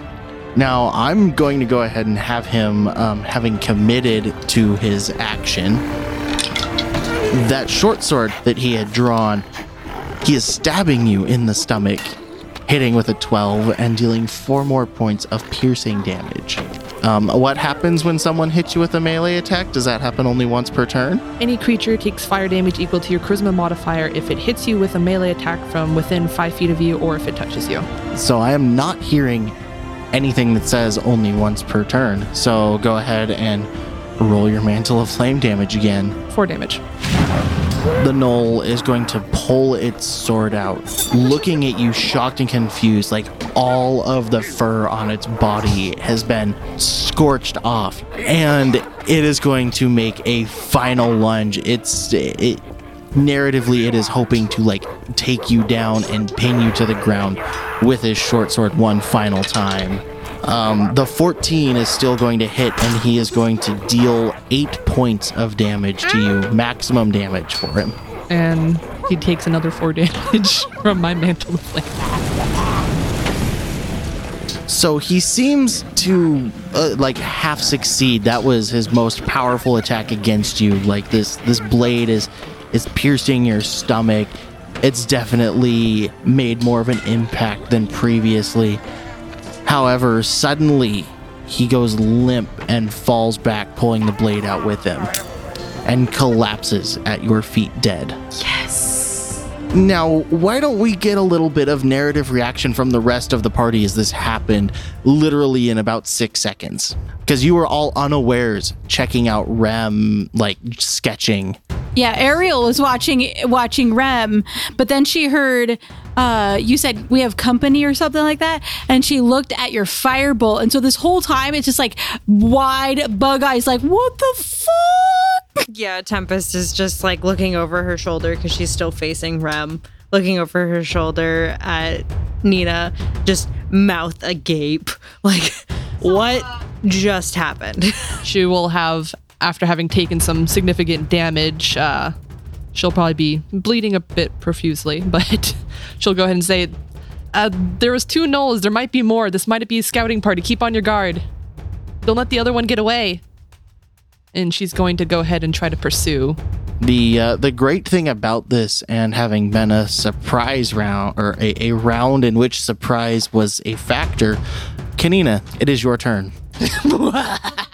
now 0.56 0.92
I'm 0.94 1.32
going 1.32 1.60
to 1.60 1.66
go 1.66 1.82
ahead 1.82 2.06
and 2.06 2.20
have 2.20 2.46
him, 2.46 2.88
um, 2.90 3.24
having 3.24 3.58
committed 3.58 4.32
to 4.50 4.76
his 4.76 5.10
action, 5.10 5.74
that 7.50 7.70
short 7.70 8.04
sword 8.04 8.32
that 8.44 8.58
he 8.58 8.74
had 8.74 8.92
drawn, 8.92 9.44
he 10.24 10.36
is 10.36 10.44
stabbing 10.44 11.08
you 11.08 11.26
in 11.26 11.48
the 11.48 11.54
stomach, 11.54 12.00
hitting 12.68 12.96
with 12.96 13.10
a 13.10 13.14
12 13.16 13.80
and 13.80 13.98
dealing 13.98 14.28
four 14.28 14.64
more 14.64 14.86
points 14.86 15.26
of 15.26 15.44
piercing 15.52 16.02
damage. 16.04 16.60
Um, 17.04 17.28
what 17.28 17.58
happens 17.58 18.06
when 18.06 18.18
someone 18.18 18.50
hits 18.50 18.76
you 18.76 18.82
with 18.82 18.94
a 18.94 19.00
melee 19.00 19.38
attack? 19.38 19.72
Does 19.74 19.84
that 19.86 20.00
happen 20.00 20.26
only 20.26 20.46
once 20.46 20.70
per 20.70 20.86
turn? 20.86 21.20
Any 21.42 21.58
creature 21.58 21.98
takes 21.98 22.24
fire 22.24 22.48
damage 22.48 22.80
equal 22.80 23.02
to 23.02 23.12
your 23.12 23.20
Charisma 23.20 23.54
modifier 23.54 24.08
if 24.10 24.32
it 24.32 24.38
hits 24.38 24.68
you 24.68 24.80
with 24.80 24.96
a 24.96 25.00
melee 25.00 25.32
attack 25.32 25.60
from 25.70 25.96
within 25.96 26.28
5 26.28 26.54
feet 26.54 26.70
of 26.70 26.80
you 26.80 26.98
or 27.00 27.16
if 27.18 27.28
it 27.28 27.36
touches 27.36 27.68
you. 27.68 27.84
So 28.16 28.40
I 28.40 28.52
am 28.52 28.76
not 28.76 29.02
hearing 29.02 29.50
anything 30.14 30.54
that 30.54 30.66
says 30.66 30.98
only 31.00 31.34
once 31.34 31.62
per 31.64 31.84
turn. 31.84 32.34
So 32.34 32.78
go 32.78 32.98
ahead 32.98 33.32
and 33.32 33.68
roll 34.22 34.50
your 34.50 34.62
mantle 34.62 35.02
of 35.02 35.10
flame 35.10 35.40
damage 35.40 35.76
again. 35.76 36.14
4 36.32 36.46
damage. 36.46 36.80
The 37.84 38.14
gnoll 38.14 38.66
is 38.66 38.82
going 38.82 39.06
to 39.08 39.20
pull 39.34 39.76
its 39.76 40.06
sword 40.06 40.54
out, 40.54 40.82
looking 41.14 41.66
at 41.66 41.78
you 41.78 41.92
shocked 41.92 42.40
and 42.40 42.48
confused, 42.48 43.12
like 43.12 43.26
all 43.58 44.02
of 44.04 44.32
the 44.32 44.42
fur 44.42 44.88
on 44.88 45.12
its 45.12 45.28
body 45.28 45.94
has 46.00 46.24
been 46.24 46.56
scorched 46.80 47.58
off. 47.66 48.02
And 48.14 48.76
it 48.76 49.26
is 49.26 49.42
going 49.42 49.72
to 49.72 49.90
make 49.90 50.22
a 50.26 50.46
final 50.46 51.14
lunge. 51.14 51.58
It's 51.58 52.14
it 52.14 52.62
narratively 53.16 53.86
it 53.86 53.96
is 53.96 54.08
hoping 54.08 54.48
to 54.48 54.62
like 54.62 54.86
take 55.18 55.52
you 55.52 55.62
down 55.66 56.06
and 56.06 56.34
pin 56.38 56.62
you 56.62 56.72
to 56.72 56.86
the 56.86 56.96
ground 56.96 57.38
with 57.82 58.02
his 58.02 58.18
short 58.18 58.50
sword 58.50 58.78
one 58.78 59.02
final 59.02 59.44
time. 59.44 60.00
Um, 60.44 60.94
the 60.94 61.06
14 61.06 61.78
is 61.78 61.88
still 61.88 62.18
going 62.18 62.40
to 62.40 62.48
hit, 62.48 62.74
and 62.84 63.02
he 63.02 63.18
is 63.18 63.32
going 63.32 63.58
to 63.60 63.76
deal 63.88 64.36
eight 64.52 64.72
points 64.86 65.32
of 65.34 65.56
damage 65.58 66.02
to 66.12 66.20
you, 66.20 66.52
maximum 66.52 67.12
damage 67.12 67.56
for 67.56 67.68
him. 67.68 67.94
And 68.30 68.78
he 69.10 69.16
takes 69.16 69.48
another 69.48 69.72
4 69.72 69.94
damage 69.94 70.66
from 70.82 71.00
my 71.00 71.14
Mantle 71.14 71.56
of 71.56 71.62
Flame. 71.62 72.84
So 74.68 74.98
he 74.98 75.20
seems 75.20 75.86
to 76.04 76.52
uh, 76.74 76.96
like 76.98 77.18
half 77.18 77.60
succeed. 77.60 78.24
That 78.24 78.44
was 78.44 78.70
his 78.70 78.92
most 78.92 79.24
powerful 79.24 79.78
attack 79.78 80.12
against 80.12 80.60
you. 80.60 80.76
Like 80.80 81.10
this 81.10 81.36
this 81.38 81.60
blade 81.60 82.10
is 82.10 82.28
is 82.74 82.88
piercing 82.90 83.46
your 83.46 83.62
stomach. 83.62 84.28
It's 84.82 85.06
definitely 85.06 86.12
made 86.26 86.64
more 86.64 86.82
of 86.82 86.90
an 86.90 87.00
impact 87.08 87.70
than 87.70 87.88
previously. 87.88 88.80
However, 89.74 90.22
suddenly 90.22 91.04
he 91.48 91.66
goes 91.66 92.00
limp 92.00 92.48
and 92.70 92.94
falls 92.94 93.40
back, 93.40 93.76
pulling 93.76 94.06
the 94.06 94.12
blade 94.12 94.46
out 94.46 94.64
with 94.64 94.84
him, 94.84 95.02
and 95.88 96.14
collapses 96.14 96.98
at 97.08 97.24
your 97.24 97.42
feet 97.42 97.72
dead. 97.82 98.12
Yes. 98.40 99.50
Now, 99.74 100.20
why 100.30 100.60
don't 100.60 100.78
we 100.78 100.96
get 100.96 101.18
a 101.18 101.24
little 101.24 101.50
bit 101.50 101.70
of 101.70 101.84
narrative 101.84 102.30
reaction 102.30 102.76
from 102.76 102.92
the 102.92 103.00
rest 103.00 103.34
of 103.34 103.42
the 103.42 103.50
party 103.50 103.84
as 103.84 103.96
this 103.96 104.12
happened 104.12 104.74
literally 105.06 105.72
in 105.72 105.80
about 105.80 106.06
six 106.06 106.40
seconds? 106.40 106.96
Because 107.22 107.44
you 107.44 107.56
were 107.56 107.66
all 107.66 107.94
unawares 107.96 108.76
checking 108.88 109.28
out 109.28 109.46
Rem, 109.48 110.30
like 110.36 110.60
sketching. 110.78 111.58
Yeah, 111.96 112.14
Ariel 112.16 112.62
was 112.62 112.80
watching 112.80 113.34
watching 113.46 113.96
Rem, 113.96 114.44
but 114.78 114.88
then 114.88 115.04
she 115.04 115.30
heard 115.30 115.80
uh 116.18 116.58
you 116.62 116.78
said 116.78 117.10
we 117.10 117.22
have 117.22 117.38
company 117.38 117.84
or 117.84 117.94
something 117.94 118.22
like 118.22 118.40
that, 118.40 118.62
and 118.90 119.04
she 119.04 119.22
looked 119.22 119.52
at 119.58 119.72
your 119.72 119.86
firebolt, 119.86 120.62
and 120.62 120.72
so 120.72 120.80
this 120.80 120.96
whole 120.96 121.22
time 121.22 121.54
it's 121.54 121.66
just 121.66 121.80
like 121.80 121.98
wide 122.28 123.20
bug 123.20 123.44
eyes, 123.44 123.68
like 123.68 123.82
what 123.82 124.18
the 124.18 124.34
fuck? 124.38 125.66
Yeah, 125.70 126.02
Tempest 126.02 126.56
is 126.56 126.74
just 126.74 127.04
like 127.04 127.24
looking 127.24 127.56
over 127.56 127.84
her 127.84 127.98
shoulder 127.98 128.36
because 128.36 128.52
she's 128.52 128.70
still 128.70 128.92
facing 128.92 129.40
Rem, 129.40 129.82
looking 130.12 130.40
over 130.40 130.68
her 130.68 130.84
shoulder 130.84 131.58
at 131.60 132.04
Nina, 132.44 132.94
just 133.26 133.50
mouth 133.72 134.22
agape. 134.24 134.90
Like, 135.24 135.54
what 136.02 136.44
just 136.86 137.36
happened? 137.36 137.86
She 138.24 138.46
will 138.46 138.68
have, 138.70 139.16
after 139.40 139.66
having 139.66 139.88
taken 139.88 140.20
some 140.20 140.48
significant 140.48 141.08
damage, 141.10 141.78
uh, 141.78 142.12
she'll 142.74 142.92
probably 142.92 143.14
be 143.14 143.42
bleeding 143.52 143.96
a 143.96 144.00
bit 144.00 144.38
profusely, 144.40 145.02
but 145.06 145.56
she'll 146.00 146.14
go 146.14 146.24
ahead 146.24 146.36
and 146.36 146.44
say, 146.44 146.70
uh, 147.34 147.50
There 147.80 147.92
was 147.92 148.06
two 148.06 148.26
gnolls. 148.26 148.62
There 148.62 148.72
might 148.72 148.92
be 148.92 149.02
more. 149.02 149.32
This 149.32 149.48
might 149.48 149.68
be 149.68 149.80
a 149.80 149.84
scouting 149.84 150.22
party. 150.22 150.42
Keep 150.42 150.62
on 150.62 150.74
your 150.74 150.82
guard. 150.82 151.22
Don't 152.02 152.18
let 152.18 152.30
the 152.30 152.40
other 152.40 152.52
one 152.52 152.66
get 152.66 152.80
away. 152.80 153.22
And 154.34 154.54
she's 154.54 154.74
going 154.74 154.98
to 154.98 155.06
go 155.06 155.22
ahead 155.22 155.44
and 155.44 155.54
try 155.54 155.70
to 155.70 155.78
pursue. 155.78 156.36
The 156.82 157.20
uh, 157.20 157.36
the 157.38 157.52
great 157.52 157.88
thing 157.88 158.10
about 158.10 158.50
this 158.50 158.82
and 158.84 159.16
having 159.16 159.52
been 159.52 159.72
a 159.72 159.88
surprise 159.88 160.74
round 160.74 161.18
or 161.18 161.36
a, 161.40 161.70
a 161.70 161.72
round 161.72 162.26
in 162.26 162.38
which 162.38 162.60
surprise 162.62 163.32
was 163.32 163.62
a 163.64 163.76
factor, 163.76 164.38
Kanina, 164.98 165.42
it 165.62 165.70
is 165.70 165.82
your 165.82 165.98
turn. 165.98 166.34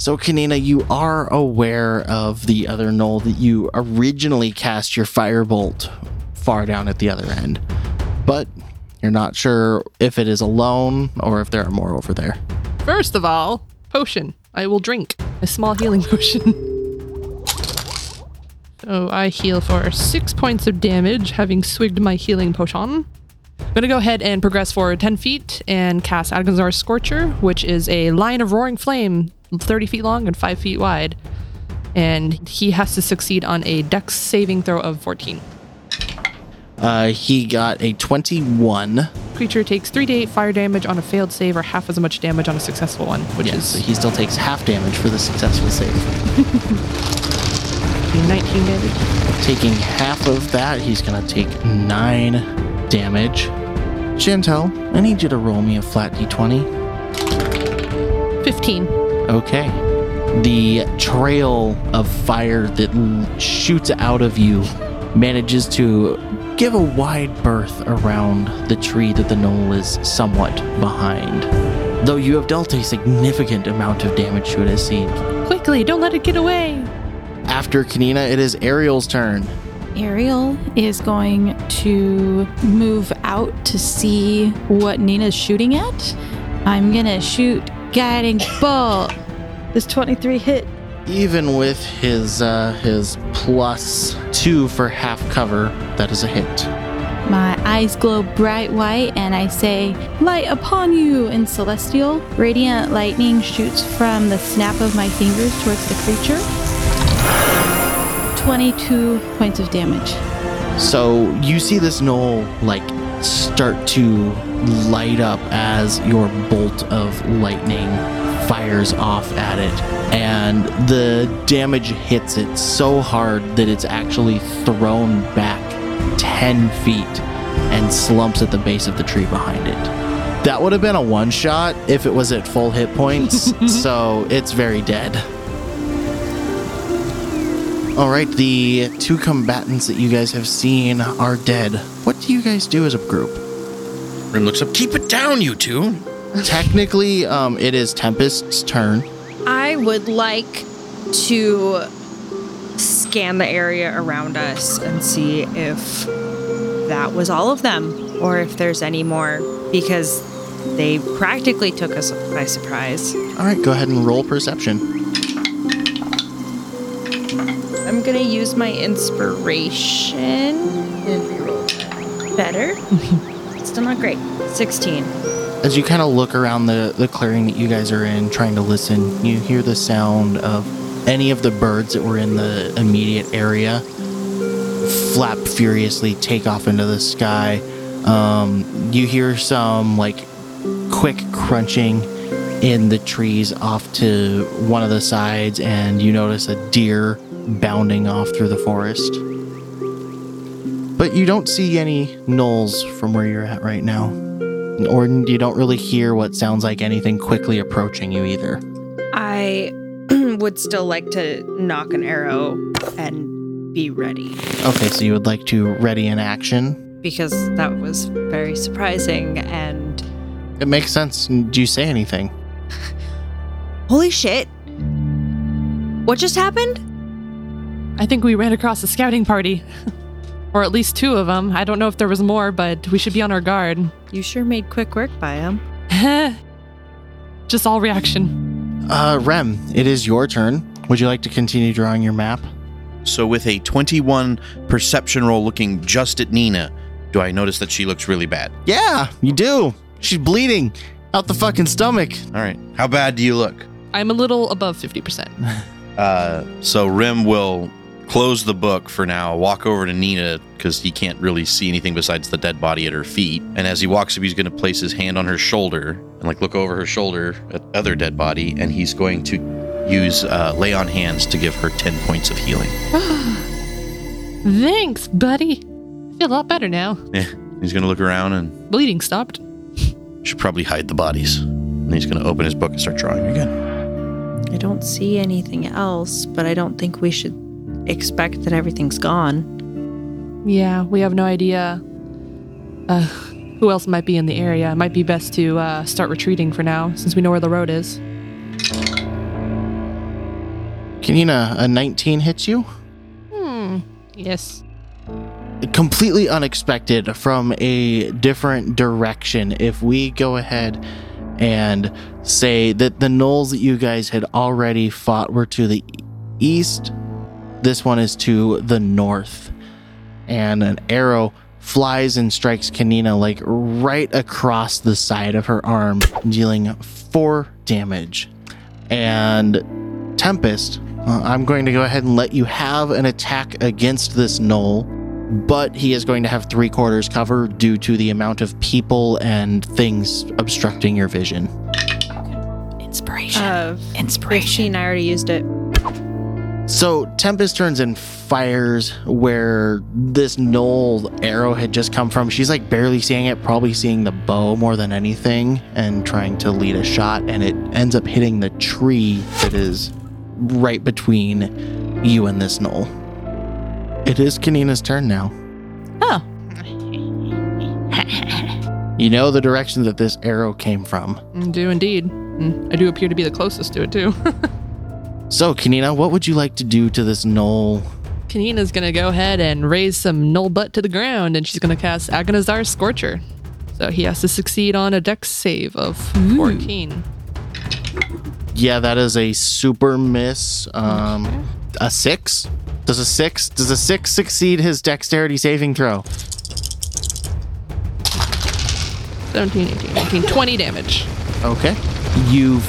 so 0.00 0.16
Kanina, 0.16 0.58
you 0.60 0.86
are 0.88 1.30
aware 1.30 2.00
of 2.08 2.46
the 2.46 2.66
other 2.66 2.88
gnoll 2.88 3.22
that 3.24 3.36
you 3.36 3.68
originally 3.74 4.50
cast 4.50 4.96
your 4.96 5.04
firebolt 5.04 5.92
far 6.32 6.64
down 6.64 6.88
at 6.88 6.98
the 6.98 7.10
other 7.10 7.26
end, 7.26 7.60
but 8.24 8.48
you're 9.02 9.10
not 9.10 9.36
sure 9.36 9.84
if 9.98 10.18
it 10.18 10.26
is 10.26 10.40
alone 10.40 11.10
or 11.20 11.42
if 11.42 11.50
there 11.50 11.62
are 11.66 11.70
more 11.70 11.94
over 11.94 12.14
there. 12.14 12.38
First 12.86 13.14
of 13.14 13.26
all, 13.26 13.66
potion. 13.90 14.32
I 14.54 14.66
will 14.68 14.78
drink 14.78 15.16
a 15.42 15.46
small 15.46 15.74
healing 15.74 16.02
potion. 16.08 16.54
so 18.78 19.10
I 19.10 19.28
heal 19.28 19.60
for 19.60 19.90
six 19.90 20.32
points 20.32 20.66
of 20.66 20.80
damage, 20.80 21.32
having 21.32 21.62
swigged 21.62 22.00
my 22.00 22.14
healing 22.14 22.54
potion. 22.54 23.04
I'm 23.58 23.74
gonna 23.74 23.86
go 23.86 23.98
ahead 23.98 24.22
and 24.22 24.40
progress 24.40 24.72
forward 24.72 24.98
10 24.98 25.18
feet 25.18 25.60
and 25.68 26.02
cast 26.02 26.32
Aganazzar's 26.32 26.76
Scorcher, 26.76 27.28
which 27.42 27.64
is 27.64 27.86
a 27.90 28.12
line 28.12 28.40
of 28.40 28.52
roaring 28.52 28.78
flame, 28.78 29.30
30 29.58 29.86
feet 29.86 30.02
long 30.02 30.26
and 30.26 30.36
5 30.36 30.58
feet 30.58 30.78
wide. 30.78 31.16
And 31.94 32.48
he 32.48 32.70
has 32.72 32.94
to 32.94 33.02
succeed 33.02 33.44
on 33.44 33.64
a 33.66 33.82
dex 33.82 34.14
saving 34.14 34.62
throw 34.62 34.80
of 34.80 35.00
14. 35.00 35.40
Uh, 36.78 37.08
he 37.08 37.44
got 37.46 37.82
a 37.82 37.92
21. 37.94 39.08
Creature 39.34 39.64
takes 39.64 39.90
3d8 39.90 40.28
fire 40.28 40.52
damage 40.52 40.86
on 40.86 40.98
a 40.98 41.02
failed 41.02 41.32
save 41.32 41.56
or 41.56 41.62
half 41.62 41.90
as 41.90 41.98
much 42.00 42.20
damage 42.20 42.48
on 42.48 42.56
a 42.56 42.60
successful 42.60 43.06
one, 43.06 43.20
which 43.36 43.48
Yes, 43.48 43.56
is 43.56 43.64
so 43.66 43.78
he 43.80 43.94
still 43.94 44.12
takes 44.12 44.36
half 44.36 44.64
damage 44.64 44.94
for 44.94 45.08
the 45.08 45.18
successful 45.18 45.68
save. 45.68 45.90
19 48.28 48.66
damage. 48.66 49.44
Taking 49.44 49.72
half 49.72 50.26
of 50.26 50.50
that, 50.52 50.80
he's 50.80 51.02
gonna 51.02 51.26
take 51.26 51.48
nine 51.64 52.32
damage. 52.88 53.44
Chantel, 54.16 54.70
I 54.94 55.00
need 55.00 55.22
you 55.22 55.28
to 55.28 55.36
roll 55.36 55.62
me 55.62 55.76
a 55.76 55.82
flat 55.82 56.12
d20. 56.12 56.78
15. 58.44 58.99
Okay. 59.30 59.68
The 60.42 60.92
trail 60.98 61.76
of 61.94 62.08
fire 62.08 62.66
that 62.66 63.40
shoots 63.40 63.92
out 63.92 64.22
of 64.22 64.36
you 64.36 64.64
manages 65.14 65.68
to 65.68 66.18
give 66.56 66.74
a 66.74 66.82
wide 66.82 67.40
berth 67.44 67.80
around 67.82 68.46
the 68.68 68.74
tree 68.74 69.12
that 69.12 69.28
the 69.28 69.36
gnoll 69.36 69.72
is 69.72 70.00
somewhat 70.02 70.52
behind. 70.80 71.44
Though 72.04 72.16
you 72.16 72.34
have 72.34 72.48
dealt 72.48 72.74
a 72.74 72.82
significant 72.82 73.68
amount 73.68 74.04
of 74.04 74.16
damage 74.16 74.50
to 74.50 74.62
it, 74.62 74.68
it 74.68 74.78
seems. 74.78 75.12
Quickly, 75.46 75.84
don't 75.84 76.00
let 76.00 76.12
it 76.12 76.24
get 76.24 76.34
away. 76.34 76.84
After 77.44 77.84
Kanina, 77.84 78.28
it 78.28 78.40
is 78.40 78.56
Ariel's 78.56 79.06
turn. 79.06 79.46
Ariel 79.94 80.58
is 80.74 81.00
going 81.00 81.56
to 81.68 82.46
move 82.64 83.12
out 83.22 83.64
to 83.66 83.78
see 83.78 84.50
what 84.66 84.98
Nina's 84.98 85.34
shooting 85.34 85.76
at. 85.76 86.16
I'm 86.66 86.92
gonna 86.92 87.20
shoot 87.20 87.62
guiding 87.92 88.40
bolt. 88.60 89.12
This 89.72 89.86
23 89.86 90.38
hit. 90.38 90.66
Even 91.06 91.56
with 91.56 91.84
his 91.84 92.42
uh, 92.42 92.72
his 92.82 93.16
plus 93.32 94.16
two 94.32 94.68
for 94.68 94.88
half 94.88 95.26
cover, 95.30 95.68
that 95.96 96.10
is 96.10 96.22
a 96.22 96.26
hit. 96.26 96.66
My 97.30 97.56
eyes 97.64 97.94
glow 97.94 98.22
bright 98.22 98.72
white, 98.72 99.16
and 99.16 99.34
I 99.34 99.46
say, 99.46 99.94
Light 100.20 100.48
upon 100.48 100.92
you! 100.92 101.28
In 101.28 101.46
celestial, 101.46 102.18
radiant 102.36 102.92
lightning 102.92 103.40
shoots 103.40 103.82
from 103.96 104.28
the 104.28 104.38
snap 104.38 104.80
of 104.80 104.96
my 104.96 105.08
fingers 105.08 105.52
towards 105.62 105.88
the 105.88 105.94
creature. 106.02 106.40
22 108.44 109.20
points 109.38 109.60
of 109.60 109.70
damage. 109.70 110.10
So 110.80 111.30
you 111.40 111.60
see 111.60 111.78
this 111.78 112.00
knoll 112.00 112.42
like 112.62 112.82
start 113.22 113.86
to 113.88 114.32
light 114.90 115.20
up 115.20 115.40
as 115.50 115.98
your 116.06 116.28
bolt 116.48 116.84
of 116.84 117.24
lightning 117.28 117.88
fires 118.46 118.92
off 118.92 119.30
at 119.32 119.58
it, 119.58 119.82
and 120.12 120.64
the 120.88 121.26
damage 121.46 121.88
hits 121.90 122.36
it 122.36 122.56
so 122.56 123.00
hard 123.00 123.42
that 123.56 123.68
it's 123.68 123.84
actually 123.84 124.38
thrown 124.64 125.20
back 125.34 125.60
10 126.18 126.68
feet 126.84 127.20
and 127.70 127.92
slumps 127.92 128.42
at 128.42 128.50
the 128.50 128.58
base 128.58 128.86
of 128.86 128.96
the 128.96 129.04
tree 129.04 129.26
behind 129.26 129.68
it. 129.68 129.84
That 130.44 130.60
would 130.62 130.72
have 130.72 130.80
been 130.80 130.96
a 130.96 131.02
one 131.02 131.30
shot 131.30 131.76
if 131.88 132.06
it 132.06 132.10
was 132.10 132.32
at 132.32 132.48
full 132.48 132.70
hit 132.70 132.94
points, 132.94 133.52
so 133.82 134.26
it's 134.30 134.52
very 134.52 134.82
dead. 134.82 135.16
All 137.98 138.08
right, 138.08 138.28
the 138.28 138.88
two 138.98 139.18
combatants 139.18 139.86
that 139.88 139.96
you 139.96 140.08
guys 140.08 140.32
have 140.32 140.48
seen 140.48 141.00
are 141.00 141.36
dead. 141.36 141.74
What 142.04 142.18
do 142.20 142.32
you 142.32 142.40
guys 142.40 142.66
do 142.66 142.86
as 142.86 142.94
a 142.94 142.98
group? 142.98 143.49
Rim 144.30 144.44
looks 144.44 144.62
up. 144.62 144.72
Keep 144.74 144.94
it 144.94 145.08
down, 145.08 145.42
you 145.42 145.56
two. 145.56 145.96
Technically, 146.44 147.26
um, 147.26 147.58
it 147.58 147.74
is 147.74 147.92
Tempest's 147.92 148.62
turn. 148.62 149.02
I 149.46 149.74
would 149.74 150.08
like 150.08 150.64
to 151.26 151.82
scan 152.76 153.38
the 153.38 153.48
area 153.48 153.92
around 154.00 154.36
us 154.36 154.78
and 154.78 155.02
see 155.02 155.42
if 155.42 156.06
that 156.88 157.12
was 157.12 157.28
all 157.28 157.50
of 157.50 157.62
them 157.62 158.22
or 158.22 158.38
if 158.38 158.56
there's 158.56 158.82
any 158.82 159.02
more 159.02 159.40
because 159.72 160.22
they 160.76 161.00
practically 161.18 161.72
took 161.72 161.90
us 161.90 162.12
by 162.32 162.44
surprise. 162.44 163.14
All 163.14 163.44
right, 163.44 163.60
go 163.60 163.72
ahead 163.72 163.88
and 163.88 164.06
roll 164.06 164.22
perception. 164.22 164.78
I'm 167.88 168.02
gonna 168.02 168.20
use 168.20 168.54
my 168.54 168.72
inspiration 168.72 170.28
and 170.28 171.22
reroll 171.22 171.68
that. 171.68 172.36
Better. 172.36 172.76
Still 173.70 173.84
not 173.84 173.98
great. 173.98 174.18
16. 174.48 175.04
As 175.62 175.76
you 175.76 175.84
kind 175.84 176.02
of 176.02 176.12
look 176.12 176.34
around 176.34 176.66
the, 176.66 176.92
the 176.98 177.06
clearing 177.06 177.46
that 177.46 177.56
you 177.56 177.68
guys 177.68 177.92
are 177.92 178.04
in, 178.04 178.28
trying 178.28 178.56
to 178.56 178.62
listen, 178.62 179.24
you 179.24 179.38
hear 179.38 179.62
the 179.62 179.76
sound 179.76 180.38
of 180.38 180.66
any 181.06 181.30
of 181.30 181.42
the 181.42 181.52
birds 181.52 181.94
that 181.94 182.02
were 182.02 182.18
in 182.18 182.34
the 182.34 182.74
immediate 182.76 183.32
area 183.32 183.80
flap 185.14 185.38
furiously, 185.38 186.16
take 186.16 186.48
off 186.48 186.66
into 186.66 186.84
the 186.84 186.98
sky. 186.98 187.60
Um, 188.04 188.90
you 188.92 189.06
hear 189.06 189.36
some 189.36 189.96
like 189.96 190.26
quick 190.90 191.18
crunching 191.30 192.02
in 192.62 192.88
the 192.88 192.98
trees 192.98 193.52
off 193.52 193.92
to 193.92 194.46
one 194.66 194.82
of 194.82 194.90
the 194.90 195.00
sides, 195.00 195.60
and 195.60 196.02
you 196.02 196.12
notice 196.12 196.48
a 196.48 196.70
deer 196.70 197.20
bounding 197.46 198.08
off 198.08 198.34
through 198.36 198.48
the 198.48 198.56
forest. 198.56 199.14
But 201.00 201.14
you 201.14 201.24
don't 201.24 201.48
see 201.48 201.78
any 201.78 202.18
gnolls 202.28 202.84
from 202.98 203.14
where 203.14 203.24
you're 203.24 203.46
at 203.46 203.62
right 203.62 203.82
now. 203.82 204.10
or 204.90 205.06
you 205.06 205.38
don't 205.38 205.56
really 205.56 205.78
hear 205.78 206.14
what 206.14 206.34
sounds 206.34 206.62
like 206.62 206.82
anything 206.82 207.18
quickly 207.18 207.58
approaching 207.58 208.12
you 208.12 208.26
either. 208.26 208.60
I 209.14 209.72
would 210.10 210.58
still 210.58 210.84
like 210.84 211.08
to 211.12 211.42
knock 211.58 211.94
an 211.94 212.02
arrow 212.04 212.52
and 212.98 213.72
be 213.72 213.88
ready 213.88 214.32
Okay, 214.66 214.88
so 214.88 215.02
you 215.06 215.14
would 215.14 215.24
like 215.24 215.46
to 215.46 215.72
ready 215.76 216.06
in 216.06 216.18
action. 216.18 217.00
because 217.00 217.32
that 217.56 217.78
was 217.78 218.04
very 218.04 218.54
surprising 218.54 219.38
and 219.38 220.02
It 220.60 220.68
makes 220.68 220.92
sense. 220.92 221.28
Do 221.28 221.62
you 221.62 221.66
say 221.66 221.84
anything? 221.84 222.30
holy 223.88 224.10
shit. 224.10 224.48
What 226.04 226.18
just 226.18 226.34
happened? 226.34 226.78
I 227.98 228.04
think 228.04 228.22
we 228.22 228.34
ran 228.34 228.52
across 228.52 228.82
a 228.82 228.86
scouting 228.86 229.24
party. 229.24 229.62
or 230.52 230.62
at 230.62 230.72
least 230.72 230.96
two 230.96 231.14
of 231.14 231.26
them. 231.26 231.52
I 231.56 231.64
don't 231.64 231.78
know 231.78 231.88
if 231.88 231.96
there 231.96 232.08
was 232.08 232.22
more, 232.22 232.52
but 232.52 232.86
we 232.88 232.98
should 232.98 233.12
be 233.12 233.22
on 233.22 233.32
our 233.32 233.40
guard. 233.40 233.78
You 234.10 234.22
sure 234.22 234.44
made 234.44 234.70
quick 234.70 234.94
work 234.94 235.10
by 235.18 235.34
him. 235.34 235.60
Just 237.48 237.66
all 237.66 237.80
reaction. 237.80 238.86
Uh, 238.90 239.18
Rem, 239.22 239.58
it 239.74 239.86
is 239.86 240.06
your 240.06 240.26
turn. 240.26 240.66
Would 240.88 241.00
you 241.00 241.06
like 241.06 241.22
to 241.22 241.28
continue 241.28 241.72
drawing 241.72 242.02
your 242.02 242.12
map? 242.12 242.40
So, 243.04 243.26
with 243.26 243.46
a 243.46 243.58
21 243.60 244.38
perception 244.68 245.24
roll 245.24 245.44
looking 245.44 245.80
just 245.80 246.20
at 246.20 246.32
Nina, 246.32 246.70
do 247.12 247.20
I 247.20 247.32
notice 247.32 247.58
that 247.60 247.70
she 247.70 247.86
looks 247.86 248.08
really 248.08 248.26
bad? 248.26 248.52
Yeah, 248.66 249.10
you 249.22 249.32
do. 249.32 249.74
She's 250.00 250.18
bleeding 250.18 250.72
out 251.14 251.26
the 251.26 251.34
fucking 251.34 251.66
stomach. 251.66 252.12
All 252.34 252.40
right. 252.40 252.58
How 252.76 252.86
bad 252.88 253.16
do 253.16 253.22
you 253.22 253.36
look? 253.36 253.54
I'm 253.94 254.10
a 254.10 254.14
little 254.14 254.50
above 254.50 254.76
50%. 254.76 255.64
Uh, 255.98 256.46
so 256.62 256.86
Rim 256.86 257.24
will 257.26 257.68
close 258.10 258.44
the 258.44 258.52
book 258.52 258.88
for 258.88 259.06
now, 259.06 259.36
walk 259.36 259.66
over 259.66 259.86
to 259.86 259.92
Nina 259.92 260.40
because 260.56 260.80
he 260.80 260.90
can't 260.90 261.18
really 261.20 261.44
see 261.44 261.68
anything 261.68 261.94
besides 261.94 262.28
the 262.28 262.36
dead 262.36 262.60
body 262.60 262.88
at 262.88 262.92
her 262.92 263.04
feet. 263.04 263.40
And 263.54 263.68
as 263.68 263.80
he 263.80 263.86
walks 263.86 264.16
up, 264.16 264.24
he's 264.24 264.34
going 264.34 264.46
to 264.46 264.50
place 264.50 264.80
his 264.80 264.92
hand 264.92 265.16
on 265.16 265.26
her 265.26 265.38
shoulder 265.38 265.90
and 265.90 266.24
like 266.24 266.40
look 266.40 266.56
over 266.56 266.74
her 266.74 266.86
shoulder 266.86 267.36
at 267.52 267.72
the 267.72 267.78
other 267.78 267.94
dead 267.94 268.16
body, 268.16 268.56
and 268.58 268.72
he's 268.72 268.94
going 268.94 269.22
to 269.24 269.36
use 269.88 270.24
uh, 270.24 270.52
lay 270.56 270.72
on 270.72 270.88
hands 270.88 271.24
to 271.26 271.38
give 271.38 271.54
her 271.54 271.70
10 271.70 271.96
points 272.00 272.30
of 272.30 272.38
healing. 272.38 272.68
Thanks, 274.42 275.06
buddy. 275.06 275.58
I 275.58 276.18
feel 276.18 276.26
a 276.26 276.34
lot 276.34 276.48
better 276.48 276.68
now. 276.68 276.98
Yeah, 277.14 277.30
he's 277.60 277.72
going 277.72 277.82
to 277.82 277.88
look 277.88 278.00
around 278.00 278.32
and 278.32 278.70
Bleeding 278.72 279.00
stopped. 279.00 279.38
should 280.24 280.38
probably 280.38 280.64
hide 280.64 280.88
the 280.88 280.94
bodies. 280.94 281.38
And 281.38 281.94
he's 281.94 282.06
going 282.06 282.20
to 282.20 282.28
open 282.28 282.44
his 282.44 282.56
book 282.56 282.72
and 282.72 282.80
start 282.80 282.96
drawing 282.96 283.26
again. 283.26 284.50
I 284.52 284.56
don't 284.56 284.82
see 284.82 285.18
anything 285.18 285.68
else, 285.68 286.26
but 286.26 286.44
I 286.44 286.54
don't 286.54 286.76
think 286.76 287.00
we 287.00 287.12
should 287.12 287.49
expect 287.90 288.44
that 288.44 288.52
everything's 288.52 288.98
gone. 288.98 290.42
Yeah, 290.46 290.84
we 290.84 291.00
have 291.00 291.12
no 291.14 291.24
idea 291.24 291.82
uh, 292.88 293.02
who 293.60 293.70
else 293.70 293.86
might 293.86 294.06
be 294.06 294.16
in 294.16 294.26
the 294.26 294.36
area. 294.36 294.72
It 294.72 294.76
might 294.76 294.92
be 294.92 295.02
best 295.02 295.34
to 295.34 295.58
uh, 295.58 295.84
start 295.84 296.08
retreating 296.08 296.52
for 296.52 296.62
now, 296.62 296.92
since 296.94 297.14
we 297.14 297.22
know 297.22 297.30
where 297.30 297.40
the 297.40 297.50
road 297.50 297.68
is. 297.68 297.98
Kanina, 301.02 301.54
a 301.58 301.68
19 301.68 302.20
hits 302.20 302.46
you? 302.48 302.62
Hmm. 303.32 303.78
Yes. 304.14 304.62
completely 305.74 306.28
unexpected 306.28 307.14
from 307.16 307.54
a 307.58 308.10
different 308.12 308.76
direction. 308.76 309.54
If 309.60 309.82
we 309.82 310.10
go 310.12 310.36
ahead 310.36 310.82
and 311.38 311.92
say 312.22 312.72
that 312.74 313.00
the 313.00 313.08
gnolls 313.08 313.50
that 313.50 313.58
you 313.58 313.76
guys 313.76 314.08
had 314.08 314.24
already 314.32 314.88
fought 314.90 315.32
were 315.32 315.46
to 315.46 315.66
the 315.66 315.82
east, 316.38 316.92
this 317.62 317.84
one 317.84 317.98
is 317.98 318.16
to 318.16 318.60
the 318.60 318.80
north. 318.80 319.52
And 320.28 320.62
an 320.62 320.78
arrow 320.88 321.32
flies 321.58 322.16
and 322.16 322.32
strikes 322.32 322.70
Kanina 322.70 323.18
like 323.18 323.40
right 323.42 324.12
across 324.14 324.78
the 324.78 324.96
side 324.96 325.34
of 325.34 325.46
her 325.46 325.64
arm, 325.64 326.00
dealing 326.28 326.72
four 326.74 327.48
damage. 327.64 328.30
And 328.88 330.18
Tempest, 330.18 330.80
uh, 331.00 331.22
I'm 331.24 331.44
going 331.44 331.66
to 331.66 331.72
go 331.72 331.82
ahead 331.82 332.04
and 332.04 332.16
let 332.16 332.32
you 332.32 332.44
have 332.44 332.90
an 332.90 333.06
attack 333.06 333.62
against 333.62 334.14
this 334.14 334.38
gnoll 334.38 335.00
but 335.30 335.76
he 335.76 335.92
is 335.92 336.04
going 336.04 336.24
to 336.24 336.28
have 336.28 336.46
three 336.46 336.68
quarters 336.68 337.08
cover 337.08 337.46
due 337.46 337.76
to 337.76 337.96
the 337.96 338.10
amount 338.10 338.40
of 338.40 338.58
people 338.60 339.16
and 339.18 339.64
things 339.76 340.22
obstructing 340.38 340.96
your 340.96 341.06
vision. 341.06 341.46
Inspiration. 342.80 343.42
Uh, 343.42 343.78
Inspiration. 343.94 344.72
15, 344.72 344.76
I 344.76 344.84
already 344.84 345.04
used 345.04 345.30
it. 345.30 345.44
So 346.70 347.06
Tempest 347.18 347.56
turns 347.56 347.80
and 347.80 347.98
fires 347.98 348.92
where 349.04 349.80
this 349.92 350.36
gnoll 350.36 351.12
arrow 351.24 351.52
had 351.52 351.72
just 351.72 351.92
come 351.92 352.08
from. 352.10 352.30
She's 352.30 352.48
like 352.48 352.70
barely 352.70 353.00
seeing 353.00 353.26
it, 353.26 353.42
probably 353.42 353.74
seeing 353.74 354.04
the 354.04 354.12
bow 354.12 354.54
more 354.54 354.76
than 354.76 354.92
anything, 354.92 355.58
and 355.74 356.06
trying 356.06 356.38
to 356.38 356.52
lead 356.52 356.76
a 356.76 356.84
shot, 356.84 357.22
and 357.28 357.42
it 357.42 357.56
ends 357.74 357.96
up 357.96 358.06
hitting 358.06 358.38
the 358.38 358.50
tree 358.50 359.16
that 359.42 359.52
is 359.52 359.92
right 360.36 360.82
between 360.82 362.04
you 362.04 362.26
and 362.26 362.40
this 362.40 362.60
gnoll. 362.60 362.86
It 364.06 364.20
is 364.20 364.38
Kanina's 364.38 364.80
turn 364.80 365.08
now. 365.08 365.32
Oh. 366.02 366.22
You 368.96 369.10
know 369.10 369.30
the 369.32 369.40
direction 369.40 369.82
that 369.84 369.96
this 369.96 370.18
arrow 370.22 370.52
came 370.54 370.84
from. 370.84 371.16
Mm, 371.34 371.52
Do 371.52 371.68
indeed. 371.70 372.10
I 372.72 372.76
do 372.76 372.88
appear 372.88 373.08
to 373.08 373.14
be 373.14 373.24
the 373.24 373.30
closest 373.30 373.72
to 373.72 373.82
it, 373.82 373.90
too. 373.90 374.14
So, 375.30 375.54
Kanina, 375.54 375.96
what 375.96 376.10
would 376.10 376.26
you 376.26 376.34
like 376.34 376.56
to 376.56 376.64
do 376.64 376.90
to 376.90 377.04
this 377.04 377.24
gnoll? 377.24 377.82
Kanina's 378.28 378.72
gonna 378.72 378.92
go 378.92 379.08
ahead 379.08 379.40
and 379.40 379.68
raise 379.68 379.96
some 379.96 380.32
null 380.32 380.50
butt 380.50 380.72
to 380.72 380.82
the 380.82 380.88
ground, 380.88 381.36
and 381.36 381.46
she's 381.46 381.60
gonna 381.60 381.76
cast 381.76 382.10
Aganazzar 382.10 382.64
Scorcher. 382.64 383.20
So 383.78 383.90
he 383.90 384.02
has 384.02 384.20
to 384.22 384.28
succeed 384.28 384.76
on 384.76 384.92
a 384.92 385.00
dex 385.00 385.30
save 385.30 385.74
of 385.76 385.96
14. 386.36 387.02
Yeah, 388.54 388.80
that 388.80 388.98
is 388.98 389.16
a 389.16 389.32
super 389.32 389.96
miss. 389.96 390.68
Um, 390.74 391.48
a 391.80 391.90
six. 391.90 392.48
Does 392.84 392.98
a 392.98 393.06
six? 393.06 393.48
Does 393.48 393.70
a 393.70 393.76
six 393.76 394.10
succeed 394.10 394.60
his 394.60 394.82
dexterity 394.82 395.36
saving 395.36 395.74
throw? 395.74 396.02
17, 399.32 399.68
18, 399.68 399.94
19, 399.94 400.22
20 400.24 400.56
damage. 400.56 401.06
Okay. 401.44 401.76
You 402.28 402.60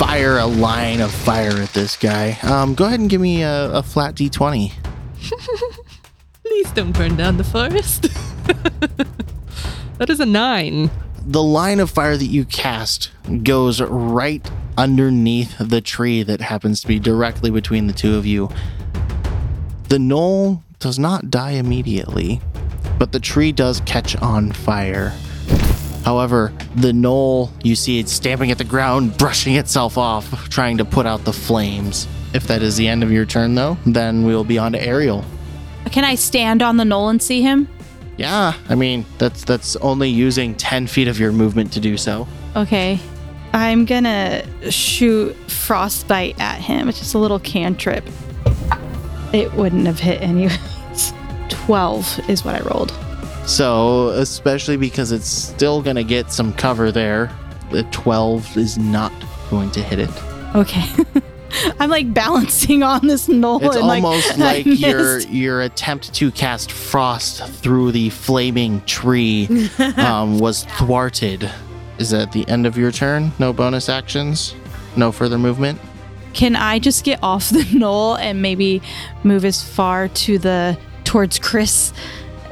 fire 0.00 0.38
a 0.38 0.46
line 0.46 1.02
of 1.02 1.12
fire 1.12 1.60
at 1.60 1.74
this 1.74 1.94
guy. 1.94 2.38
Um, 2.42 2.74
go 2.74 2.86
ahead 2.86 3.00
and 3.00 3.10
give 3.10 3.20
me 3.20 3.42
a, 3.42 3.70
a 3.70 3.82
flat 3.82 4.14
d20. 4.14 4.72
Please 6.42 6.70
don't 6.72 6.92
burn 6.92 7.16
down 7.16 7.36
the 7.36 7.44
forest. 7.44 8.04
that 9.98 10.08
is 10.08 10.18
a 10.18 10.24
nine. 10.24 10.90
The 11.26 11.42
line 11.42 11.80
of 11.80 11.90
fire 11.90 12.16
that 12.16 12.24
you 12.24 12.46
cast 12.46 13.10
goes 13.42 13.82
right 13.82 14.50
underneath 14.78 15.58
the 15.58 15.82
tree 15.82 16.22
that 16.22 16.40
happens 16.40 16.80
to 16.80 16.88
be 16.88 16.98
directly 16.98 17.50
between 17.50 17.86
the 17.86 17.92
two 17.92 18.14
of 18.14 18.24
you. 18.24 18.48
The 19.90 19.98
gnoll 19.98 20.62
does 20.78 20.98
not 20.98 21.30
die 21.30 21.52
immediately, 21.52 22.40
but 22.98 23.12
the 23.12 23.20
tree 23.20 23.52
does 23.52 23.82
catch 23.82 24.16
on 24.16 24.50
fire. 24.50 25.12
However, 26.04 26.52
the 26.76 26.92
gnoll, 26.92 27.50
you 27.62 27.74
see 27.76 27.98
it 27.98 28.08
stamping 28.08 28.50
at 28.50 28.58
the 28.58 28.64
ground, 28.64 29.16
brushing 29.18 29.54
itself 29.56 29.98
off, 29.98 30.48
trying 30.48 30.78
to 30.78 30.84
put 30.84 31.06
out 31.06 31.24
the 31.24 31.32
flames. 31.32 32.08
If 32.32 32.46
that 32.46 32.62
is 32.62 32.76
the 32.76 32.88
end 32.88 33.02
of 33.02 33.10
your 33.10 33.26
turn, 33.26 33.54
though, 33.54 33.76
then 33.86 34.24
we 34.24 34.34
will 34.34 34.44
be 34.44 34.58
on 34.58 34.72
to 34.72 34.82
Ariel. 34.82 35.24
Can 35.90 36.04
I 36.04 36.14
stand 36.14 36.62
on 36.62 36.76
the 36.76 36.84
knoll 36.84 37.08
and 37.08 37.22
see 37.22 37.42
him? 37.42 37.68
Yeah, 38.16 38.52
I 38.68 38.74
mean 38.74 39.06
that's 39.18 39.44
that's 39.44 39.76
only 39.76 40.10
using 40.10 40.54
ten 40.54 40.86
feet 40.86 41.08
of 41.08 41.18
your 41.18 41.32
movement 41.32 41.72
to 41.72 41.80
do 41.80 41.96
so. 41.96 42.28
Okay. 42.54 43.00
I'm 43.52 43.84
gonna 43.84 44.44
shoot 44.70 45.34
frostbite 45.50 46.38
at 46.38 46.60
him. 46.60 46.88
It's 46.88 46.98
just 47.00 47.14
a 47.14 47.18
little 47.18 47.40
cantrip. 47.40 48.04
It 49.32 49.52
wouldn't 49.54 49.86
have 49.86 49.98
hit 49.98 50.22
anyways. 50.22 50.58
12 51.48 52.28
is 52.30 52.44
what 52.44 52.54
I 52.54 52.60
rolled. 52.60 52.92
So, 53.50 54.10
especially 54.10 54.76
because 54.76 55.10
it's 55.10 55.26
still 55.26 55.82
going 55.82 55.96
to 55.96 56.04
get 56.04 56.30
some 56.30 56.52
cover 56.52 56.92
there, 56.92 57.36
the 57.72 57.82
12 57.90 58.56
is 58.56 58.78
not 58.78 59.12
going 59.50 59.72
to 59.72 59.82
hit 59.82 59.98
it. 59.98 60.10
Okay. 60.54 60.88
I'm 61.80 61.90
like 61.90 62.14
balancing 62.14 62.84
on 62.84 63.08
this 63.08 63.28
knoll. 63.28 63.56
It's 63.60 63.74
like, 63.74 64.04
almost 64.04 64.32
I 64.38 64.62
like 64.62 64.66
your 64.66 65.18
your 65.22 65.62
attempt 65.62 66.14
to 66.14 66.30
cast 66.30 66.70
frost 66.70 67.44
through 67.44 67.90
the 67.90 68.10
flaming 68.10 68.82
tree 68.82 69.68
um, 69.96 70.38
was 70.38 70.62
thwarted. 70.78 71.50
Is 71.98 72.10
that 72.10 72.30
the 72.30 72.48
end 72.48 72.66
of 72.66 72.78
your 72.78 72.92
turn? 72.92 73.32
No 73.40 73.52
bonus 73.52 73.88
actions? 73.88 74.54
No 74.96 75.10
further 75.10 75.38
movement? 75.38 75.80
Can 76.34 76.54
I 76.54 76.78
just 76.78 77.04
get 77.04 77.18
off 77.20 77.50
the 77.50 77.68
knoll 77.72 78.14
and 78.14 78.40
maybe 78.40 78.80
move 79.24 79.44
as 79.44 79.60
far 79.60 80.06
to 80.06 80.38
the 80.38 80.78
towards 81.02 81.40
Chris 81.40 81.92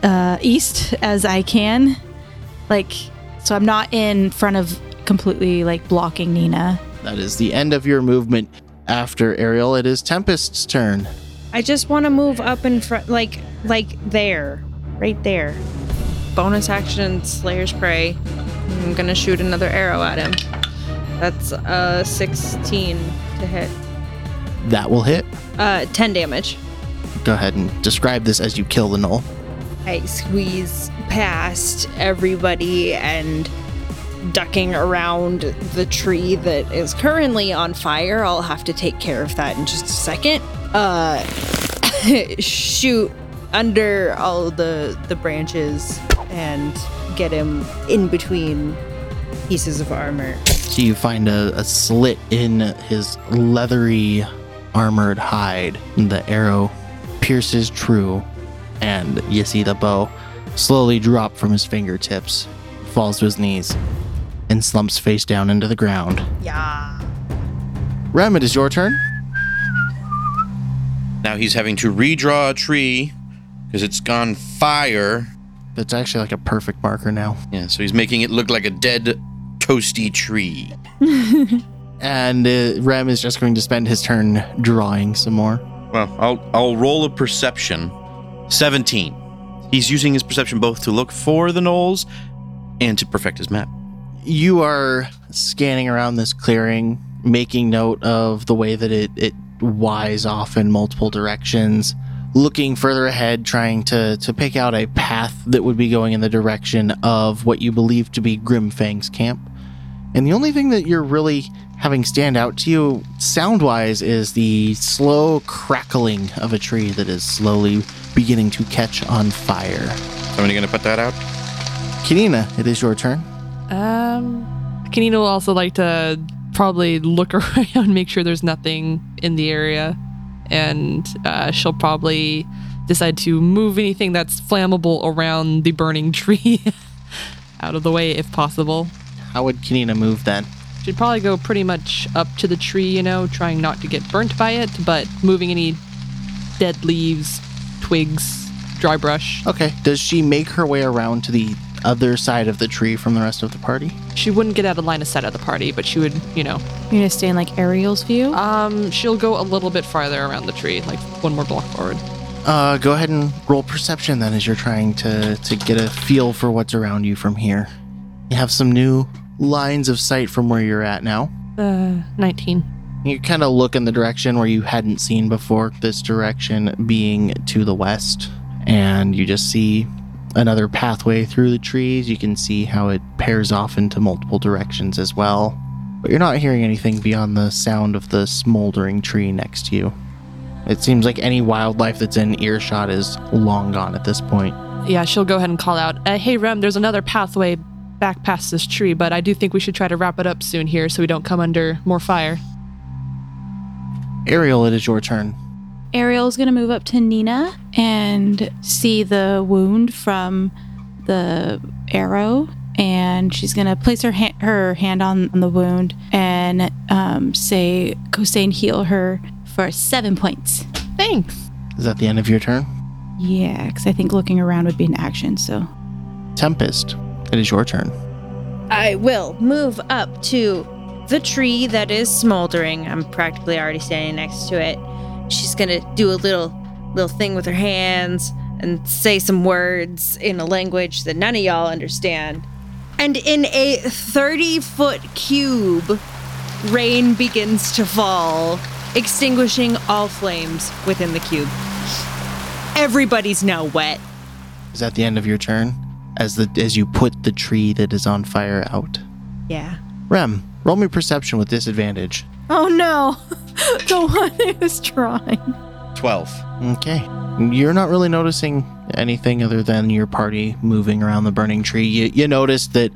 uh, 0.03 0.39
east 0.41 0.95
as 1.03 1.25
I 1.25 1.43
can? 1.43 1.97
Like, 2.69 2.93
so 3.45 3.55
I'm 3.57 3.65
not 3.65 3.93
in 3.93 4.31
front 4.31 4.57
of 4.57 4.79
completely 5.05 5.65
like 5.65 5.87
blocking 5.89 6.35
Nina. 6.35 6.79
That 7.03 7.19
is 7.19 7.37
the 7.37 7.55
end 7.55 7.73
of 7.73 7.87
your 7.87 8.03
movement. 8.03 8.49
After 8.87 9.37
Ariel, 9.37 9.75
it 9.77 9.87
is 9.87 10.01
Tempest's 10.03 10.65
turn. 10.67 11.07
I 11.53 11.63
just 11.63 11.89
want 11.89 12.05
to 12.05 12.11
move 12.11 12.41
up 12.41 12.65
in 12.65 12.81
front, 12.81 13.09
like, 13.09 13.39
like 13.65 13.89
there, 14.11 14.65
right 14.99 15.23
there. 15.23 15.55
Bonus 16.35 16.69
action, 16.69 17.23
Slayer's 17.25 17.73
Prey. 17.73 18.17
I'm 18.83 18.95
gonna 18.95 19.15
shoot 19.15 19.41
another 19.41 19.67
arrow 19.67 20.03
at 20.03 20.19
him. 20.19 20.33
That's 21.21 21.53
uh 21.53 22.05
16 22.05 22.97
to 22.97 23.47
hit. 23.47 23.71
That 24.69 24.91
will 24.91 25.03
hit. 25.03 25.25
Uh 25.59 25.87
10 25.93 26.13
damage. 26.13 26.57
Go 27.25 27.35
ahead 27.35 27.55
and 27.55 27.83
describe 27.83 28.25
this 28.25 28.41
as 28.41 28.57
you 28.57 28.65
kill 28.65 28.89
the 28.89 28.99
gnoll. 28.99 29.23
I 29.89 30.05
squeeze 30.05 30.91
past 31.09 31.89
everybody 31.97 32.93
and 32.93 33.49
ducking 34.35 34.75
around 34.75 35.41
the 35.73 35.87
tree 35.87 36.35
that 36.37 36.71
is 36.71 36.93
currently 36.93 37.55
on 37.55 37.73
fire. 37.73 38.23
I'll 38.23 38.43
have 38.43 38.65
to 38.65 38.75
take 38.75 39.01
care 39.01 39.23
of 39.23 39.35
that 39.37 39.57
in 39.57 39.65
just 39.65 39.87
a 39.87 39.89
second. 39.89 40.43
Uh 40.75 41.25
shoot 42.39 43.11
under 43.55 44.15
all 44.19 44.51
the 44.51 44.99
the 45.09 45.17
branches 45.17 45.99
and 46.29 46.79
get 47.17 47.33
him 47.33 47.65
in 47.89 48.09
between 48.09 48.77
pieces 49.49 49.81
of 49.81 49.91
armor. 49.91 50.37
So 50.45 50.83
you 50.83 50.95
find 50.95 51.31
a, 51.31 51.59
a 51.59 51.65
slit 51.65 52.19
in 52.31 52.61
his 52.61 53.17
leathery 53.31 54.23
armored 54.75 55.17
hide. 55.17 55.79
The 55.97 56.29
arrow 56.29 56.71
pierces 57.23 57.71
true, 57.71 58.23
and 58.81 59.23
you 59.29 59.45
see 59.45 59.63
the 59.63 59.75
bow 59.75 60.09
slowly 60.55 60.99
drop 60.99 61.37
from 61.37 61.53
his 61.53 61.65
fingertips, 61.65 62.49
falls 62.87 63.19
to 63.19 63.25
his 63.25 63.39
knees, 63.39 63.77
and 64.49 64.65
slumps 64.65 64.99
face 64.99 65.25
down 65.25 65.51
into 65.51 65.69
the 65.69 65.77
ground. 65.77 66.23
Yeah. 66.43 67.01
Rem, 68.13 68.37
it 68.37 68.43
is 68.43 68.55
your 68.55 68.69
turn. 68.69 68.99
Now 71.23 71.37
he's 71.37 71.55
having 71.55 71.77
to 71.77 71.93
redraw 71.93 72.51
a 72.51 72.55
tree 72.55 73.13
because 73.67 73.83
it's 73.83 74.01
gone 74.01 74.35
fire. 74.35 75.27
That's 75.75 75.93
actually 75.93 76.21
like 76.21 76.33
a 76.33 76.39
perfect 76.39 76.83
marker 76.83 77.13
now. 77.13 77.37
Yeah, 77.53 77.67
so 77.67 77.83
he's 77.83 77.93
making 77.93 78.23
it 78.23 78.31
look 78.31 78.51
like 78.51 78.65
a 78.65 78.71
dead, 78.71 79.21
toasty 79.59 80.13
tree. 80.13 80.73
And 82.01 82.47
uh, 82.47 82.75
Rem 82.81 83.09
is 83.09 83.21
just 83.21 83.41
going 83.41 83.55
to 83.55 83.61
spend 83.61 83.89
his 83.89 84.03
turn 84.03 84.45
drawing 84.61 85.15
some 85.15 85.35
more. 85.35 85.61
Well, 85.93 86.15
I'll 86.19 86.51
I'll 86.55 86.77
roll 86.77 87.05
a 87.05 87.11
perception. 87.11 87.91
Seventeen. 88.49 89.15
He's 89.71 89.91
using 89.91 90.15
his 90.15 90.23
perception 90.23 90.59
both 90.61 90.83
to 90.85 90.91
look 90.91 91.13
for 91.13 91.53
the 91.53 91.61
gnolls 91.61 92.07
and 92.81 92.99
to 92.99 93.05
perfect 93.07 93.39
his 93.39 93.51
map. 93.51 93.69
you 94.29 94.63
are 94.63 95.09
scanning 95.31 95.89
around 95.89 96.17
this 96.17 96.33
clearing, 96.33 97.03
making 97.25 97.71
note 97.71 98.03
of 98.03 98.47
the 98.47 98.55
way 98.55 98.77
that 98.77 98.93
it, 98.93 99.11
it 99.17 99.35
wise 99.61 100.27
off 100.27 100.57
in 100.57 100.71
multiple 100.71 101.11
directions, 101.11 101.95
looking 102.35 102.77
further 102.77 103.07
ahead, 103.07 103.45
trying 103.45 103.83
to, 103.83 104.17
to 104.19 104.35
pick 104.35 104.55
out 104.55 104.75
a 104.75 104.87
path 104.89 105.35
that 105.47 105.65
would 105.65 105.77
be 105.77 105.89
going 105.89 106.13
in 106.13 106.21
the 106.21 106.29
direction 106.29 106.93
of 107.03 107.47
what 107.47 107.63
you 107.63 107.73
believe 107.73 108.13
to 108.13 108.21
be 108.21 108.37
Grimfang's 108.39 109.09
camp. 109.09 109.41
And 110.15 110.27
the 110.27 110.33
only 110.33 110.53
thing 110.53 110.71
that 110.71 110.87
you're 110.87 111.03
really 111.03 111.45
having 111.79 112.05
stand 112.05 112.37
out 112.37 112.57
to 112.59 112.71
you 112.71 113.03
sound 113.19 113.63
wise 113.63 114.03
is 114.03 114.33
the 114.33 114.75
slow 114.75 115.41
crackling 115.41 116.31
of 116.41 116.53
a 116.53 116.59
tree 116.59 116.91
that 116.91 117.09
is 117.09 117.23
slowly 117.23 117.83
beginning 118.19 118.51
to 118.51 118.65
catch 118.65 119.07
on 119.07 119.31
fire. 119.31 119.87
Somebody 120.35 120.53
gonna 120.53 120.67
put 120.67 120.83
that 120.83 120.99
out? 120.99 121.13
Kanina, 122.03 122.59
it 122.59 122.67
is 122.67 122.83
your 122.83 122.97
turn. 122.97 123.21
Um, 123.71 124.45
Kanina 124.91 125.13
will 125.13 125.27
also 125.27 125.53
like 125.53 125.75
to 125.75 126.19
probably 126.53 126.99
look 126.99 127.33
around, 127.77 127.95
make 127.95 128.09
sure 128.09 128.25
there's 128.25 128.43
nothing 128.43 129.01
in 129.23 129.37
the 129.37 129.49
area, 129.51 129.97
and 130.51 131.07
uh, 131.25 131.53
she'll 131.53 131.73
probably 131.73 132.45
decide 132.87 133.17
to 133.19 133.41
move 133.41 133.79
anything 133.79 134.11
that's 134.11 134.41
flammable 134.41 135.01
around 135.05 135.63
the 135.63 135.71
burning 135.71 136.11
tree 136.23 136.61
out 137.61 137.77
of 137.77 137.85
the 137.85 137.93
way 137.93 138.11
if 138.11 138.33
possible. 138.33 138.89
How 139.33 139.45
would 139.45 139.59
Kanina 139.59 139.97
move 139.97 140.25
then? 140.25 140.45
She'd 140.83 140.97
probably 140.97 141.21
go 141.21 141.37
pretty 141.37 141.63
much 141.63 142.09
up 142.17 142.27
to 142.39 142.49
the 142.49 142.57
tree, 142.57 142.89
you 142.89 143.03
know, 143.05 143.29
trying 143.29 143.61
not 143.61 143.81
to 143.83 143.87
get 143.87 144.03
burnt 144.11 144.37
by 144.37 144.53
it, 144.53 144.71
but 144.85 145.07
moving 145.23 145.53
any 145.53 145.77
dead 146.59 146.85
leaves, 146.85 147.41
twigs, 147.81 148.49
dry 148.81 148.97
brush. 148.97 149.47
Okay. 149.47 149.73
Does 149.83 150.01
she 150.01 150.23
make 150.23 150.49
her 150.51 150.67
way 150.67 150.83
around 150.83 151.25
to 151.25 151.33
the 151.33 151.55
other 151.85 152.17
side 152.17 152.49
of 152.49 152.59
the 152.59 152.67
tree 152.69 152.97
from 152.97 153.15
the 153.15 153.21
rest 153.21 153.43
of 153.43 153.53
the 153.53 153.59
party? 153.59 153.93
She 154.17 154.31
wouldn't 154.31 154.57
get 154.57 154.65
out 154.65 154.79
of 154.79 154.85
line 154.85 155.01
of 155.03 155.09
sight 155.09 155.25
of 155.25 155.33
the 155.33 155.39
party, 155.39 155.71
but 155.73 155.87
she 155.87 155.99
would, 156.01 156.13
you 156.35 156.43
know, 156.45 156.59
You're 156.85 157.01
gonna 157.01 157.11
stay 157.11 157.29
in 157.29 157.37
like 157.37 157.57
Ariel's 157.59 158.03
view. 158.03 158.35
um, 158.35 158.91
she'll 158.91 159.17
go 159.17 159.41
a 159.41 159.43
little 159.43 159.71
bit 159.71 159.85
farther 159.85 160.21
around 160.21 160.47
the 160.47 160.53
tree, 160.53 160.81
like 160.83 160.99
one 161.23 161.35
more 161.35 161.45
block 161.45 161.65
forward. 161.75 161.97
Uh, 162.47 162.79
go 162.79 162.93
ahead 162.93 163.11
and 163.11 163.31
roll 163.49 163.63
perception 163.63 164.19
then 164.21 164.33
as 164.33 164.47
you're 164.47 164.57
trying 164.57 164.95
to, 164.95 165.37
to 165.37 165.55
get 165.55 165.79
a 165.81 165.89
feel 165.89 166.33
for 166.33 166.51
what's 166.51 166.75
around 166.75 167.05
you 167.05 167.15
from 167.15 167.37
here. 167.37 167.69
You 168.31 168.37
have 168.37 168.51
some 168.51 168.73
new 168.73 169.07
lines 169.39 169.89
of 169.89 170.01
sight 170.01 170.31
from 170.31 170.49
where 170.49 170.61
you're 170.63 170.83
at 170.83 171.05
now. 171.05 171.31
Uh, 171.59 171.95
19. 172.17 172.65
You 173.05 173.21
kind 173.21 173.43
of 173.43 173.53
look 173.53 173.77
in 173.77 173.85
the 173.85 173.93
direction 173.93 174.39
where 174.39 174.47
you 174.47 174.63
hadn't 174.63 174.99
seen 174.99 175.29
before, 175.29 175.73
this 175.81 176.03
direction 176.03 176.75
being 176.87 177.33
to 177.47 177.65
the 177.65 177.75
west, 177.75 178.29
and 178.67 179.15
you 179.15 179.25
just 179.25 179.51
see 179.51 179.87
another 180.35 180.69
pathway 180.69 181.25
through 181.25 181.51
the 181.51 181.59
trees. 181.59 182.11
You 182.11 182.17
can 182.17 182.37
see 182.37 182.65
how 182.65 182.89
it 182.89 183.01
pairs 183.17 183.53
off 183.53 183.79
into 183.79 184.01
multiple 184.01 184.39
directions 184.39 184.99
as 184.99 185.15
well. 185.15 185.59
But 186.03 186.11
you're 186.11 186.21
not 186.21 186.39
hearing 186.39 186.63
anything 186.63 186.99
beyond 187.01 187.37
the 187.37 187.51
sound 187.51 187.97
of 187.97 188.11
the 188.11 188.27
smoldering 188.27 189.01
tree 189.01 189.33
next 189.33 189.67
to 189.67 189.77
you. 189.77 189.93
It 190.67 190.83
seems 190.83 191.05
like 191.05 191.19
any 191.19 191.41
wildlife 191.41 191.99
that's 191.99 192.17
in 192.17 192.41
earshot 192.43 192.91
is 192.91 193.19
long 193.33 193.73
gone 193.73 193.95
at 193.95 194.05
this 194.05 194.21
point. 194.21 194.55
Yeah, 194.89 195.05
she'll 195.05 195.25
go 195.25 195.37
ahead 195.37 195.51
and 195.51 195.59
call 195.59 195.77
out, 195.77 196.07
uh, 196.07 196.19
hey, 196.19 196.37
Rem, 196.37 196.61
there's 196.61 196.77
another 196.77 197.03
pathway 197.03 197.57
back 197.99 198.23
past 198.23 198.51
this 198.51 198.67
tree, 198.67 198.95
but 198.95 199.13
I 199.13 199.21
do 199.21 199.35
think 199.35 199.55
we 199.55 199.61
should 199.61 199.75
try 199.75 199.89
to 199.89 199.97
wrap 199.97 200.19
it 200.19 200.27
up 200.27 200.43
soon 200.43 200.67
here 200.67 200.89
so 200.89 201.03
we 201.03 201.07
don't 201.07 201.25
come 201.25 201.41
under 201.41 201.79
more 201.85 202.01
fire. 202.01 202.39
Ariel, 204.29 204.65
it 204.67 204.73
is 204.73 204.87
your 204.87 205.01
turn. 205.01 205.35
Ariel's 205.95 206.37
gonna 206.37 206.53
move 206.53 206.71
up 206.71 206.85
to 206.85 207.01
Nina 207.01 207.57
and 207.75 208.51
see 208.61 209.03
the 209.03 209.45
wound 209.47 209.95
from 209.95 210.51
the 211.07 211.61
arrow, 211.93 212.49
and 212.77 213.35
she's 213.35 213.55
gonna 213.55 213.75
place 213.75 214.03
her 214.03 214.13
ha- 214.13 214.35
her 214.41 214.75
hand 214.75 215.03
on, 215.03 215.31
on 215.33 215.41
the 215.41 215.49
wound 215.49 215.95
and 216.13 216.71
um, 216.91 217.35
say, 217.35 217.95
"Kosein, 218.11 218.53
heal 218.53 218.85
her 218.85 219.21
for 219.47 219.71
seven 219.71 220.15
points." 220.15 220.65
Thanks. 220.99 221.35
Is 221.79 221.85
that 221.85 221.97
the 221.99 222.07
end 222.07 222.19
of 222.19 222.29
your 222.29 222.41
turn? 222.41 222.67
Yeah, 223.19 223.67
because 223.69 223.87
I 223.87 223.93
think 223.93 224.13
looking 224.13 224.39
around 224.39 224.67
would 224.67 224.77
be 224.77 224.85
an 224.85 224.95
action. 224.95 225.37
So 225.39 225.67
Tempest, 226.37 226.97
it 227.33 227.39
is 227.39 227.51
your 227.51 227.65
turn. 227.65 227.91
I 228.71 228.97
will 228.97 229.35
move 229.41 229.81
up 229.89 230.21
to 230.25 230.67
the 231.09 231.21
tree 231.21 231.67
that 231.69 231.91
is 231.91 232.09
smoldering. 232.15 232.87
I'm 232.87 233.05
practically 233.11 233.59
already 233.59 233.79
standing 233.79 234.17
next 234.17 234.49
to 234.49 234.61
it. 234.61 234.79
She's 235.33 235.55
gonna 235.55 235.81
do 235.95 236.11
a 236.13 236.17
little 236.17 236.55
little 236.95 237.09
thing 237.09 237.35
with 237.35 237.47
her 237.47 237.53
hands 237.53 238.33
and 238.61 238.87
say 238.89 239.19
some 239.19 239.45
words 239.45 240.17
in 240.17 240.41
a 240.41 240.45
language 240.45 241.05
that 241.05 241.17
none 241.17 241.37
of 241.37 241.43
y'all 241.43 241.69
understand. 241.69 242.43
And 242.99 243.17
in 243.17 243.47
a 243.47 243.77
30 243.77 244.61
foot 244.61 245.01
cube, 245.15 246.01
rain 246.67 247.15
begins 247.15 247.73
to 247.77 247.87
fall, 247.87 248.59
extinguishing 248.97 249.77
all 249.89 250.09
flames 250.09 250.73
within 250.87 251.13
the 251.13 251.21
cube. 251.21 251.49
Everybody's 252.77 253.43
now 253.45 253.65
wet. 253.67 254.01
Is 254.73 254.81
that 254.81 254.95
the 254.95 255.05
end 255.05 255.19
of 255.19 255.27
your 255.27 255.39
turn? 255.39 255.75
As 256.17 256.35
the 256.35 256.51
as 256.61 256.77
you 256.77 256.85
put 256.85 257.23
the 257.23 257.33
tree 257.33 257.73
that 257.75 257.93
is 257.93 258.07
on 258.07 258.25
fire 258.25 258.67
out. 258.71 258.99
Yeah. 259.49 259.77
Rem, 260.09 260.43
roll 260.69 260.77
me 260.77 260.87
perception 260.87 261.39
with 261.39 261.49
disadvantage. 261.49 262.25
Oh 262.51 262.69
no, 262.69 263.17
the 263.89 264.07
one 264.07 264.57
who's 264.61 264.79
trying. 264.81 265.41
Twelve. 265.97 266.31
Okay. 266.63 266.99
You're 267.41 267.73
not 267.73 267.89
really 267.89 268.09
noticing 268.11 268.65
anything 268.95 269.43
other 269.43 269.63
than 269.63 269.89
your 269.91 270.07
party 270.07 270.55
moving 270.63 271.03
around 271.03 271.25
the 271.25 271.33
burning 271.33 271.63
tree. 271.63 271.87
You, 271.87 272.07
you 272.13 272.29
noticed 272.29 272.73
that 272.75 272.93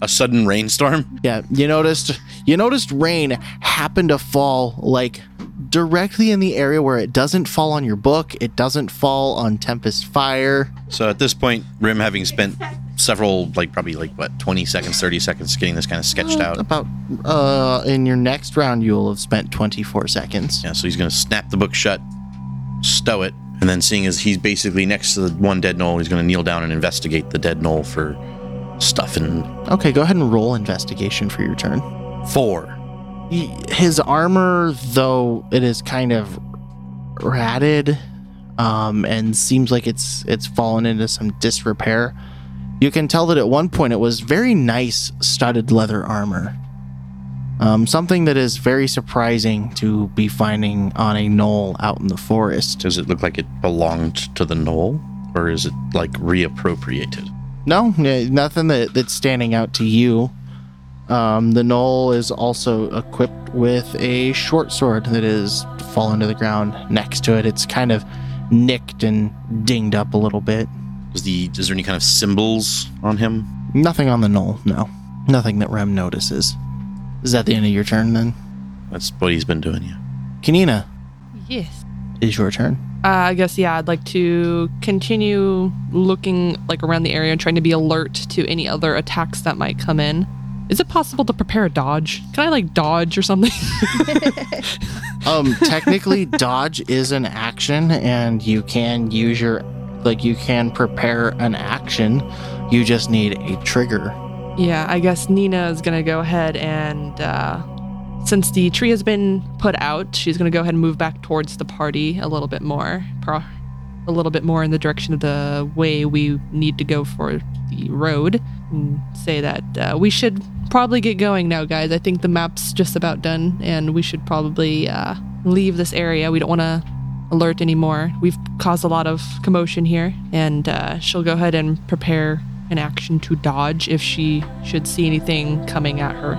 A 0.00 0.08
sudden 0.08 0.46
rainstorm. 0.46 1.20
yeah, 1.22 1.42
you 1.50 1.68
noticed 1.68 2.18
you 2.46 2.56
noticed 2.56 2.90
rain 2.90 3.32
happened 3.60 4.08
to 4.08 4.18
fall 4.18 4.74
like 4.78 5.20
directly 5.68 6.30
in 6.30 6.40
the 6.40 6.56
area 6.56 6.82
where 6.82 6.98
it 6.98 7.12
doesn't 7.12 7.46
fall 7.46 7.72
on 7.72 7.84
your 7.84 7.96
book, 7.96 8.34
it 8.40 8.56
doesn't 8.56 8.90
fall 8.90 9.34
on 9.34 9.58
Tempest 9.58 10.06
Fire. 10.06 10.72
So 10.88 11.08
at 11.10 11.18
this 11.18 11.34
point, 11.34 11.64
Rim 11.80 12.00
having 12.00 12.24
spent 12.24 12.56
several, 13.00 13.46
like 13.56 13.72
probably 13.72 13.94
like 13.94 14.12
what, 14.14 14.36
twenty 14.38 14.64
seconds, 14.64 15.00
thirty 15.00 15.18
seconds 15.18 15.56
getting 15.56 15.74
this 15.74 15.86
kind 15.86 15.98
of 15.98 16.04
sketched 16.06 16.40
out. 16.40 16.58
About 16.58 16.86
uh 17.24 17.82
in 17.86 18.06
your 18.06 18.16
next 18.16 18.56
round 18.56 18.82
you'll 18.82 19.08
have 19.08 19.18
spent 19.18 19.50
24 19.52 20.06
seconds. 20.08 20.62
Yeah, 20.62 20.72
so 20.72 20.86
he's 20.86 20.96
gonna 20.96 21.10
snap 21.10 21.50
the 21.50 21.56
book 21.56 21.74
shut, 21.74 22.00
stow 22.82 23.22
it, 23.22 23.34
and 23.60 23.68
then 23.68 23.80
seeing 23.82 24.06
as 24.06 24.20
he's 24.20 24.38
basically 24.38 24.86
next 24.86 25.14
to 25.14 25.28
the 25.28 25.34
one 25.36 25.60
dead 25.60 25.76
gnoll, 25.78 25.98
he's 25.98 26.08
gonna 26.08 26.22
kneel 26.22 26.42
down 26.42 26.62
and 26.62 26.72
investigate 26.72 27.30
the 27.30 27.38
dead 27.38 27.60
gnoll 27.60 27.84
for 27.86 28.16
stuff 28.80 29.16
and 29.16 29.44
Okay, 29.68 29.92
go 29.92 30.02
ahead 30.02 30.16
and 30.16 30.32
roll 30.32 30.54
investigation 30.54 31.28
for 31.28 31.42
your 31.42 31.54
turn. 31.54 31.80
four. 32.28 32.66
His 33.70 34.00
armor 34.00 34.72
though 34.92 35.46
it 35.52 35.62
is 35.62 35.82
kind 35.82 36.12
of 36.12 36.38
ratted 37.22 37.98
um 38.58 39.04
and 39.04 39.36
seems 39.36 39.70
like 39.70 39.86
it's 39.86 40.24
it's 40.26 40.46
fallen 40.46 40.86
into 40.86 41.06
some 41.06 41.30
disrepair 41.38 42.14
You 42.80 42.90
can 42.90 43.08
tell 43.08 43.26
that 43.26 43.36
at 43.36 43.48
one 43.48 43.68
point 43.68 43.92
it 43.92 44.00
was 44.00 44.20
very 44.20 44.54
nice 44.54 45.12
studded 45.20 45.70
leather 45.70 46.02
armor. 46.04 46.56
Um, 47.60 47.86
something 47.86 48.24
that 48.24 48.38
is 48.38 48.56
very 48.56 48.88
surprising 48.88 49.74
to 49.74 50.08
be 50.08 50.28
finding 50.28 50.90
on 50.96 51.16
a 51.16 51.28
gnoll 51.28 51.76
out 51.80 52.00
in 52.00 52.06
the 52.06 52.16
forest. 52.16 52.78
Does 52.78 52.96
it 52.96 53.06
look 53.06 53.22
like 53.22 53.36
it 53.36 53.44
belonged 53.60 54.34
to 54.36 54.46
the 54.46 54.54
gnoll, 54.54 54.98
or 55.36 55.50
is 55.50 55.66
it 55.66 55.74
like 55.92 56.10
reappropriated? 56.12 57.28
No, 57.66 57.90
nothing 57.98 58.68
that, 58.68 58.94
that's 58.94 59.12
standing 59.12 59.52
out 59.52 59.74
to 59.74 59.84
you. 59.84 60.30
Um, 61.10 61.52
the 61.52 61.62
gnoll 61.62 62.16
is 62.16 62.30
also 62.30 62.90
equipped 62.96 63.50
with 63.50 63.94
a 63.96 64.32
short 64.32 64.72
sword 64.72 65.04
that 65.06 65.22
is 65.22 65.66
fallen 65.92 66.20
to 66.20 66.26
the 66.26 66.34
ground 66.34 66.74
next 66.90 67.24
to 67.24 67.36
it. 67.36 67.44
It's 67.44 67.66
kind 67.66 67.92
of 67.92 68.06
nicked 68.50 69.02
and 69.02 69.30
dinged 69.66 69.94
up 69.94 70.14
a 70.14 70.16
little 70.16 70.40
bit. 70.40 70.66
Is 71.14 71.22
the 71.24 71.50
is 71.58 71.68
there 71.68 71.74
any 71.74 71.82
kind 71.82 71.96
of 71.96 72.02
symbols 72.02 72.86
on 73.02 73.16
him? 73.16 73.46
Nothing 73.74 74.08
on 74.08 74.20
the 74.20 74.28
gnoll, 74.28 74.64
no. 74.64 74.88
Nothing 75.28 75.58
that 75.60 75.70
Rem 75.70 75.94
notices. 75.94 76.54
Is 77.22 77.32
that 77.32 77.46
the 77.46 77.54
end 77.54 77.66
of 77.66 77.72
your 77.72 77.84
turn 77.84 78.12
then? 78.14 78.34
That's 78.90 79.10
what 79.18 79.32
he's 79.32 79.44
been 79.44 79.60
doing. 79.60 79.82
Yeah. 79.82 79.96
Kanina, 80.42 80.86
Yes. 81.48 81.84
is 82.20 82.36
your 82.38 82.50
turn. 82.50 82.78
Uh, 83.04 83.08
I 83.08 83.34
guess 83.34 83.56
yeah. 83.58 83.76
I'd 83.78 83.88
like 83.88 84.04
to 84.06 84.70
continue 84.82 85.70
looking 85.92 86.56
like 86.68 86.82
around 86.82 87.02
the 87.02 87.12
area 87.12 87.32
and 87.32 87.40
trying 87.40 87.54
to 87.54 87.60
be 87.60 87.70
alert 87.70 88.14
to 88.30 88.46
any 88.48 88.68
other 88.68 88.94
attacks 88.96 89.42
that 89.42 89.56
might 89.56 89.78
come 89.78 90.00
in. 90.00 90.26
Is 90.68 90.78
it 90.80 90.88
possible 90.88 91.24
to 91.24 91.32
prepare 91.32 91.64
a 91.64 91.70
dodge? 91.70 92.22
Can 92.32 92.46
I 92.46 92.48
like 92.50 92.72
dodge 92.74 93.18
or 93.18 93.22
something? 93.22 93.50
Um, 95.26 95.54
technically, 95.64 96.24
dodge 96.24 96.80
is 96.88 97.12
an 97.12 97.26
action, 97.26 97.90
and 97.90 98.42
you 98.42 98.62
can 98.62 99.10
use 99.10 99.38
your, 99.38 99.62
like, 100.04 100.24
you 100.24 100.34
can 100.34 100.70
prepare 100.70 101.30
an 101.38 101.54
action. 101.54 102.22
You 102.70 102.84
just 102.84 103.10
need 103.10 103.38
a 103.38 103.56
trigger. 103.64 104.14
yeah, 104.58 104.86
I 104.88 104.98
guess 105.00 105.28
Nina 105.28 105.68
is 105.70 105.80
gonna 105.80 106.02
go 106.02 106.20
ahead 106.20 106.56
and 106.56 107.20
uh, 107.20 107.62
since 108.26 108.50
the 108.50 108.70
tree 108.70 108.90
has 108.90 109.02
been 109.02 109.42
put 109.58 109.74
out, 109.80 110.14
she's 110.14 110.36
gonna 110.36 110.50
go 110.50 110.60
ahead 110.60 110.74
and 110.74 110.80
move 110.80 110.98
back 110.98 111.22
towards 111.22 111.56
the 111.56 111.64
party 111.64 112.18
a 112.18 112.28
little 112.28 112.48
bit 112.48 112.62
more, 112.62 113.04
pro- 113.22 113.42
a 114.06 114.12
little 114.12 114.30
bit 114.30 114.44
more 114.44 114.62
in 114.62 114.70
the 114.70 114.78
direction 114.78 115.14
of 115.14 115.20
the 115.20 115.70
way 115.74 116.04
we 116.04 116.38
need 116.52 116.78
to 116.78 116.84
go 116.84 117.04
for 117.04 117.40
the 117.70 117.88
road, 117.90 118.40
and 118.70 119.00
say 119.14 119.40
that 119.40 119.64
uh, 119.78 119.96
we 119.98 120.10
should 120.10 120.42
probably 120.70 121.00
get 121.00 121.14
going 121.14 121.48
now, 121.48 121.64
guys. 121.64 121.90
I 121.90 121.98
think 121.98 122.22
the 122.22 122.28
map's 122.28 122.72
just 122.72 122.94
about 122.96 123.22
done, 123.22 123.58
and 123.62 123.94
we 123.94 124.02
should 124.02 124.24
probably 124.26 124.88
uh, 124.88 125.14
leave 125.44 125.76
this 125.76 125.92
area. 125.92 126.30
We 126.30 126.38
don't 126.38 126.48
want 126.48 126.60
to 126.60 126.82
alert 127.30 127.60
anymore. 127.60 128.12
We've 128.20 128.36
caused 128.58 128.84
a 128.84 128.88
lot 128.88 129.06
of 129.06 129.22
commotion 129.42 129.84
here, 129.84 130.14
and 130.32 130.68
uh, 130.68 130.98
she'll 130.98 131.22
go 131.22 131.32
ahead 131.32 131.54
and 131.54 131.86
prepare 131.88 132.42
an 132.70 132.78
action 132.78 133.18
to 133.20 133.36
dodge 133.36 133.88
if 133.88 134.00
she 134.00 134.44
should 134.64 134.86
see 134.86 135.06
anything 135.06 135.64
coming 135.66 136.00
at 136.00 136.14
her. 136.14 136.34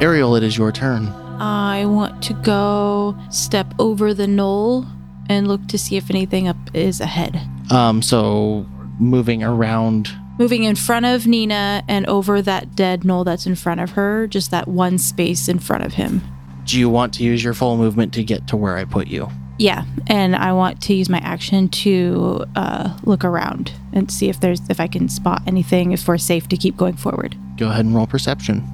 Ariel, 0.00 0.36
it 0.36 0.42
is 0.42 0.56
your 0.56 0.70
turn. 0.70 1.08
I 1.40 1.84
want 1.86 2.22
to 2.24 2.34
go 2.34 3.16
step 3.30 3.74
over 3.78 4.14
the 4.14 4.26
gnoll 4.26 4.86
and 5.28 5.46
look 5.46 5.66
to 5.68 5.78
see 5.78 5.96
if 5.96 6.10
anything 6.10 6.48
up 6.48 6.56
is 6.74 7.00
ahead. 7.00 7.40
Um, 7.70 8.02
so 8.02 8.66
moving 8.98 9.42
around. 9.42 10.10
Moving 10.38 10.64
in 10.64 10.76
front 10.76 11.06
of 11.06 11.26
Nina 11.26 11.82
and 11.88 12.06
over 12.06 12.40
that 12.42 12.76
dead 12.76 13.02
gnoll 13.02 13.24
that's 13.24 13.46
in 13.46 13.56
front 13.56 13.80
of 13.80 13.90
her, 13.90 14.26
just 14.26 14.50
that 14.52 14.68
one 14.68 14.98
space 14.98 15.48
in 15.48 15.58
front 15.58 15.84
of 15.84 15.94
him. 15.94 16.22
Do 16.64 16.78
you 16.78 16.88
want 16.88 17.14
to 17.14 17.24
use 17.24 17.42
your 17.42 17.54
full 17.54 17.76
movement 17.76 18.12
to 18.14 18.22
get 18.22 18.46
to 18.48 18.56
where 18.56 18.76
I 18.76 18.84
put 18.84 19.08
you? 19.08 19.28
Yeah, 19.58 19.84
and 20.06 20.36
I 20.36 20.52
want 20.52 20.80
to 20.82 20.94
use 20.94 21.08
my 21.08 21.18
action 21.18 21.68
to 21.68 22.44
uh, 22.54 22.96
look 23.02 23.24
around 23.24 23.72
and 23.92 24.10
see 24.10 24.28
if 24.28 24.38
there's 24.40 24.60
if 24.70 24.78
I 24.78 24.86
can 24.86 25.08
spot 25.08 25.42
anything 25.46 25.90
if 25.90 26.06
we're 26.06 26.16
safe 26.16 26.48
to 26.48 26.56
keep 26.56 26.76
going 26.76 26.96
forward. 26.96 27.36
Go 27.56 27.68
ahead 27.68 27.84
and 27.84 27.94
roll 27.94 28.06
perception. 28.06 28.64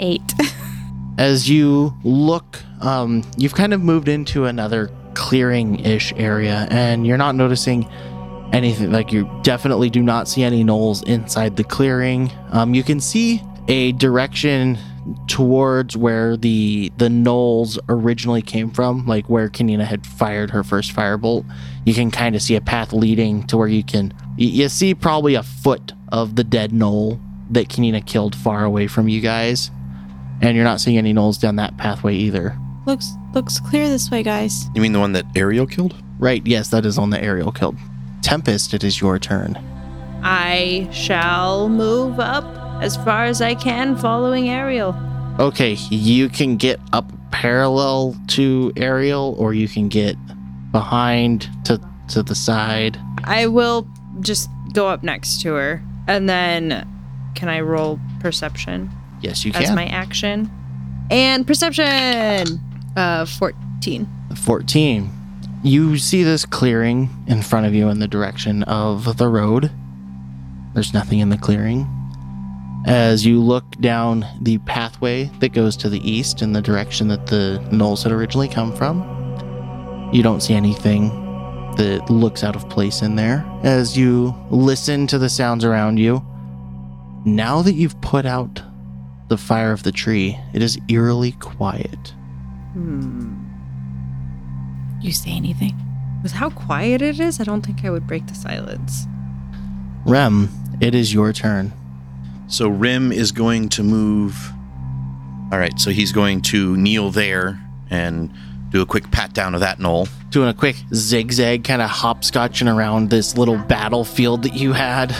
Eight. 0.00 0.32
As 1.18 1.48
you 1.50 1.94
look, 2.02 2.60
um, 2.80 3.22
you've 3.36 3.54
kind 3.54 3.74
of 3.74 3.82
moved 3.82 4.08
into 4.08 4.46
another 4.46 4.90
clearing-ish 5.12 6.12
area, 6.16 6.66
and 6.70 7.06
you're 7.06 7.18
not 7.18 7.34
noticing 7.34 7.86
anything. 8.54 8.90
Like 8.90 9.12
you 9.12 9.30
definitely 9.42 9.90
do 9.90 10.02
not 10.02 10.28
see 10.28 10.42
any 10.42 10.64
gnolls 10.64 11.04
inside 11.04 11.56
the 11.56 11.64
clearing. 11.64 12.32
Um, 12.50 12.74
you 12.74 12.82
can 12.82 13.00
see 13.00 13.42
a 13.68 13.92
direction 13.92 14.78
towards 15.26 15.96
where 15.96 16.36
the 16.36 16.92
the 16.96 17.08
gnolls 17.08 17.78
originally 17.88 18.42
came 18.42 18.70
from, 18.70 19.06
like 19.06 19.28
where 19.28 19.48
Kanina 19.48 19.84
had 19.84 20.06
fired 20.06 20.50
her 20.50 20.62
first 20.62 20.94
firebolt. 20.94 21.44
You 21.84 21.94
can 21.94 22.10
kind 22.10 22.34
of 22.34 22.42
see 22.42 22.56
a 22.56 22.60
path 22.60 22.92
leading 22.92 23.46
to 23.48 23.56
where 23.56 23.68
you 23.68 23.84
can 23.84 24.14
you 24.36 24.68
see 24.68 24.94
probably 24.94 25.34
a 25.34 25.42
foot 25.42 25.92
of 26.08 26.36
the 26.36 26.44
dead 26.44 26.70
gnoll 26.72 27.20
that 27.50 27.68
Kanina 27.68 28.04
killed 28.04 28.34
far 28.34 28.64
away 28.64 28.86
from 28.86 29.08
you 29.08 29.20
guys. 29.20 29.70
And 30.40 30.56
you're 30.56 30.64
not 30.64 30.80
seeing 30.80 30.98
any 30.98 31.14
gnolls 31.14 31.40
down 31.40 31.56
that 31.56 31.76
pathway 31.76 32.14
either. 32.14 32.56
looks 32.86 33.12
looks 33.34 33.60
clear 33.60 33.88
this 33.88 34.10
way, 34.10 34.22
guys. 34.22 34.66
You 34.74 34.82
mean 34.82 34.92
the 34.92 35.00
one 35.00 35.12
that 35.12 35.26
Ariel 35.36 35.66
killed? 35.66 35.94
Right, 36.18 36.46
yes, 36.46 36.70
that 36.70 36.86
is 36.86 36.98
on 36.98 37.10
the 37.10 37.22
Ariel 37.22 37.52
killed. 37.52 37.76
Tempest, 38.22 38.72
it 38.72 38.84
is 38.84 39.00
your 39.00 39.18
turn. 39.18 39.56
I 40.22 40.88
shall 40.90 41.68
move 41.68 42.18
up 42.18 42.63
as 42.84 42.98
far 42.98 43.24
as 43.24 43.40
I 43.40 43.54
can 43.54 43.96
following 43.96 44.50
Ariel. 44.50 44.94
Okay, 45.40 45.72
you 45.90 46.28
can 46.28 46.58
get 46.58 46.78
up 46.92 47.10
parallel 47.32 48.14
to 48.28 48.72
Ariel 48.76 49.34
or 49.38 49.54
you 49.54 49.66
can 49.66 49.88
get 49.88 50.16
behind 50.70 51.48
to 51.64 51.80
to 52.10 52.22
the 52.22 52.34
side. 52.34 52.98
I 53.24 53.46
will 53.46 53.88
just 54.20 54.50
go 54.74 54.86
up 54.86 55.02
next 55.02 55.40
to 55.40 55.54
her. 55.54 55.82
And 56.06 56.28
then 56.28 56.86
can 57.34 57.48
I 57.48 57.60
roll 57.60 57.98
perception 58.20 58.90
Yes, 59.22 59.46
you 59.46 59.52
can. 59.52 59.64
can. 59.64 59.74
my 59.74 59.86
action? 59.86 60.50
And 61.10 61.46
perception! 61.46 62.60
Uh 62.94 63.24
14. 63.24 64.06
14. 64.36 65.10
You 65.62 65.96
see 65.96 66.22
this 66.22 66.44
clearing 66.44 67.08
in 67.26 67.40
front 67.40 67.64
of 67.64 67.74
you 67.74 67.88
in 67.88 67.98
the 67.98 68.08
direction 68.08 68.62
of 68.64 69.16
the 69.16 69.28
road. 69.28 69.70
There's 70.74 70.92
nothing 70.92 71.20
in 71.20 71.30
the 71.30 71.38
clearing. 71.38 71.86
As 72.86 73.24
you 73.24 73.40
look 73.40 73.78
down 73.80 74.26
the 74.42 74.58
pathway 74.58 75.30
that 75.40 75.54
goes 75.54 75.76
to 75.78 75.88
the 75.88 76.06
east 76.08 76.42
in 76.42 76.52
the 76.52 76.60
direction 76.60 77.08
that 77.08 77.26
the 77.26 77.58
gnolls 77.70 78.02
had 78.02 78.12
originally 78.12 78.48
come 78.48 78.74
from, 78.76 80.10
you 80.12 80.22
don't 80.22 80.42
see 80.42 80.54
anything 80.54 81.08
that 81.76 82.08
looks 82.10 82.44
out 82.44 82.54
of 82.54 82.68
place 82.68 83.00
in 83.00 83.16
there. 83.16 83.44
As 83.62 83.96
you 83.96 84.34
listen 84.50 85.06
to 85.08 85.18
the 85.18 85.30
sounds 85.30 85.64
around 85.64 85.98
you, 85.98 86.24
now 87.24 87.62
that 87.62 87.72
you've 87.72 87.98
put 88.02 88.26
out 88.26 88.62
the 89.28 89.38
fire 89.38 89.72
of 89.72 89.82
the 89.82 89.92
tree, 89.92 90.38
it 90.52 90.62
is 90.62 90.78
eerily 90.88 91.32
quiet. 91.32 92.10
Hmm. 92.74 93.34
You 95.00 95.12
say 95.12 95.30
anything? 95.30 95.74
With 96.22 96.32
how 96.32 96.50
quiet 96.50 97.02
it 97.02 97.18
is, 97.18 97.40
I 97.40 97.44
don't 97.44 97.64
think 97.64 97.84
I 97.84 97.90
would 97.90 98.06
break 98.06 98.26
the 98.26 98.34
silence. 98.34 99.06
Rem, 100.06 100.50
it 100.80 100.94
is 100.94 101.14
your 101.14 101.32
turn. 101.32 101.72
So 102.48 102.68
Rim 102.68 103.10
is 103.12 103.32
going 103.32 103.68
to 103.70 103.82
move. 103.82 104.50
All 105.52 105.58
right, 105.58 105.78
so 105.78 105.90
he's 105.90 106.12
going 106.12 106.42
to 106.42 106.76
kneel 106.76 107.10
there 107.10 107.60
and 107.90 108.32
do 108.70 108.82
a 108.82 108.86
quick 108.86 109.10
pat 109.10 109.32
down 109.32 109.54
of 109.54 109.60
that 109.60 109.78
gnoll. 109.78 110.08
doing 110.30 110.48
a 110.48 110.54
quick 110.54 110.76
zigzag, 110.92 111.62
kind 111.64 111.80
of 111.80 111.88
hopscotching 111.90 112.74
around 112.74 113.08
this 113.10 113.36
little 113.36 113.56
battlefield 113.56 114.42
that 114.42 114.54
you 114.54 114.72
had. 114.72 115.14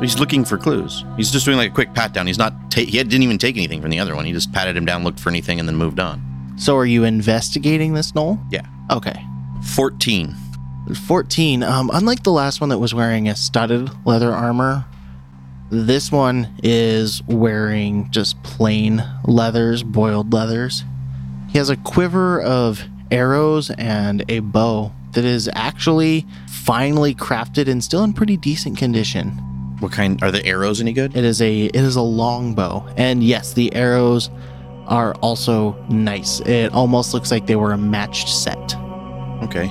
He's 0.00 0.18
looking 0.18 0.44
for 0.44 0.58
clues. 0.58 1.04
He's 1.16 1.30
just 1.30 1.44
doing 1.46 1.56
like 1.56 1.70
a 1.70 1.74
quick 1.74 1.94
pat 1.94 2.12
down. 2.12 2.26
He's 2.26 2.38
not. 2.38 2.70
Ta- 2.70 2.80
he 2.82 2.90
didn't 3.02 3.22
even 3.22 3.38
take 3.38 3.56
anything 3.56 3.80
from 3.80 3.90
the 3.90 3.98
other 3.98 4.14
one. 4.14 4.24
He 4.26 4.32
just 4.32 4.52
patted 4.52 4.76
him 4.76 4.84
down, 4.84 5.04
looked 5.04 5.20
for 5.20 5.30
anything, 5.30 5.58
and 5.58 5.68
then 5.68 5.76
moved 5.76 5.98
on. 6.00 6.22
So, 6.58 6.76
are 6.76 6.86
you 6.86 7.04
investigating 7.04 7.94
this 7.94 8.12
gnoll? 8.12 8.38
Yeah. 8.50 8.66
Okay. 8.90 9.22
Fourteen. 9.74 10.34
14. 11.06 11.62
Um, 11.64 11.90
unlike 11.92 12.22
the 12.22 12.30
last 12.30 12.60
one 12.60 12.68
that 12.70 12.78
was 12.78 12.94
wearing 12.94 13.28
a 13.28 13.34
studded 13.34 13.90
leather 14.06 14.30
armor, 14.32 14.84
this 15.70 16.12
one 16.12 16.48
is 16.62 17.22
wearing 17.24 18.10
just 18.10 18.42
plain 18.42 19.02
leathers, 19.24 19.82
boiled 19.82 20.32
leathers. 20.32 20.84
He 21.48 21.58
has 21.58 21.70
a 21.70 21.76
quiver 21.76 22.40
of 22.40 22.82
arrows 23.10 23.70
and 23.70 24.24
a 24.30 24.40
bow 24.40 24.92
that 25.12 25.24
is 25.24 25.48
actually 25.54 26.26
finely 26.48 27.14
crafted 27.14 27.68
and 27.68 27.82
still 27.82 28.04
in 28.04 28.12
pretty 28.12 28.36
decent 28.36 28.76
condition. 28.76 29.30
What 29.80 29.92
kind? 29.92 30.22
Are 30.22 30.30
the 30.30 30.44
arrows 30.46 30.80
any 30.80 30.92
good? 30.92 31.16
It 31.16 31.24
is 31.24 31.42
a 31.42 31.64
it 31.66 31.76
is 31.76 31.96
a 31.96 32.02
long 32.02 32.54
bow, 32.54 32.86
and 32.96 33.22
yes, 33.22 33.52
the 33.52 33.74
arrows 33.74 34.30
are 34.86 35.14
also 35.16 35.72
nice. 35.88 36.40
It 36.40 36.72
almost 36.72 37.12
looks 37.12 37.30
like 37.30 37.46
they 37.46 37.56
were 37.56 37.72
a 37.72 37.78
matched 37.78 38.28
set. 38.28 38.76
Okay. 39.42 39.70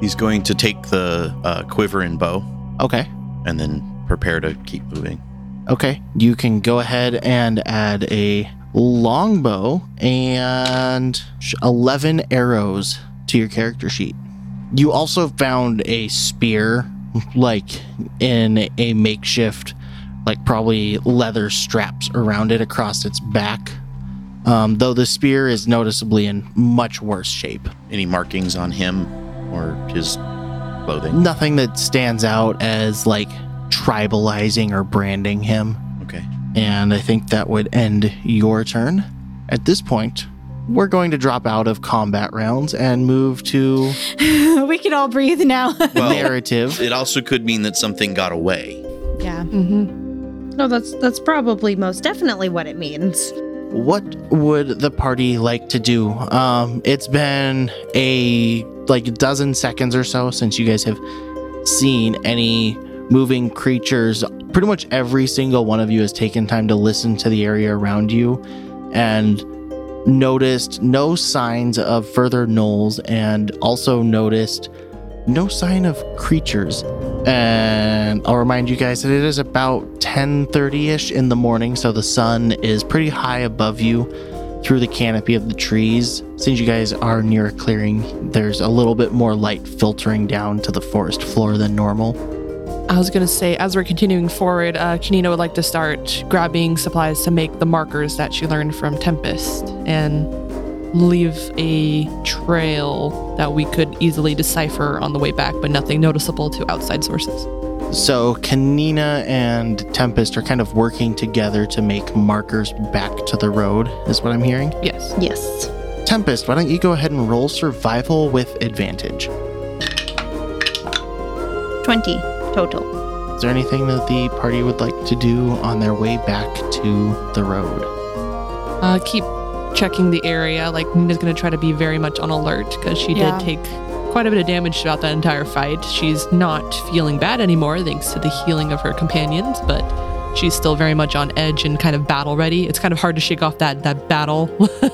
He's 0.00 0.14
going 0.14 0.42
to 0.42 0.54
take 0.54 0.82
the 0.88 1.34
uh, 1.42 1.62
quiver 1.62 2.02
and 2.02 2.18
bow 2.18 2.44
Okay, 2.80 3.08
and 3.46 3.58
then 3.58 3.82
prepare 4.06 4.40
to 4.40 4.54
keep 4.66 4.82
moving. 4.84 5.20
Okay. 5.68 6.02
You 6.16 6.36
can 6.36 6.60
go 6.60 6.80
ahead 6.80 7.16
and 7.16 7.66
add 7.66 8.04
a 8.12 8.50
longbow 8.74 9.82
and 9.98 11.22
eleven 11.62 12.22
arrows 12.30 12.98
to 13.28 13.38
your 13.38 13.48
character 13.48 13.88
sheet. 13.88 14.14
You 14.74 14.92
also 14.92 15.28
found 15.28 15.82
a 15.86 16.08
spear 16.08 16.84
like 17.34 17.80
in 18.20 18.68
a 18.76 18.92
makeshift, 18.94 19.74
like 20.26 20.44
probably 20.44 20.98
leather 20.98 21.48
straps 21.50 22.10
around 22.14 22.52
it 22.52 22.60
across 22.60 23.04
its 23.04 23.20
back. 23.20 23.70
Um, 24.44 24.76
though 24.78 24.92
the 24.94 25.06
spear 25.06 25.48
is 25.48 25.66
noticeably 25.66 26.26
in 26.26 26.46
much 26.54 27.00
worse 27.02 27.26
shape. 27.26 27.68
Any 27.90 28.06
markings 28.06 28.54
on 28.54 28.70
him 28.70 29.06
or 29.52 29.74
his 29.88 30.16
clothing? 30.84 31.22
Nothing 31.22 31.56
that 31.56 31.78
stands 31.78 32.22
out 32.22 32.62
as 32.62 33.06
like 33.06 33.30
tribalizing 33.70 34.72
or 34.72 34.82
branding 34.84 35.42
him. 35.42 35.76
Okay. 36.02 36.24
And 36.54 36.92
I 36.94 36.98
think 36.98 37.28
that 37.30 37.48
would 37.48 37.68
end 37.74 38.12
your 38.24 38.64
turn. 38.64 39.04
At 39.48 39.64
this 39.64 39.80
point, 39.82 40.26
we're 40.68 40.86
going 40.88 41.10
to 41.12 41.18
drop 41.18 41.46
out 41.46 41.68
of 41.68 41.82
combat 41.82 42.32
rounds 42.32 42.74
and 42.74 43.06
move 43.06 43.42
to 43.44 43.92
we 44.66 44.78
can 44.78 44.92
all 44.92 45.08
breathe 45.08 45.40
now. 45.40 45.72
Well, 45.94 46.10
narrative. 46.10 46.80
it 46.80 46.92
also 46.92 47.20
could 47.22 47.44
mean 47.44 47.62
that 47.62 47.76
something 47.76 48.14
got 48.14 48.32
away. 48.32 48.82
yeah. 49.20 49.44
Mm-hmm. 49.44 50.50
No, 50.56 50.66
that's 50.68 50.94
that's 50.96 51.20
probably 51.20 51.76
most 51.76 52.02
definitely 52.02 52.48
what 52.48 52.66
it 52.66 52.76
means. 52.78 53.30
What 53.70 54.02
would 54.30 54.80
the 54.80 54.90
party 54.90 55.36
like 55.38 55.68
to 55.70 55.78
do? 55.78 56.10
Um, 56.12 56.80
it's 56.84 57.06
been 57.08 57.70
a 57.94 58.64
like 58.88 59.06
a 59.06 59.10
dozen 59.10 59.52
seconds 59.54 59.94
or 59.94 60.02
so 60.04 60.30
since 60.30 60.58
you 60.58 60.64
guys 60.66 60.82
have 60.84 60.98
seen 61.64 62.16
any 62.24 62.74
moving 63.10 63.50
creatures. 63.50 64.24
Pretty 64.52 64.66
much 64.66 64.86
every 64.90 65.26
single 65.26 65.64
one 65.64 65.80
of 65.80 65.90
you 65.90 66.00
has 66.00 66.12
taken 66.12 66.46
time 66.46 66.68
to 66.68 66.74
listen 66.74 67.16
to 67.18 67.28
the 67.28 67.44
area 67.44 67.74
around 67.74 68.10
you 68.10 68.42
and 68.92 69.44
noticed 70.06 70.82
no 70.82 71.14
signs 71.14 71.78
of 71.78 72.08
further 72.08 72.46
gnolls 72.46 73.00
and 73.06 73.50
also 73.60 74.02
noticed 74.02 74.70
no 75.26 75.48
sign 75.48 75.84
of 75.84 76.02
creatures. 76.16 76.84
And 77.26 78.22
I'll 78.26 78.36
remind 78.36 78.70
you 78.70 78.76
guys 78.76 79.02
that 79.02 79.10
it 79.10 79.24
is 79.24 79.38
about 79.38 79.82
10:30ish 80.00 81.10
in 81.10 81.28
the 81.28 81.36
morning, 81.36 81.74
so 81.74 81.90
the 81.90 82.02
sun 82.02 82.52
is 82.52 82.84
pretty 82.84 83.08
high 83.08 83.40
above 83.40 83.80
you 83.80 84.04
through 84.62 84.80
the 84.80 84.86
canopy 84.86 85.34
of 85.34 85.48
the 85.48 85.54
trees. 85.54 86.22
Since 86.36 86.60
you 86.60 86.66
guys 86.66 86.92
are 86.92 87.22
near 87.22 87.46
a 87.46 87.52
clearing, 87.52 88.30
there's 88.30 88.60
a 88.60 88.68
little 88.68 88.94
bit 88.94 89.12
more 89.12 89.34
light 89.34 89.66
filtering 89.66 90.26
down 90.28 90.60
to 90.60 90.72
the 90.72 90.80
forest 90.80 91.22
floor 91.22 91.58
than 91.58 91.74
normal. 91.74 92.35
I 92.88 92.98
was 92.98 93.10
gonna 93.10 93.26
say, 93.26 93.56
as 93.56 93.74
we're 93.74 93.82
continuing 93.82 94.28
forward, 94.28 94.76
uh, 94.76 94.98
Kanina 94.98 95.28
would 95.28 95.40
like 95.40 95.54
to 95.54 95.62
start 95.62 96.24
grabbing 96.28 96.76
supplies 96.76 97.22
to 97.24 97.32
make 97.32 97.58
the 97.58 97.66
markers 97.66 98.16
that 98.16 98.32
she 98.32 98.46
learned 98.46 98.76
from 98.76 98.96
Tempest 98.96 99.68
and 99.86 100.32
leave 100.94 101.50
a 101.58 102.04
trail 102.22 103.34
that 103.36 103.52
we 103.52 103.64
could 103.66 103.96
easily 103.98 104.36
decipher 104.36 105.00
on 105.00 105.12
the 105.12 105.18
way 105.18 105.32
back, 105.32 105.52
but 105.60 105.70
nothing 105.72 106.00
noticeable 106.00 106.48
to 106.48 106.70
outside 106.70 107.02
sources. 107.02 107.42
So 107.90 108.36
Kanina 108.36 109.26
and 109.26 109.92
Tempest 109.92 110.36
are 110.36 110.42
kind 110.42 110.60
of 110.60 110.74
working 110.74 111.12
together 111.14 111.66
to 111.66 111.82
make 111.82 112.14
markers 112.14 112.72
back 112.92 113.26
to 113.26 113.36
the 113.36 113.50
road, 113.50 113.88
is 114.08 114.22
what 114.22 114.32
I'm 114.32 114.42
hearing. 114.42 114.72
Yes. 114.82 115.12
Yes. 115.18 115.70
Tempest, 116.06 116.46
why 116.46 116.54
don't 116.54 116.68
you 116.68 116.78
go 116.78 116.92
ahead 116.92 117.10
and 117.10 117.28
roll 117.28 117.48
survival 117.48 118.30
with 118.30 118.62
advantage? 118.62 119.26
20 121.84 122.35
total. 122.56 123.34
Is 123.36 123.42
there 123.42 123.50
anything 123.50 123.86
that 123.88 124.08
the 124.08 124.30
party 124.40 124.62
would 124.62 124.80
like 124.80 124.96
to 125.06 125.14
do 125.14 125.50
on 125.58 125.78
their 125.78 125.92
way 125.92 126.16
back 126.26 126.48
to 126.56 127.30
the 127.34 127.44
road? 127.44 127.82
Uh, 128.82 128.98
keep 129.04 129.22
checking 129.74 130.10
the 130.10 130.24
area. 130.24 130.70
Like 130.70 130.86
Nina's 130.96 131.18
gonna 131.18 131.34
try 131.34 131.50
to 131.50 131.58
be 131.58 131.72
very 131.72 131.98
much 131.98 132.18
on 132.18 132.30
alert 132.30 132.70
because 132.70 132.96
she 132.98 133.12
Yeah. 133.12 133.38
did 133.38 133.44
take 133.44 133.62
quite 134.12 134.26
a 134.26 134.30
bit 134.30 134.40
of 134.40 134.46
damage 134.46 134.80
throughout 134.80 135.02
that 135.02 135.12
entire 135.12 135.44
fight. 135.44 135.84
She's 135.84 136.26
not 136.32 136.72
feeling 136.90 137.18
bad 137.18 137.42
anymore 137.42 137.78
thanks 137.82 138.14
to 138.14 138.18
the 138.18 138.30
healing 138.46 138.72
of 138.72 138.80
her 138.80 138.94
companions, 138.94 139.58
but 139.66 139.84
she's 140.34 140.54
still 140.54 140.74
very 140.74 140.94
much 140.94 141.14
on 141.14 141.30
edge 141.36 141.64
and 141.66 141.78
kind 141.78 141.94
of 141.94 142.06
battle 142.08 142.38
ready. 142.38 142.66
It's 142.66 142.78
kind 142.78 142.92
of 142.92 142.98
hard 142.98 143.16
to 143.16 143.20
shake 143.20 143.42
off 143.42 143.58
that 143.58 143.82
that 143.82 144.08
battle. 144.08 144.48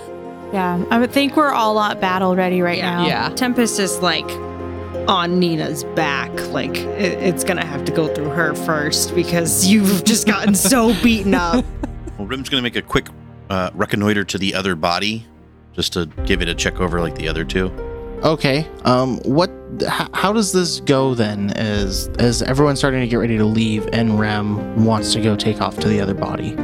Yeah. 0.52 0.84
I 0.90 0.98
would 0.98 1.10
think 1.12 1.34
we're 1.34 1.50
all 1.50 1.80
at 1.80 1.98
battle 1.98 2.36
ready 2.36 2.60
right 2.60 2.76
Yeah. 2.76 2.96
now. 2.98 3.06
yeah. 3.06 3.28
Tempest 3.30 3.80
is 3.80 4.00
like 4.02 4.28
on 5.08 5.38
Nina's 5.38 5.84
back. 5.84 6.30
Like 6.48 6.76
it, 6.76 7.18
it's 7.22 7.44
gonna 7.44 7.64
have 7.64 7.84
to 7.84 7.92
go 7.92 8.12
through 8.12 8.30
her 8.30 8.54
first 8.54 9.14
because 9.14 9.66
you've 9.66 10.04
just 10.04 10.26
gotten 10.26 10.54
so 10.54 10.94
beaten 11.02 11.34
up. 11.34 11.64
Well, 12.18 12.26
Rim's 12.26 12.48
going 12.48 12.60
to 12.60 12.62
make 12.62 12.76
a 12.76 12.82
quick 12.82 13.08
uh, 13.50 13.70
reconnoiter 13.74 14.22
to 14.24 14.38
the 14.38 14.54
other 14.54 14.76
body 14.76 15.26
just 15.72 15.92
to 15.94 16.06
give 16.26 16.42
it 16.42 16.48
a 16.48 16.54
check 16.54 16.78
over 16.80 17.00
like 17.00 17.14
the 17.16 17.26
other 17.28 17.44
two. 17.44 17.66
Okay. 18.22 18.68
Um. 18.84 19.18
What? 19.20 19.50
H- 19.80 20.08
how 20.12 20.32
does 20.32 20.52
this 20.52 20.80
go 20.80 21.14
then? 21.14 21.50
As 21.52 22.08
as 22.18 22.42
everyone's 22.42 22.78
starting 22.78 23.00
to 23.00 23.08
get 23.08 23.16
ready 23.16 23.36
to 23.38 23.44
leave, 23.44 23.88
and 23.92 24.20
Rem 24.20 24.84
wants 24.84 25.12
to 25.14 25.20
go 25.20 25.34
take 25.34 25.60
off 25.60 25.78
to 25.80 25.88
the 25.88 26.00
other 26.00 26.14
body. 26.14 26.54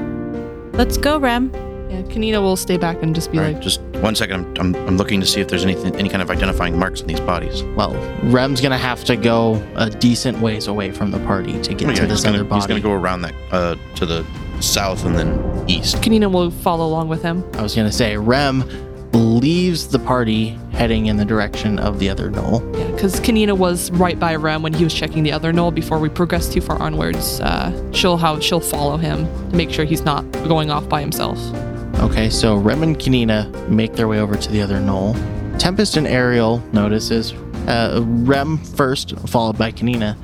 Let's 0.73 0.97
go, 0.97 1.19
Rem. 1.19 1.51
Yeah, 1.89 2.03
Kanina 2.03 2.41
will 2.43 2.57
stay 2.57 2.77
back 2.77 3.03
and 3.03 3.15
just 3.15 3.33
be 3.33 3.39
All 3.39 3.45
like, 3.45 3.55
right, 3.55 3.63
just 3.63 3.81
one 4.03 4.15
second. 4.15 4.59
I'm, 4.59 4.75
I'm, 4.75 4.89
I'm 4.89 4.97
looking 4.97 5.21
to 5.21 5.27
see 5.27 5.41
if 5.41 5.49
there's 5.49 5.65
anything, 5.65 5.95
any 5.97 6.09
kind 6.09 6.21
of 6.23 6.31
identifying 6.31 6.79
marks 6.79 7.01
on 7.01 7.07
these 7.07 7.21
bodies. 7.21 7.63
Well, 7.77 7.95
Rem's 8.25 8.61
gonna 8.61 8.77
have 8.79 9.05
to 9.05 9.17
go 9.17 9.63
a 9.77 9.89
decent 9.89 10.39
ways 10.41 10.67
away 10.67 10.91
from 10.91 11.11
the 11.11 11.19
party 11.21 11.61
to 11.63 11.75
get 11.75 11.87
Oh, 11.89 11.91
yeah, 11.91 11.97
to 11.97 12.03
he's 12.03 12.11
this 12.11 12.25
gonna, 12.25 12.37
other 12.37 12.45
body. 12.45 12.61
he's 12.61 12.67
gonna 12.67 12.81
go 12.81 12.93
around 12.93 13.23
that 13.23 13.35
uh, 13.53 13.77
to 13.97 14.05
the 14.07 14.27
south 14.61 15.05
and 15.07 15.17
then 15.17 15.65
east. 15.69 15.97
Kanina 15.97 16.31
will 16.31 16.51
follow 16.51 16.87
along 16.87 17.09
with 17.09 17.23
him. 17.23 17.43
I 17.55 17.63
was 17.63 17.75
gonna 17.75 17.91
say 17.93 18.17
Rem 18.17 18.65
leaves 19.13 19.89
the 19.89 19.99
party 19.99 20.49
heading 20.73 21.07
in 21.07 21.17
the 21.17 21.25
direction 21.25 21.79
of 21.79 21.99
the 21.99 22.11
other 22.11 22.31
gnoll. 22.31 22.61
Yeah, 22.79 22.91
because 22.91 23.19
Kanina 23.21 23.57
was 23.57 23.91
right 23.93 24.19
by 24.21 24.35
Rem 24.37 24.63
when 24.63 24.75
he 24.75 24.85
was 24.85 24.93
checking 24.93 25.23
the 25.23 25.33
other 25.33 25.53
gnoll 25.53 25.75
before 25.75 25.99
we 25.99 26.09
progressed 26.11 26.53
too 26.53 26.61
far 26.61 26.81
onwards. 26.83 27.41
Uh, 27.41 27.73
she'll 27.93 28.19
how 28.19 28.39
she'll 28.41 28.61
follow 28.61 28.97
him 28.99 29.25
to 29.51 29.57
make 29.57 29.71
sure 29.71 29.85
he's 29.87 30.03
not 30.03 30.31
going 30.33 30.71
off 30.71 30.87
by 30.89 31.01
himself. 31.01 31.39
Okay, 31.99 32.31
so 32.31 32.57
Rem 32.57 32.85
and 32.85 32.97
Kanina 32.97 33.69
make 33.69 33.95
their 33.95 34.07
way 34.07 34.21
over 34.21 34.37
to 34.37 34.53
the 34.53 34.63
other 34.63 34.77
gnoll. 34.77 35.15
Tempest 35.59 35.97
and 35.97 36.07
Ariel 36.07 36.61
notices 36.73 37.33
uh, 37.67 38.01
Rem 38.05 38.59
first, 38.59 39.19
followed 39.29 39.59
by 39.59 39.73
Kanina, 39.73 40.17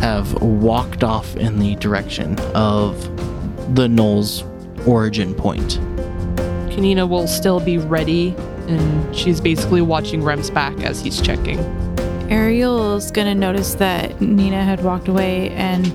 have 0.00 0.42
walked 0.42 1.04
off 1.04 1.36
in 1.36 1.60
the 1.60 1.76
direction 1.76 2.38
of 2.54 3.00
the 3.76 3.86
gnoll's 3.86 4.42
origin 4.86 5.32
point. 5.32 5.78
Kanina 6.70 7.08
will 7.08 7.28
still 7.28 7.60
be 7.60 7.78
ready, 7.78 8.34
and 8.66 9.16
she's 9.16 9.40
basically 9.40 9.80
watching 9.80 10.24
Rem's 10.24 10.50
back 10.50 10.76
as 10.80 11.00
he's 11.00 11.20
checking. 11.20 11.60
Ariel's 12.30 13.12
gonna 13.12 13.34
notice 13.34 13.74
that 13.76 14.20
Nina 14.20 14.64
had 14.64 14.82
walked 14.82 15.06
away 15.06 15.50
and 15.50 15.86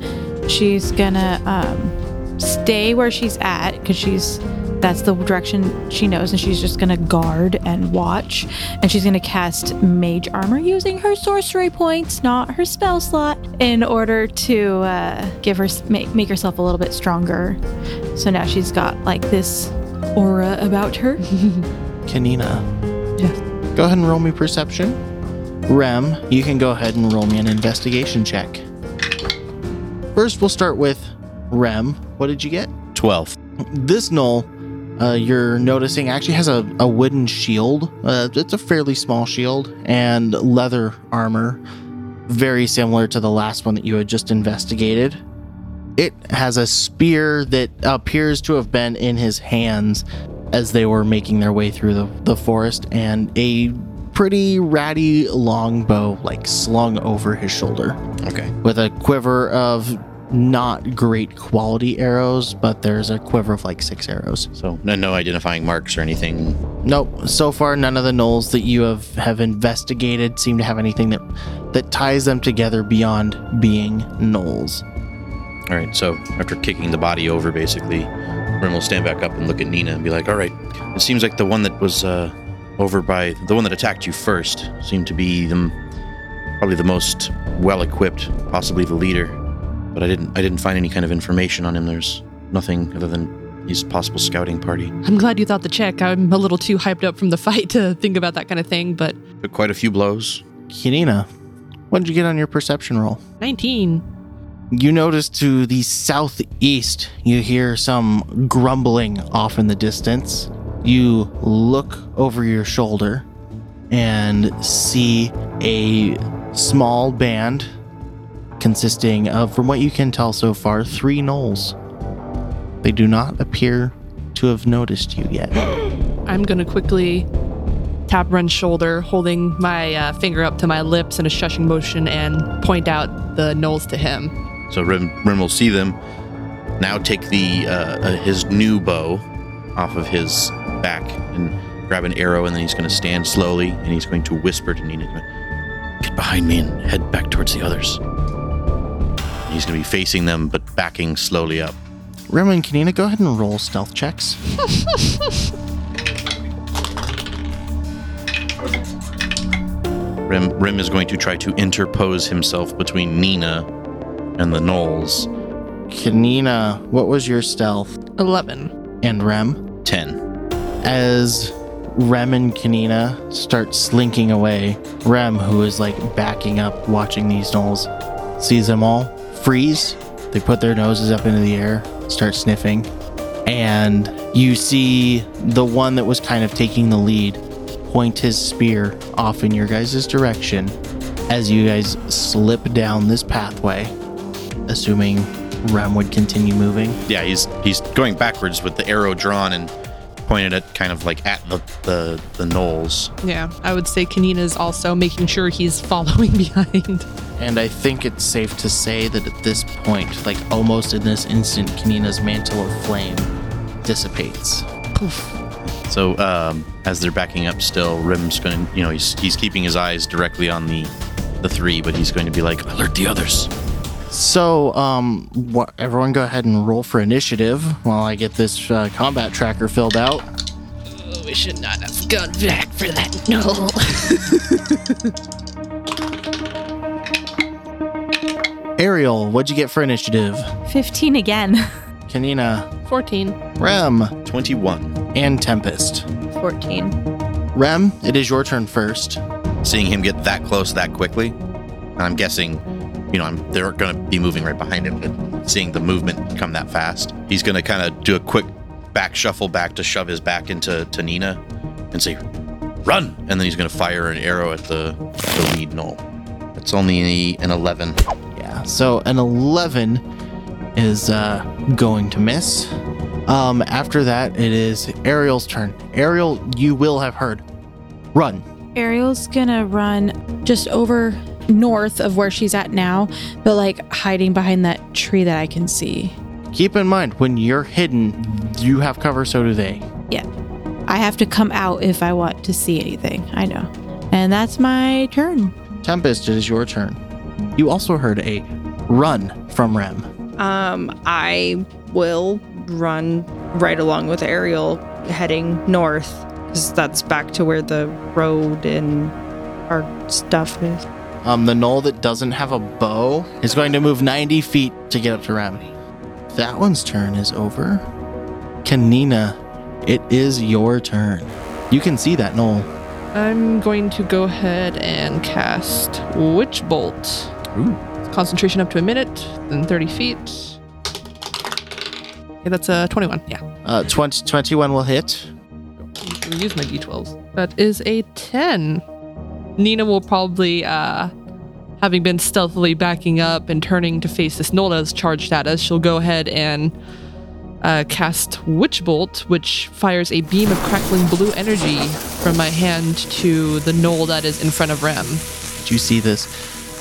she's 0.49 0.91
gonna 0.93 1.41
um, 1.45 2.39
stay 2.39 2.93
where 2.93 3.11
she's 3.11 3.37
at 3.41 3.71
because 3.71 3.97
she's 3.97 4.39
that's 4.81 5.01
the 5.01 5.13
direction 5.13 5.89
she 5.89 6.07
knows 6.07 6.31
and 6.31 6.39
she's 6.39 6.61
just 6.61 6.79
gonna 6.79 6.97
guard 6.97 7.59
and 7.65 7.91
watch 7.91 8.45
and 8.81 8.91
she's 8.91 9.03
gonna 9.03 9.19
cast 9.19 9.73
mage 9.75 10.27
armor 10.29 10.59
using 10.59 10.97
her 10.97 11.15
sorcery 11.15 11.69
points 11.69 12.23
not 12.23 12.53
her 12.53 12.65
spell 12.65 12.99
slot 13.01 13.37
in 13.59 13.83
order 13.83 14.27
to 14.27 14.81
uh, 14.83 15.29
give 15.41 15.57
her 15.57 15.67
make, 15.89 16.13
make 16.13 16.29
herself 16.29 16.59
a 16.59 16.61
little 16.61 16.77
bit 16.77 16.93
stronger 16.93 17.57
so 18.15 18.29
now 18.29 18.45
she's 18.45 18.71
got 18.71 18.97
like 19.03 19.21
this 19.31 19.69
aura 20.15 20.57
about 20.61 20.95
her 20.95 21.17
Kanina. 22.07 23.19
Yes. 23.19 23.37
Go 23.75 23.83
ahead 23.83 23.97
and 23.97 24.07
roll 24.07 24.19
me 24.19 24.31
perception. 24.31 24.95
Rem, 25.63 26.15
you 26.31 26.41
can 26.41 26.57
go 26.57 26.71
ahead 26.71 26.95
and 26.95 27.11
roll 27.11 27.25
me 27.25 27.37
an 27.37 27.47
investigation 27.47 28.23
check. 28.23 28.47
First, 30.15 30.41
we'll 30.41 30.49
start 30.49 30.77
with 30.77 31.05
Rem. 31.51 31.93
What 32.17 32.27
did 32.27 32.43
you 32.43 32.49
get? 32.49 32.69
12. 32.95 33.37
This 33.85 34.09
gnoll, 34.09 34.47
uh, 35.01 35.13
you're 35.13 35.59
noticing 35.59 36.09
actually 36.09 36.33
has 36.35 36.47
a, 36.47 36.65
a 36.79 36.87
wooden 36.87 37.27
shield. 37.27 37.91
Uh, 38.03 38.29
it's 38.33 38.53
a 38.53 38.57
fairly 38.57 38.95
small 38.95 39.25
shield 39.25 39.73
and 39.85 40.33
leather 40.33 40.93
armor, 41.11 41.59
very 42.27 42.67
similar 42.67 43.07
to 43.07 43.19
the 43.19 43.29
last 43.29 43.65
one 43.65 43.75
that 43.75 43.85
you 43.85 43.95
had 43.95 44.07
just 44.07 44.31
investigated. 44.31 45.17
It 45.97 46.13
has 46.29 46.57
a 46.57 46.67
spear 46.67 47.45
that 47.45 47.69
appears 47.83 48.41
to 48.41 48.53
have 48.53 48.71
been 48.71 48.95
in 48.95 49.17
his 49.17 49.39
hands 49.39 50.05
as 50.53 50.71
they 50.71 50.85
were 50.85 51.03
making 51.03 51.39
their 51.39 51.51
way 51.53 51.71
through 51.71 51.93
the, 51.93 52.05
the 52.23 52.35
forest, 52.35 52.85
and 52.91 53.31
a 53.37 53.73
pretty 54.13 54.59
ratty 54.59 55.27
longbow 55.27 56.17
like 56.23 56.47
slung 56.47 56.97
over 56.99 57.35
his 57.35 57.51
shoulder 57.51 57.95
Okay. 58.25 58.49
with 58.63 58.79
a 58.79 58.89
quiver 59.01 59.49
of 59.51 59.95
not 60.31 60.95
great 60.95 61.35
quality 61.35 61.99
arrows, 61.99 62.53
but 62.53 62.81
there's 62.81 63.09
a 63.09 63.19
quiver 63.19 63.53
of 63.53 63.63
like 63.63 63.81
six 63.81 64.09
arrows. 64.09 64.49
So 64.53 64.79
no, 64.83 64.95
no 64.95 65.13
identifying 65.13 65.65
marks 65.65 65.97
or 65.97 66.01
anything. 66.01 66.55
Nope. 66.85 67.27
So 67.27 67.51
far, 67.51 67.75
none 67.75 67.97
of 67.97 68.03
the 68.03 68.11
gnolls 68.11 68.51
that 68.51 68.61
you 68.61 68.81
have 68.81 69.13
have 69.15 69.39
investigated 69.39 70.39
seem 70.39 70.57
to 70.57 70.63
have 70.63 70.79
anything 70.79 71.09
that 71.11 71.21
that 71.73 71.91
ties 71.91 72.25
them 72.25 72.39
together 72.39 72.83
beyond 72.83 73.37
being 73.61 74.01
gnolls. 74.19 74.83
All 75.69 75.75
right. 75.75 75.95
So 75.95 76.15
after 76.39 76.55
kicking 76.55 76.91
the 76.91 76.97
body 76.97 77.29
over, 77.29 77.51
basically, 77.51 77.99
Rim 78.61 78.73
will 78.73 78.81
stand 78.81 79.05
back 79.05 79.23
up 79.23 79.31
and 79.33 79.47
look 79.47 79.61
at 79.61 79.67
Nina 79.67 79.91
and 79.91 80.03
be 80.03 80.09
like, 80.09 80.27
"All 80.29 80.35
right, 80.35 80.51
it 80.95 81.01
seems 81.01 81.23
like 81.23 81.37
the 81.37 81.45
one 81.45 81.63
that 81.63 81.79
was 81.81 82.03
uh, 82.03 82.31
over 82.79 83.01
by 83.01 83.33
the 83.47 83.55
one 83.55 83.63
that 83.63 83.73
attacked 83.73 84.05
you 84.05 84.13
first 84.13 84.69
seemed 84.81 85.07
to 85.07 85.13
be 85.13 85.45
the 85.45 85.71
probably 86.59 86.75
the 86.75 86.83
most 86.83 87.31
well 87.59 87.81
equipped, 87.81 88.29
possibly 88.49 88.85
the 88.85 88.95
leader. 88.95 89.46
But 89.97 90.03
I 90.03 90.07
didn't 90.09 90.37
I 90.37 90.43
didn't 90.43 90.59
find 90.59 90.77
any 90.77 90.89
kind 90.89 91.03
of 91.03 91.11
information 91.11 91.65
on 91.65 91.75
him. 91.75 91.87
There's 91.87 92.21
nothing 92.51 92.95
other 92.95 93.07
than 93.07 93.67
his 93.67 93.83
possible 93.83 94.19
scouting 94.19 94.59
party. 94.59 94.89
I'm 95.05 95.17
glad 95.17 95.39
you 95.39 95.45
thought 95.47 95.63
the 95.63 95.69
check. 95.69 96.03
I'm 96.03 96.31
a 96.31 96.37
little 96.37 96.59
too 96.59 96.77
hyped 96.77 97.03
up 97.03 97.17
from 97.17 97.31
the 97.31 97.37
fight 97.47 97.71
to 97.71 97.95
think 97.95 98.15
about 98.15 98.35
that 98.35 98.47
kind 98.47 98.59
of 98.59 98.67
thing, 98.67 98.93
but 98.93 99.15
Took 99.41 99.53
quite 99.53 99.71
a 99.71 99.73
few 99.73 99.89
blows. 99.89 100.43
Kirina, 100.67 101.25
what 101.89 101.97
did 101.97 102.09
you 102.09 102.13
get 102.13 102.27
on 102.27 102.37
your 102.37 102.45
perception 102.45 102.99
roll? 102.99 103.19
19. 103.41 104.03
You 104.69 104.91
notice 104.91 105.29
to 105.29 105.65
the 105.65 105.81
southeast, 105.81 107.09
you 107.23 107.41
hear 107.41 107.75
some 107.75 108.45
grumbling 108.47 109.19
off 109.31 109.57
in 109.57 109.65
the 109.65 109.75
distance. 109.75 110.51
You 110.83 111.23
look 111.41 111.97
over 112.15 112.43
your 112.43 112.65
shoulder 112.65 113.25
and 113.89 114.63
see 114.63 115.31
a 115.61 116.19
small 116.53 117.11
band 117.11 117.65
consisting 118.59 119.27
of, 119.27 119.55
from 119.55 119.67
what 119.67 119.79
you 119.79 119.91
can 119.91 120.11
tell 120.11 120.33
so 120.33 120.53
far, 120.53 120.83
three 120.83 121.19
gnolls. 121.19 121.73
They 122.83 122.91
do 122.91 123.07
not 123.07 123.39
appear 123.39 123.93
to 124.35 124.47
have 124.47 124.67
noticed 124.67 125.17
you 125.17 125.27
yet. 125.29 125.55
I'm 126.27 126.43
going 126.43 126.57
to 126.57 126.65
quickly 126.65 127.25
tap 128.07 128.27
Ren's 128.29 128.51
shoulder, 128.51 129.01
holding 129.01 129.59
my 129.59 129.93
uh, 129.93 130.13
finger 130.13 130.43
up 130.43 130.57
to 130.59 130.67
my 130.67 130.81
lips 130.81 131.19
in 131.19 131.25
a 131.25 131.29
shushing 131.29 131.65
motion 131.65 132.07
and 132.07 132.63
point 132.63 132.87
out 132.87 133.35
the 133.35 133.53
gnolls 133.53 133.87
to 133.87 133.97
him. 133.97 134.29
So 134.71 134.81
Rim, 134.81 135.11
Rim 135.25 135.39
will 135.39 135.49
see 135.49 135.69
them. 135.69 135.91
Now 136.79 136.97
take 136.97 137.29
the 137.29 137.67
uh, 137.67 137.71
uh, 137.71 138.17
his 138.17 138.45
new 138.45 138.79
bow 138.79 139.19
off 139.75 139.95
of 139.95 140.07
his 140.07 140.49
back 140.81 141.03
and 141.35 141.49
grab 141.87 142.03
an 142.03 142.13
arrow, 142.17 142.45
and 142.45 142.55
then 142.55 142.61
he's 142.61 142.73
going 142.73 142.87
to 142.87 142.95
stand 142.95 143.25
slowly 143.25 143.69
and 143.69 143.87
he's 143.87 144.05
going 144.05 144.23
to 144.23 144.35
whisper 144.35 144.73
to 144.73 144.83
Nina, 144.83 145.05
"Get 146.01 146.15
behind 146.15 146.47
me 146.47 146.59
and 146.59 146.81
head 146.81 147.11
back 147.11 147.31
towards 147.31 147.53
the 147.53 147.61
others." 147.61 147.99
And 149.47 149.53
he's 149.53 149.65
going 149.65 149.81
to 149.81 149.89
be 149.89 149.89
facing 149.89 150.25
them, 150.25 150.49
but 150.49 150.75
backing 150.75 151.15
slowly 151.15 151.61
up. 151.61 151.73
Rem 152.29 152.49
and 152.49 152.61
Kanina, 152.61 152.93
go 152.93 153.05
ahead 153.05 153.21
and 153.21 153.39
roll 153.39 153.57
stealth 153.57 153.93
checks. 153.93 154.35
Rim, 160.27 160.49
Rim 160.59 160.81
is 160.81 160.89
going 160.89 161.07
to 161.07 161.15
try 161.15 161.37
to 161.37 161.55
interpose 161.55 162.27
himself 162.27 162.77
between 162.77 163.21
Nina 163.21 163.65
and 164.37 164.53
the 164.53 164.59
Gnolls. 164.59 165.27
Kanina, 165.89 166.85
what 166.87 167.07
was 167.07 167.25
your 167.25 167.41
stealth? 167.41 167.97
11. 168.19 168.99
And 169.03 169.23
Rem? 169.23 169.81
10. 169.85 170.19
As 170.83 171.53
Rem 171.95 172.33
and 172.33 172.53
Kanina 172.53 173.33
start 173.33 173.73
slinking 173.73 174.29
away, 174.29 174.77
Rem, 175.05 175.37
who 175.39 175.61
is 175.61 175.79
like 175.79 175.95
backing 176.17 176.59
up, 176.59 176.89
watching 176.89 177.29
these 177.29 177.49
gnolls, 177.51 177.87
sees 178.43 178.67
them 178.67 178.83
all 178.83 179.05
freeze. 179.47 179.95
They 180.33 180.41
put 180.41 180.59
their 180.59 180.75
noses 180.75 181.09
up 181.09 181.25
into 181.25 181.39
the 181.39 181.55
air, 181.55 181.81
start 182.09 182.35
sniffing, 182.35 182.85
and 183.47 184.13
you 184.35 184.55
see 184.55 185.19
the 185.35 185.63
one 185.63 185.95
that 185.95 186.03
was 186.03 186.19
kind 186.19 186.43
of 186.43 186.53
taking 186.53 186.89
the 186.89 186.97
lead 186.97 187.35
point 187.93 188.19
his 188.19 188.37
spear 188.37 188.99
off 189.13 189.45
in 189.45 189.53
your 189.53 189.65
guys' 189.65 190.05
direction 190.05 190.69
as 191.31 191.49
you 191.49 191.65
guys 191.65 191.93
slip 192.09 192.61
down 192.73 193.07
this 193.07 193.23
pathway, 193.23 193.83
assuming 194.67 195.23
Rem 195.67 195.95
would 195.95 196.11
continue 196.11 196.53
moving. 196.53 196.93
Yeah, 197.07 197.23
he's 197.23 197.47
he's 197.63 197.79
going 197.79 198.15
backwards 198.15 198.61
with 198.61 198.75
the 198.75 198.85
arrow 198.85 199.13
drawn 199.13 199.53
and 199.53 199.69
pointed 200.27 200.51
at 200.51 200.75
kind 200.75 200.91
of 200.91 201.05
like 201.05 201.25
at 201.25 201.41
the 201.47 201.59
the, 201.83 202.21
the 202.33 202.43
Gnolls. 202.43 203.17
Yeah, 203.25 203.49
I 203.63 203.73
would 203.73 203.87
say 203.87 204.05
Kanina's 204.05 204.57
also 204.57 204.93
making 204.93 205.27
sure 205.27 205.47
he's 205.47 205.79
following 205.79 206.31
behind. 206.37 207.05
And 207.39 207.59
I 207.59 207.67
think 207.67 208.05
it's 208.05 208.23
safe 208.23 208.57
to 208.57 208.69
say 208.69 209.07
that 209.09 209.27
at 209.27 209.43
this 209.43 209.63
point, 209.63 210.25
like 210.25 210.37
almost 210.51 210.93
in 210.93 211.03
this 211.03 211.25
instant, 211.25 211.69
Kanina's 211.71 212.21
mantle 212.21 212.65
of 212.65 212.85
flame 212.85 213.15
dissipates. 213.83 214.63
Poof. 214.95 215.33
So 215.91 216.17
um, 216.17 216.65
as 216.85 216.99
they're 216.99 217.11
backing 217.11 217.47
up, 217.47 217.61
still 217.61 217.99
Rim's 217.99 218.39
going 218.39 218.65
to 218.65 218.75
you 218.75 218.83
know 218.83 218.89
he's 218.89 219.17
he's 219.19 219.35
keeping 219.35 219.63
his 219.63 219.75
eyes 219.75 220.05
directly 220.05 220.49
on 220.49 220.67
the 220.67 220.83
the 221.41 221.49
three, 221.49 221.81
but 221.81 221.95
he's 221.95 222.11
going 222.11 222.25
to 222.25 222.31
be 222.31 222.41
like 222.41 222.63
alert 222.65 222.95
the 222.95 223.07
others. 223.07 223.47
So, 224.09 224.73
um, 224.73 225.29
what, 225.33 225.73
everyone 225.77 226.13
go 226.13 226.23
ahead 226.23 226.45
and 226.45 226.65
roll 226.65 226.81
for 226.81 227.01
initiative 227.01 227.61
while 227.85 228.03
I 228.03 228.15
get 228.15 228.33
this 228.35 228.71
uh, 228.71 228.89
combat 228.95 229.33
tracker 229.33 229.67
filled 229.67 229.97
out. 229.97 230.21
Oh, 230.23 231.23
we 231.25 231.33
should 231.33 231.59
not 231.59 231.81
have 231.81 232.07
gone 232.07 232.31
back 232.33 232.71
for 232.71 232.87
that. 232.87 233.27
No. 233.27 233.67
Ariel, 238.79 239.29
what'd 239.31 239.49
you 239.49 239.55
get 239.55 239.69
for 239.71 239.81
initiative? 239.81 240.37
15 240.71 241.15
again. 241.15 241.55
Kanina, 242.07 242.87
14. 242.87 243.31
Rem, 243.55 244.01
Twenty 244.23 244.53
one. 244.53 244.95
and 245.17 245.41
Tempest. 245.41 246.07
14. 246.33 246.91
Rem, 247.55 247.91
it 248.03 248.15
is 248.15 248.29
your 248.29 248.43
turn 248.43 248.67
first. 248.67 249.17
Seeing 249.63 249.87
him 249.87 250.01
get 250.01 250.23
that 250.23 250.43
close 250.45 250.73
that 250.75 250.93
quickly, 250.93 251.29
and 251.29 252.01
I'm 252.03 252.15
guessing, 252.15 252.53
you 253.11 253.17
know, 253.19 253.25
I'm, 253.25 253.51
they're 253.51 253.71
going 253.71 253.95
to 253.95 254.01
be 254.09 254.19
moving 254.19 254.43
right 254.43 254.57
behind 254.57 254.85
him. 254.85 254.99
But 255.31 255.49
seeing 255.49 255.71
the 255.71 255.79
movement 255.79 256.37
come 256.37 256.53
that 256.53 256.69
fast, 256.69 257.13
he's 257.27 257.41
going 257.43 257.55
to 257.55 257.61
kind 257.63 257.81
of 257.81 258.03
do 258.03 258.15
a 258.15 258.19
quick 258.19 258.45
back 258.93 259.15
shuffle 259.15 259.49
back 259.49 259.73
to 259.75 259.83
shove 259.83 260.07
his 260.07 260.19
back 260.21 260.49
into 260.49 260.85
to 260.85 261.03
Nina 261.03 261.43
and 261.91 262.01
say, 262.01 262.15
"Run!" 262.85 263.15
And 263.21 263.29
then 263.31 263.39
he's 263.41 263.55
going 263.55 263.69
to 263.69 263.75
fire 263.75 264.09
an 264.11 264.17
arrow 264.19 264.53
at 264.53 264.59
the 264.65 264.91
the 264.93 265.53
lead 265.57 265.71
gnoll. 265.71 265.97
It's 266.55 266.73
only 266.73 267.35
an 267.39 267.51
eleven. 267.51 267.93
Yeah, 268.47 268.63
so 268.63 269.01
an 269.05 269.19
11 269.19 269.97
is 270.77 271.09
uh, 271.09 271.43
going 271.75 272.09
to 272.11 272.19
miss. 272.19 272.71
Um, 273.27 273.61
after 273.63 274.05
that, 274.05 274.39
it 274.39 274.53
is 274.53 274.93
Ariel's 275.03 275.45
turn. 275.45 275.75
Ariel, 275.93 276.41
you 276.55 276.73
will 276.73 276.97
have 276.97 277.13
heard. 277.13 277.43
Run. 278.13 278.41
Ariel's 278.77 279.27
gonna 279.27 279.65
run 279.65 280.45
just 280.45 280.69
over 280.69 281.11
north 281.49 281.99
of 281.99 282.15
where 282.15 282.31
she's 282.31 282.53
at 282.53 282.71
now, 282.71 283.09
but 283.43 283.55
like 283.55 283.91
hiding 283.91 284.31
behind 284.31 284.63
that 284.63 284.93
tree 284.93 285.25
that 285.25 285.37
I 285.37 285.45
can 285.45 285.67
see. 285.67 286.13
Keep 286.53 286.77
in 286.77 286.87
mind, 286.87 287.15
when 287.15 287.35
you're 287.35 287.63
hidden, 287.63 288.49
you 288.59 288.79
have 288.79 289.01
cover, 289.01 289.25
so 289.25 289.43
do 289.43 289.53
they. 289.53 289.81
Yeah. 290.09 290.25
I 290.87 290.97
have 290.97 291.17
to 291.17 291.25
come 291.25 291.51
out 291.51 291.83
if 291.83 292.01
I 292.01 292.13
want 292.13 292.45
to 292.45 292.53
see 292.53 292.79
anything. 292.79 293.29
I 293.33 293.45
know. 293.45 293.69
And 294.13 294.31
that's 294.31 294.57
my 294.57 295.09
turn. 295.11 295.53
Tempest, 295.83 296.29
it 296.29 296.37
is 296.37 296.47
your 296.47 296.65
turn. 296.65 296.95
You 297.57 297.69
also 297.69 297.97
heard 297.97 298.19
a 298.19 298.41
run 298.89 299.47
from 299.49 299.75
Rem. 299.75 300.39
Um, 300.39 300.99
I 301.05 301.65
will 301.93 302.39
run 302.67 303.25
right 303.57 303.79
along 303.79 304.07
with 304.07 304.21
Ariel 304.21 304.77
heading 305.05 305.59
north 305.69 306.25
because 306.47 306.73
that's 306.73 307.01
back 307.01 307.31
to 307.31 307.45
where 307.45 307.61
the 307.61 307.87
road 308.15 308.65
and 308.65 309.11
our 309.71 310.09
stuff 310.09 310.61
is. 310.61 310.85
Um, 311.23 311.45
the 311.45 311.53
gnoll 311.53 311.83
that 311.83 312.01
doesn't 312.01 312.31
have 312.31 312.51
a 312.51 312.59
bow 312.59 313.25
is 313.41 313.53
going 313.53 313.73
to 313.73 313.81
move 313.81 314.01
90 314.01 314.41
feet 314.41 314.73
to 314.91 314.99
get 314.99 315.13
up 315.13 315.23
to 315.23 315.33
Rem. 315.33 315.59
That 316.35 316.57
one's 316.57 316.83
turn 316.83 317.15
is 317.15 317.33
over. 317.33 317.79
Kanina, 318.63 319.35
it 319.89 320.01
is 320.11 320.41
your 320.41 320.79
turn. 320.79 321.25
You 321.71 321.81
can 321.81 321.97
see 321.97 322.15
that 322.15 322.33
gnoll. 322.33 322.76
I'm 323.15 323.59
going 323.59 323.89
to 323.91 324.03
go 324.03 324.23
ahead 324.23 324.77
and 324.77 325.23
cast 325.23 326.01
Witch 326.15 326.67
Bolt. 326.67 327.31
Ooh. 327.57 327.75
Concentration 328.11 328.61
up 328.61 328.69
to 328.71 328.77
a 328.77 328.81
minute, 328.81 329.15
then 329.49 329.63
30 329.63 329.87
feet. 329.87 330.17
Okay, 332.41 332.49
that's 332.49 332.69
a 332.69 332.87
21. 332.89 333.21
Yeah. 333.27 333.41
Uh, 333.65 333.83
20, 333.83 334.25
21 334.25 334.73
will 334.73 334.83
hit. 334.83 335.25
Use 336.37 336.55
my 336.55 336.63
d12s. 336.63 337.33
That 337.33 337.57
is 337.59 337.81
a 337.85 338.01
10. 338.01 338.81
Nina 339.57 339.85
will 339.85 340.01
probably, 340.01 340.63
uh, 340.63 341.09
having 341.81 342.03
been 342.03 342.19
stealthily 342.19 342.73
backing 342.73 343.19
up 343.19 343.49
and 343.49 343.61
turning 343.61 343.99
to 344.01 344.07
face 344.07 344.37
this 344.37 344.53
Nola 344.53 344.77
as 344.79 344.93
charged 344.93 345.33
at 345.33 345.47
us, 345.47 345.59
she'll 345.59 345.79
go 345.79 345.97
ahead 345.97 346.27
and 346.27 346.71
uh, 347.63 347.83
cast 347.89 348.45
Witch 348.47 348.83
Bolt, 348.83 349.25
which 349.27 349.67
fires 349.67 350.11
a 350.11 350.21
beam 350.21 350.51
of 350.51 350.57
crackling 350.59 351.07
blue 351.07 351.31
energy 351.33 351.79
from 352.21 352.37
my 352.37 352.49
hand 352.49 352.97
to 352.97 353.59
the 353.61 353.71
gnoll 353.71 354.07
that 354.07 354.25
is 354.25 354.43
in 354.43 354.51
front 354.51 354.71
of 354.71 354.83
Rem. 354.83 355.05
Do 355.65 355.73
you 355.73 355.79
see 355.79 355.99
this? 355.99 356.25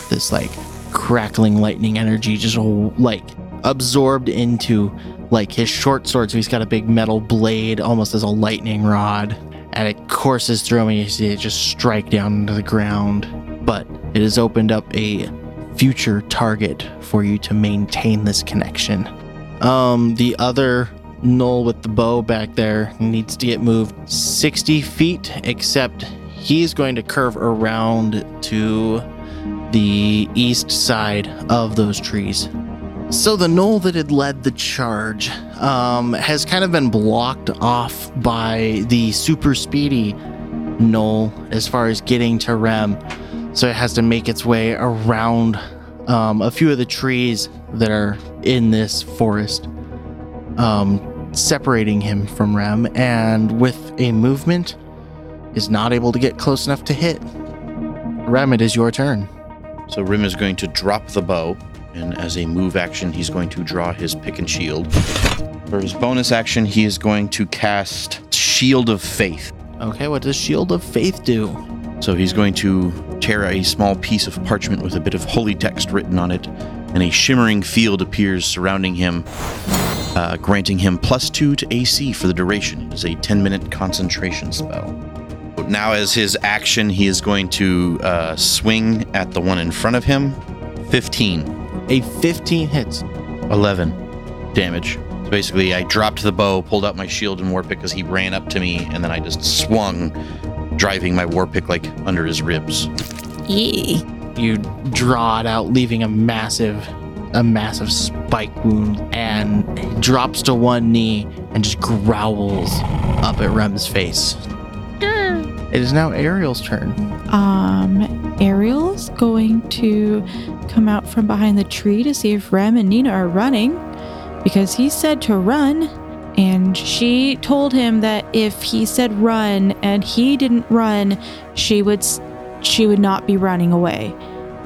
This 0.08 0.30
like 0.30 0.50
crackling 0.92 1.56
lightning 1.56 1.98
energy 1.98 2.36
just 2.36 2.56
like 2.56 3.24
absorbed 3.64 4.28
into 4.28 4.96
like 5.30 5.50
his 5.50 5.68
short 5.68 6.06
sword. 6.06 6.30
So 6.30 6.36
he's 6.36 6.48
got 6.48 6.62
a 6.62 6.66
big 6.66 6.88
metal 6.88 7.20
blade, 7.20 7.80
almost 7.80 8.14
as 8.14 8.22
a 8.22 8.28
lightning 8.28 8.84
rod, 8.84 9.36
and 9.72 9.88
it 9.88 10.08
courses 10.08 10.62
through 10.62 10.80
him. 10.80 10.90
You 10.90 11.08
see 11.08 11.28
it 11.28 11.38
just 11.38 11.70
strike 11.70 12.10
down 12.10 12.40
into 12.40 12.52
the 12.52 12.62
ground. 12.62 13.26
But 13.66 13.86
it 14.14 14.22
has 14.22 14.38
opened 14.38 14.70
up 14.70 14.86
a 14.96 15.28
future 15.76 16.22
target 16.22 16.88
for 17.00 17.24
you 17.24 17.38
to 17.38 17.54
maintain 17.54 18.24
this 18.24 18.42
connection. 18.42 19.04
Um, 19.60 20.14
the 20.16 20.36
other 20.38 20.88
gnoll 21.22 21.64
with 21.64 21.82
the 21.82 21.88
bow 21.88 22.22
back 22.22 22.54
there 22.54 22.92
needs 23.00 23.36
to 23.38 23.46
get 23.46 23.60
moved 23.60 23.94
60 24.10 24.82
feet, 24.82 25.32
except 25.44 26.02
he's 26.32 26.74
going 26.74 26.94
to 26.94 27.02
curve 27.02 27.36
around 27.36 28.24
to 28.42 29.00
the 29.72 30.28
east 30.34 30.70
side 30.70 31.28
of 31.50 31.76
those 31.76 32.00
trees. 32.00 32.48
So 33.10 33.36
the 33.36 33.46
gnoll 33.46 33.80
that 33.82 33.94
had 33.94 34.10
led 34.10 34.42
the 34.42 34.50
charge 34.50 35.30
um, 35.60 36.12
has 36.12 36.44
kind 36.44 36.64
of 36.64 36.72
been 36.72 36.90
blocked 36.90 37.50
off 37.60 38.10
by 38.20 38.84
the 38.88 39.12
super 39.12 39.54
speedy 39.54 40.12
gnoll 40.12 41.32
as 41.52 41.68
far 41.68 41.86
as 41.86 42.00
getting 42.00 42.38
to 42.40 42.56
Rem. 42.56 42.98
So 43.54 43.68
it 43.68 43.76
has 43.76 43.92
to 43.94 44.02
make 44.02 44.28
its 44.28 44.44
way 44.44 44.72
around 44.72 45.56
um, 46.08 46.42
a 46.42 46.50
few 46.50 46.70
of 46.70 46.78
the 46.78 46.84
trees 46.84 47.48
that 47.74 47.90
are 47.90 48.18
in 48.46 48.70
this 48.70 49.02
forest, 49.02 49.66
um, 50.56 51.30
separating 51.34 52.00
him 52.00 52.26
from 52.26 52.56
Rem. 52.56 52.88
And 52.94 53.60
with 53.60 53.92
a 53.98 54.12
movement, 54.12 54.76
is 55.56 55.70
not 55.70 55.92
able 55.92 56.12
to 56.12 56.18
get 56.18 56.38
close 56.38 56.66
enough 56.66 56.84
to 56.84 56.92
hit. 56.92 57.18
Rem, 58.28 58.52
it 58.52 58.60
is 58.60 58.76
your 58.76 58.92
turn. 58.92 59.28
So 59.88 60.02
Rim 60.02 60.24
is 60.24 60.36
going 60.36 60.56
to 60.56 60.66
drop 60.68 61.08
the 61.08 61.22
bow, 61.22 61.56
and 61.94 62.16
as 62.18 62.36
a 62.36 62.44
move 62.44 62.76
action, 62.76 63.12
he's 63.12 63.30
going 63.30 63.48
to 63.50 63.64
draw 63.64 63.92
his 63.92 64.14
pick 64.14 64.38
and 64.38 64.48
shield. 64.48 64.92
For 65.68 65.80
his 65.80 65.94
bonus 65.94 66.30
action, 66.30 66.66
he 66.66 66.84
is 66.84 66.98
going 66.98 67.30
to 67.30 67.46
cast 67.46 68.32
Shield 68.34 68.90
of 68.90 69.00
Faith. 69.00 69.52
Okay, 69.80 70.08
what 70.08 70.22
does 70.22 70.36
Shield 70.36 70.72
of 70.72 70.84
Faith 70.84 71.24
do? 71.24 71.56
So 72.00 72.14
he's 72.14 72.32
going 72.32 72.52
to 72.54 72.92
tear 73.20 73.44
a 73.46 73.62
small 73.62 73.96
piece 73.96 74.26
of 74.26 74.42
parchment 74.44 74.82
with 74.82 74.94
a 74.94 75.00
bit 75.00 75.14
of 75.14 75.24
holy 75.24 75.54
text 75.54 75.90
written 75.90 76.18
on 76.18 76.30
it, 76.30 76.46
and 76.96 77.02
a 77.02 77.10
shimmering 77.10 77.60
field 77.60 78.00
appears 78.00 78.46
surrounding 78.46 78.94
him, 78.94 79.22
uh, 80.16 80.38
granting 80.40 80.78
him 80.78 80.96
plus 80.96 81.28
two 81.28 81.54
to 81.54 81.66
AC 81.70 82.10
for 82.14 82.26
the 82.26 82.32
duration. 82.32 82.90
It 82.90 82.94
is 82.94 83.04
a 83.04 83.14
10 83.16 83.42
minute 83.42 83.70
concentration 83.70 84.50
spell. 84.50 84.90
Now, 85.68 85.92
as 85.92 86.14
his 86.14 86.38
action, 86.42 86.88
he 86.88 87.06
is 87.06 87.20
going 87.20 87.50
to 87.50 88.00
uh, 88.02 88.34
swing 88.36 89.14
at 89.14 89.30
the 89.32 89.42
one 89.42 89.58
in 89.58 89.70
front 89.70 89.94
of 89.94 90.04
him. 90.04 90.34
15, 90.86 91.86
A 91.90 92.00
15 92.00 92.66
hits. 92.66 93.02
11 93.50 94.54
damage. 94.54 94.94
So 95.24 95.28
basically, 95.28 95.74
I 95.74 95.82
dropped 95.82 96.22
the 96.22 96.32
bow, 96.32 96.62
pulled 96.62 96.86
out 96.86 96.96
my 96.96 97.06
shield 97.06 97.42
and 97.42 97.52
war 97.52 97.62
pick 97.62 97.84
as 97.84 97.92
he 97.92 98.04
ran 98.04 98.32
up 98.32 98.48
to 98.48 98.58
me, 98.58 98.88
and 98.90 99.04
then 99.04 99.10
I 99.10 99.20
just 99.20 99.44
swung, 99.44 100.12
driving 100.76 101.14
my 101.14 101.26
war 101.26 101.46
pick 101.46 101.68
like 101.68 101.86
under 102.06 102.24
his 102.24 102.40
ribs. 102.40 102.86
Yeah. 103.46 104.15
You 104.36 104.58
draw 104.92 105.40
it 105.40 105.46
out, 105.46 105.66
leaving 105.72 106.02
a 106.02 106.08
massive, 106.08 106.86
a 107.32 107.42
massive 107.42 107.90
spike 107.90 108.54
wound, 108.64 109.00
and 109.14 109.78
he 109.78 110.00
drops 110.00 110.42
to 110.42 110.54
one 110.54 110.92
knee 110.92 111.26
and 111.52 111.64
just 111.64 111.80
growls 111.80 112.70
up 113.22 113.40
at 113.40 113.50
Rem's 113.50 113.86
face. 113.86 114.36
It 115.72 115.82
is 115.82 115.92
now 115.92 116.10
Ariel's 116.10 116.60
turn. 116.60 116.92
Um, 117.28 118.36
Ariel's 118.40 119.10
going 119.10 119.68
to 119.70 120.24
come 120.68 120.88
out 120.88 121.08
from 121.08 121.26
behind 121.26 121.58
the 121.58 121.64
tree 121.64 122.02
to 122.04 122.14
see 122.14 122.32
if 122.32 122.52
Rem 122.52 122.76
and 122.76 122.88
Nina 122.88 123.10
are 123.10 123.28
running 123.28 123.74
because 124.44 124.74
he 124.74 124.88
said 124.88 125.20
to 125.22 125.36
run. 125.36 125.82
And 126.38 126.76
she 126.76 127.36
told 127.36 127.72
him 127.72 128.00
that 128.02 128.24
if 128.32 128.62
he 128.62 128.86
said 128.86 129.12
run 129.14 129.72
and 129.82 130.04
he 130.04 130.36
didn't 130.36 130.66
run, 130.70 131.20
she 131.54 131.82
would 131.82 132.04
she 132.62 132.86
would 132.86 132.98
not 132.98 133.26
be 133.26 133.36
running 133.36 133.72
away. 133.72 134.14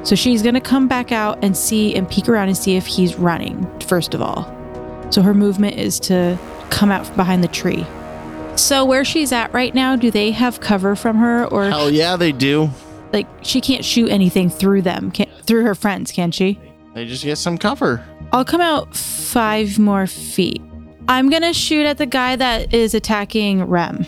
So 0.03 0.14
she's 0.16 0.43
gonna 0.43 0.61
come 0.61 0.88
back 0.88 1.12
out 1.12 1.43
and 1.45 1.57
see 1.57 1.95
and 1.95 2.09
peek 2.11 2.28
around 2.28 2.49
and 2.49 2.57
see 2.57 2.76
if 2.76 2.86
he's 2.86 3.16
running 3.16 3.66
first 3.80 4.14
of 4.14 4.22
all. 4.22 4.45
So 5.11 5.22
her 5.22 5.34
movement 5.34 5.76
is 5.76 5.99
to 6.01 6.38
come 6.70 6.91
out 6.91 7.07
from 7.07 7.16
behind 7.16 7.45
the 7.45 7.49
tree. 7.49 7.84
So 8.57 8.84
where 8.84 9.05
she's 9.05 9.32
at 9.32 9.53
right 9.53 9.74
now, 9.74 9.97
do 9.97 10.11
they 10.11 10.30
have 10.32 10.61
cover 10.61 10.95
from 10.97 11.16
her 11.18 11.47
or 11.47 11.64
Hell 11.68 11.91
yeah, 11.91 12.16
they 12.16 12.32
do. 12.32 12.70
like 13.12 13.26
she 13.43 13.61
can't 13.61 13.84
shoot 13.84 14.09
anything 14.11 14.49
through 14.51 14.82
them 14.82 15.11
can, 15.11 15.28
through 15.45 15.64
her 15.64 15.74
friends 15.74 16.12
can 16.12 16.30
she 16.30 16.59
They 16.95 17.07
just 17.07 17.24
get 17.24 17.36
some 17.38 17.59
cover. 17.59 18.05
i'll 18.32 18.45
come 18.45 18.61
out 18.61 18.95
five 18.95 19.78
more 19.78 20.07
feet 20.07 20.62
i'm 21.09 21.28
gonna 21.28 21.53
shoot 21.53 21.84
at 21.86 21.99
the 21.99 22.07
guy 22.07 22.36
that 22.36 22.72
is 22.72 22.95
attacking 22.95 23.64
rem 23.64 24.05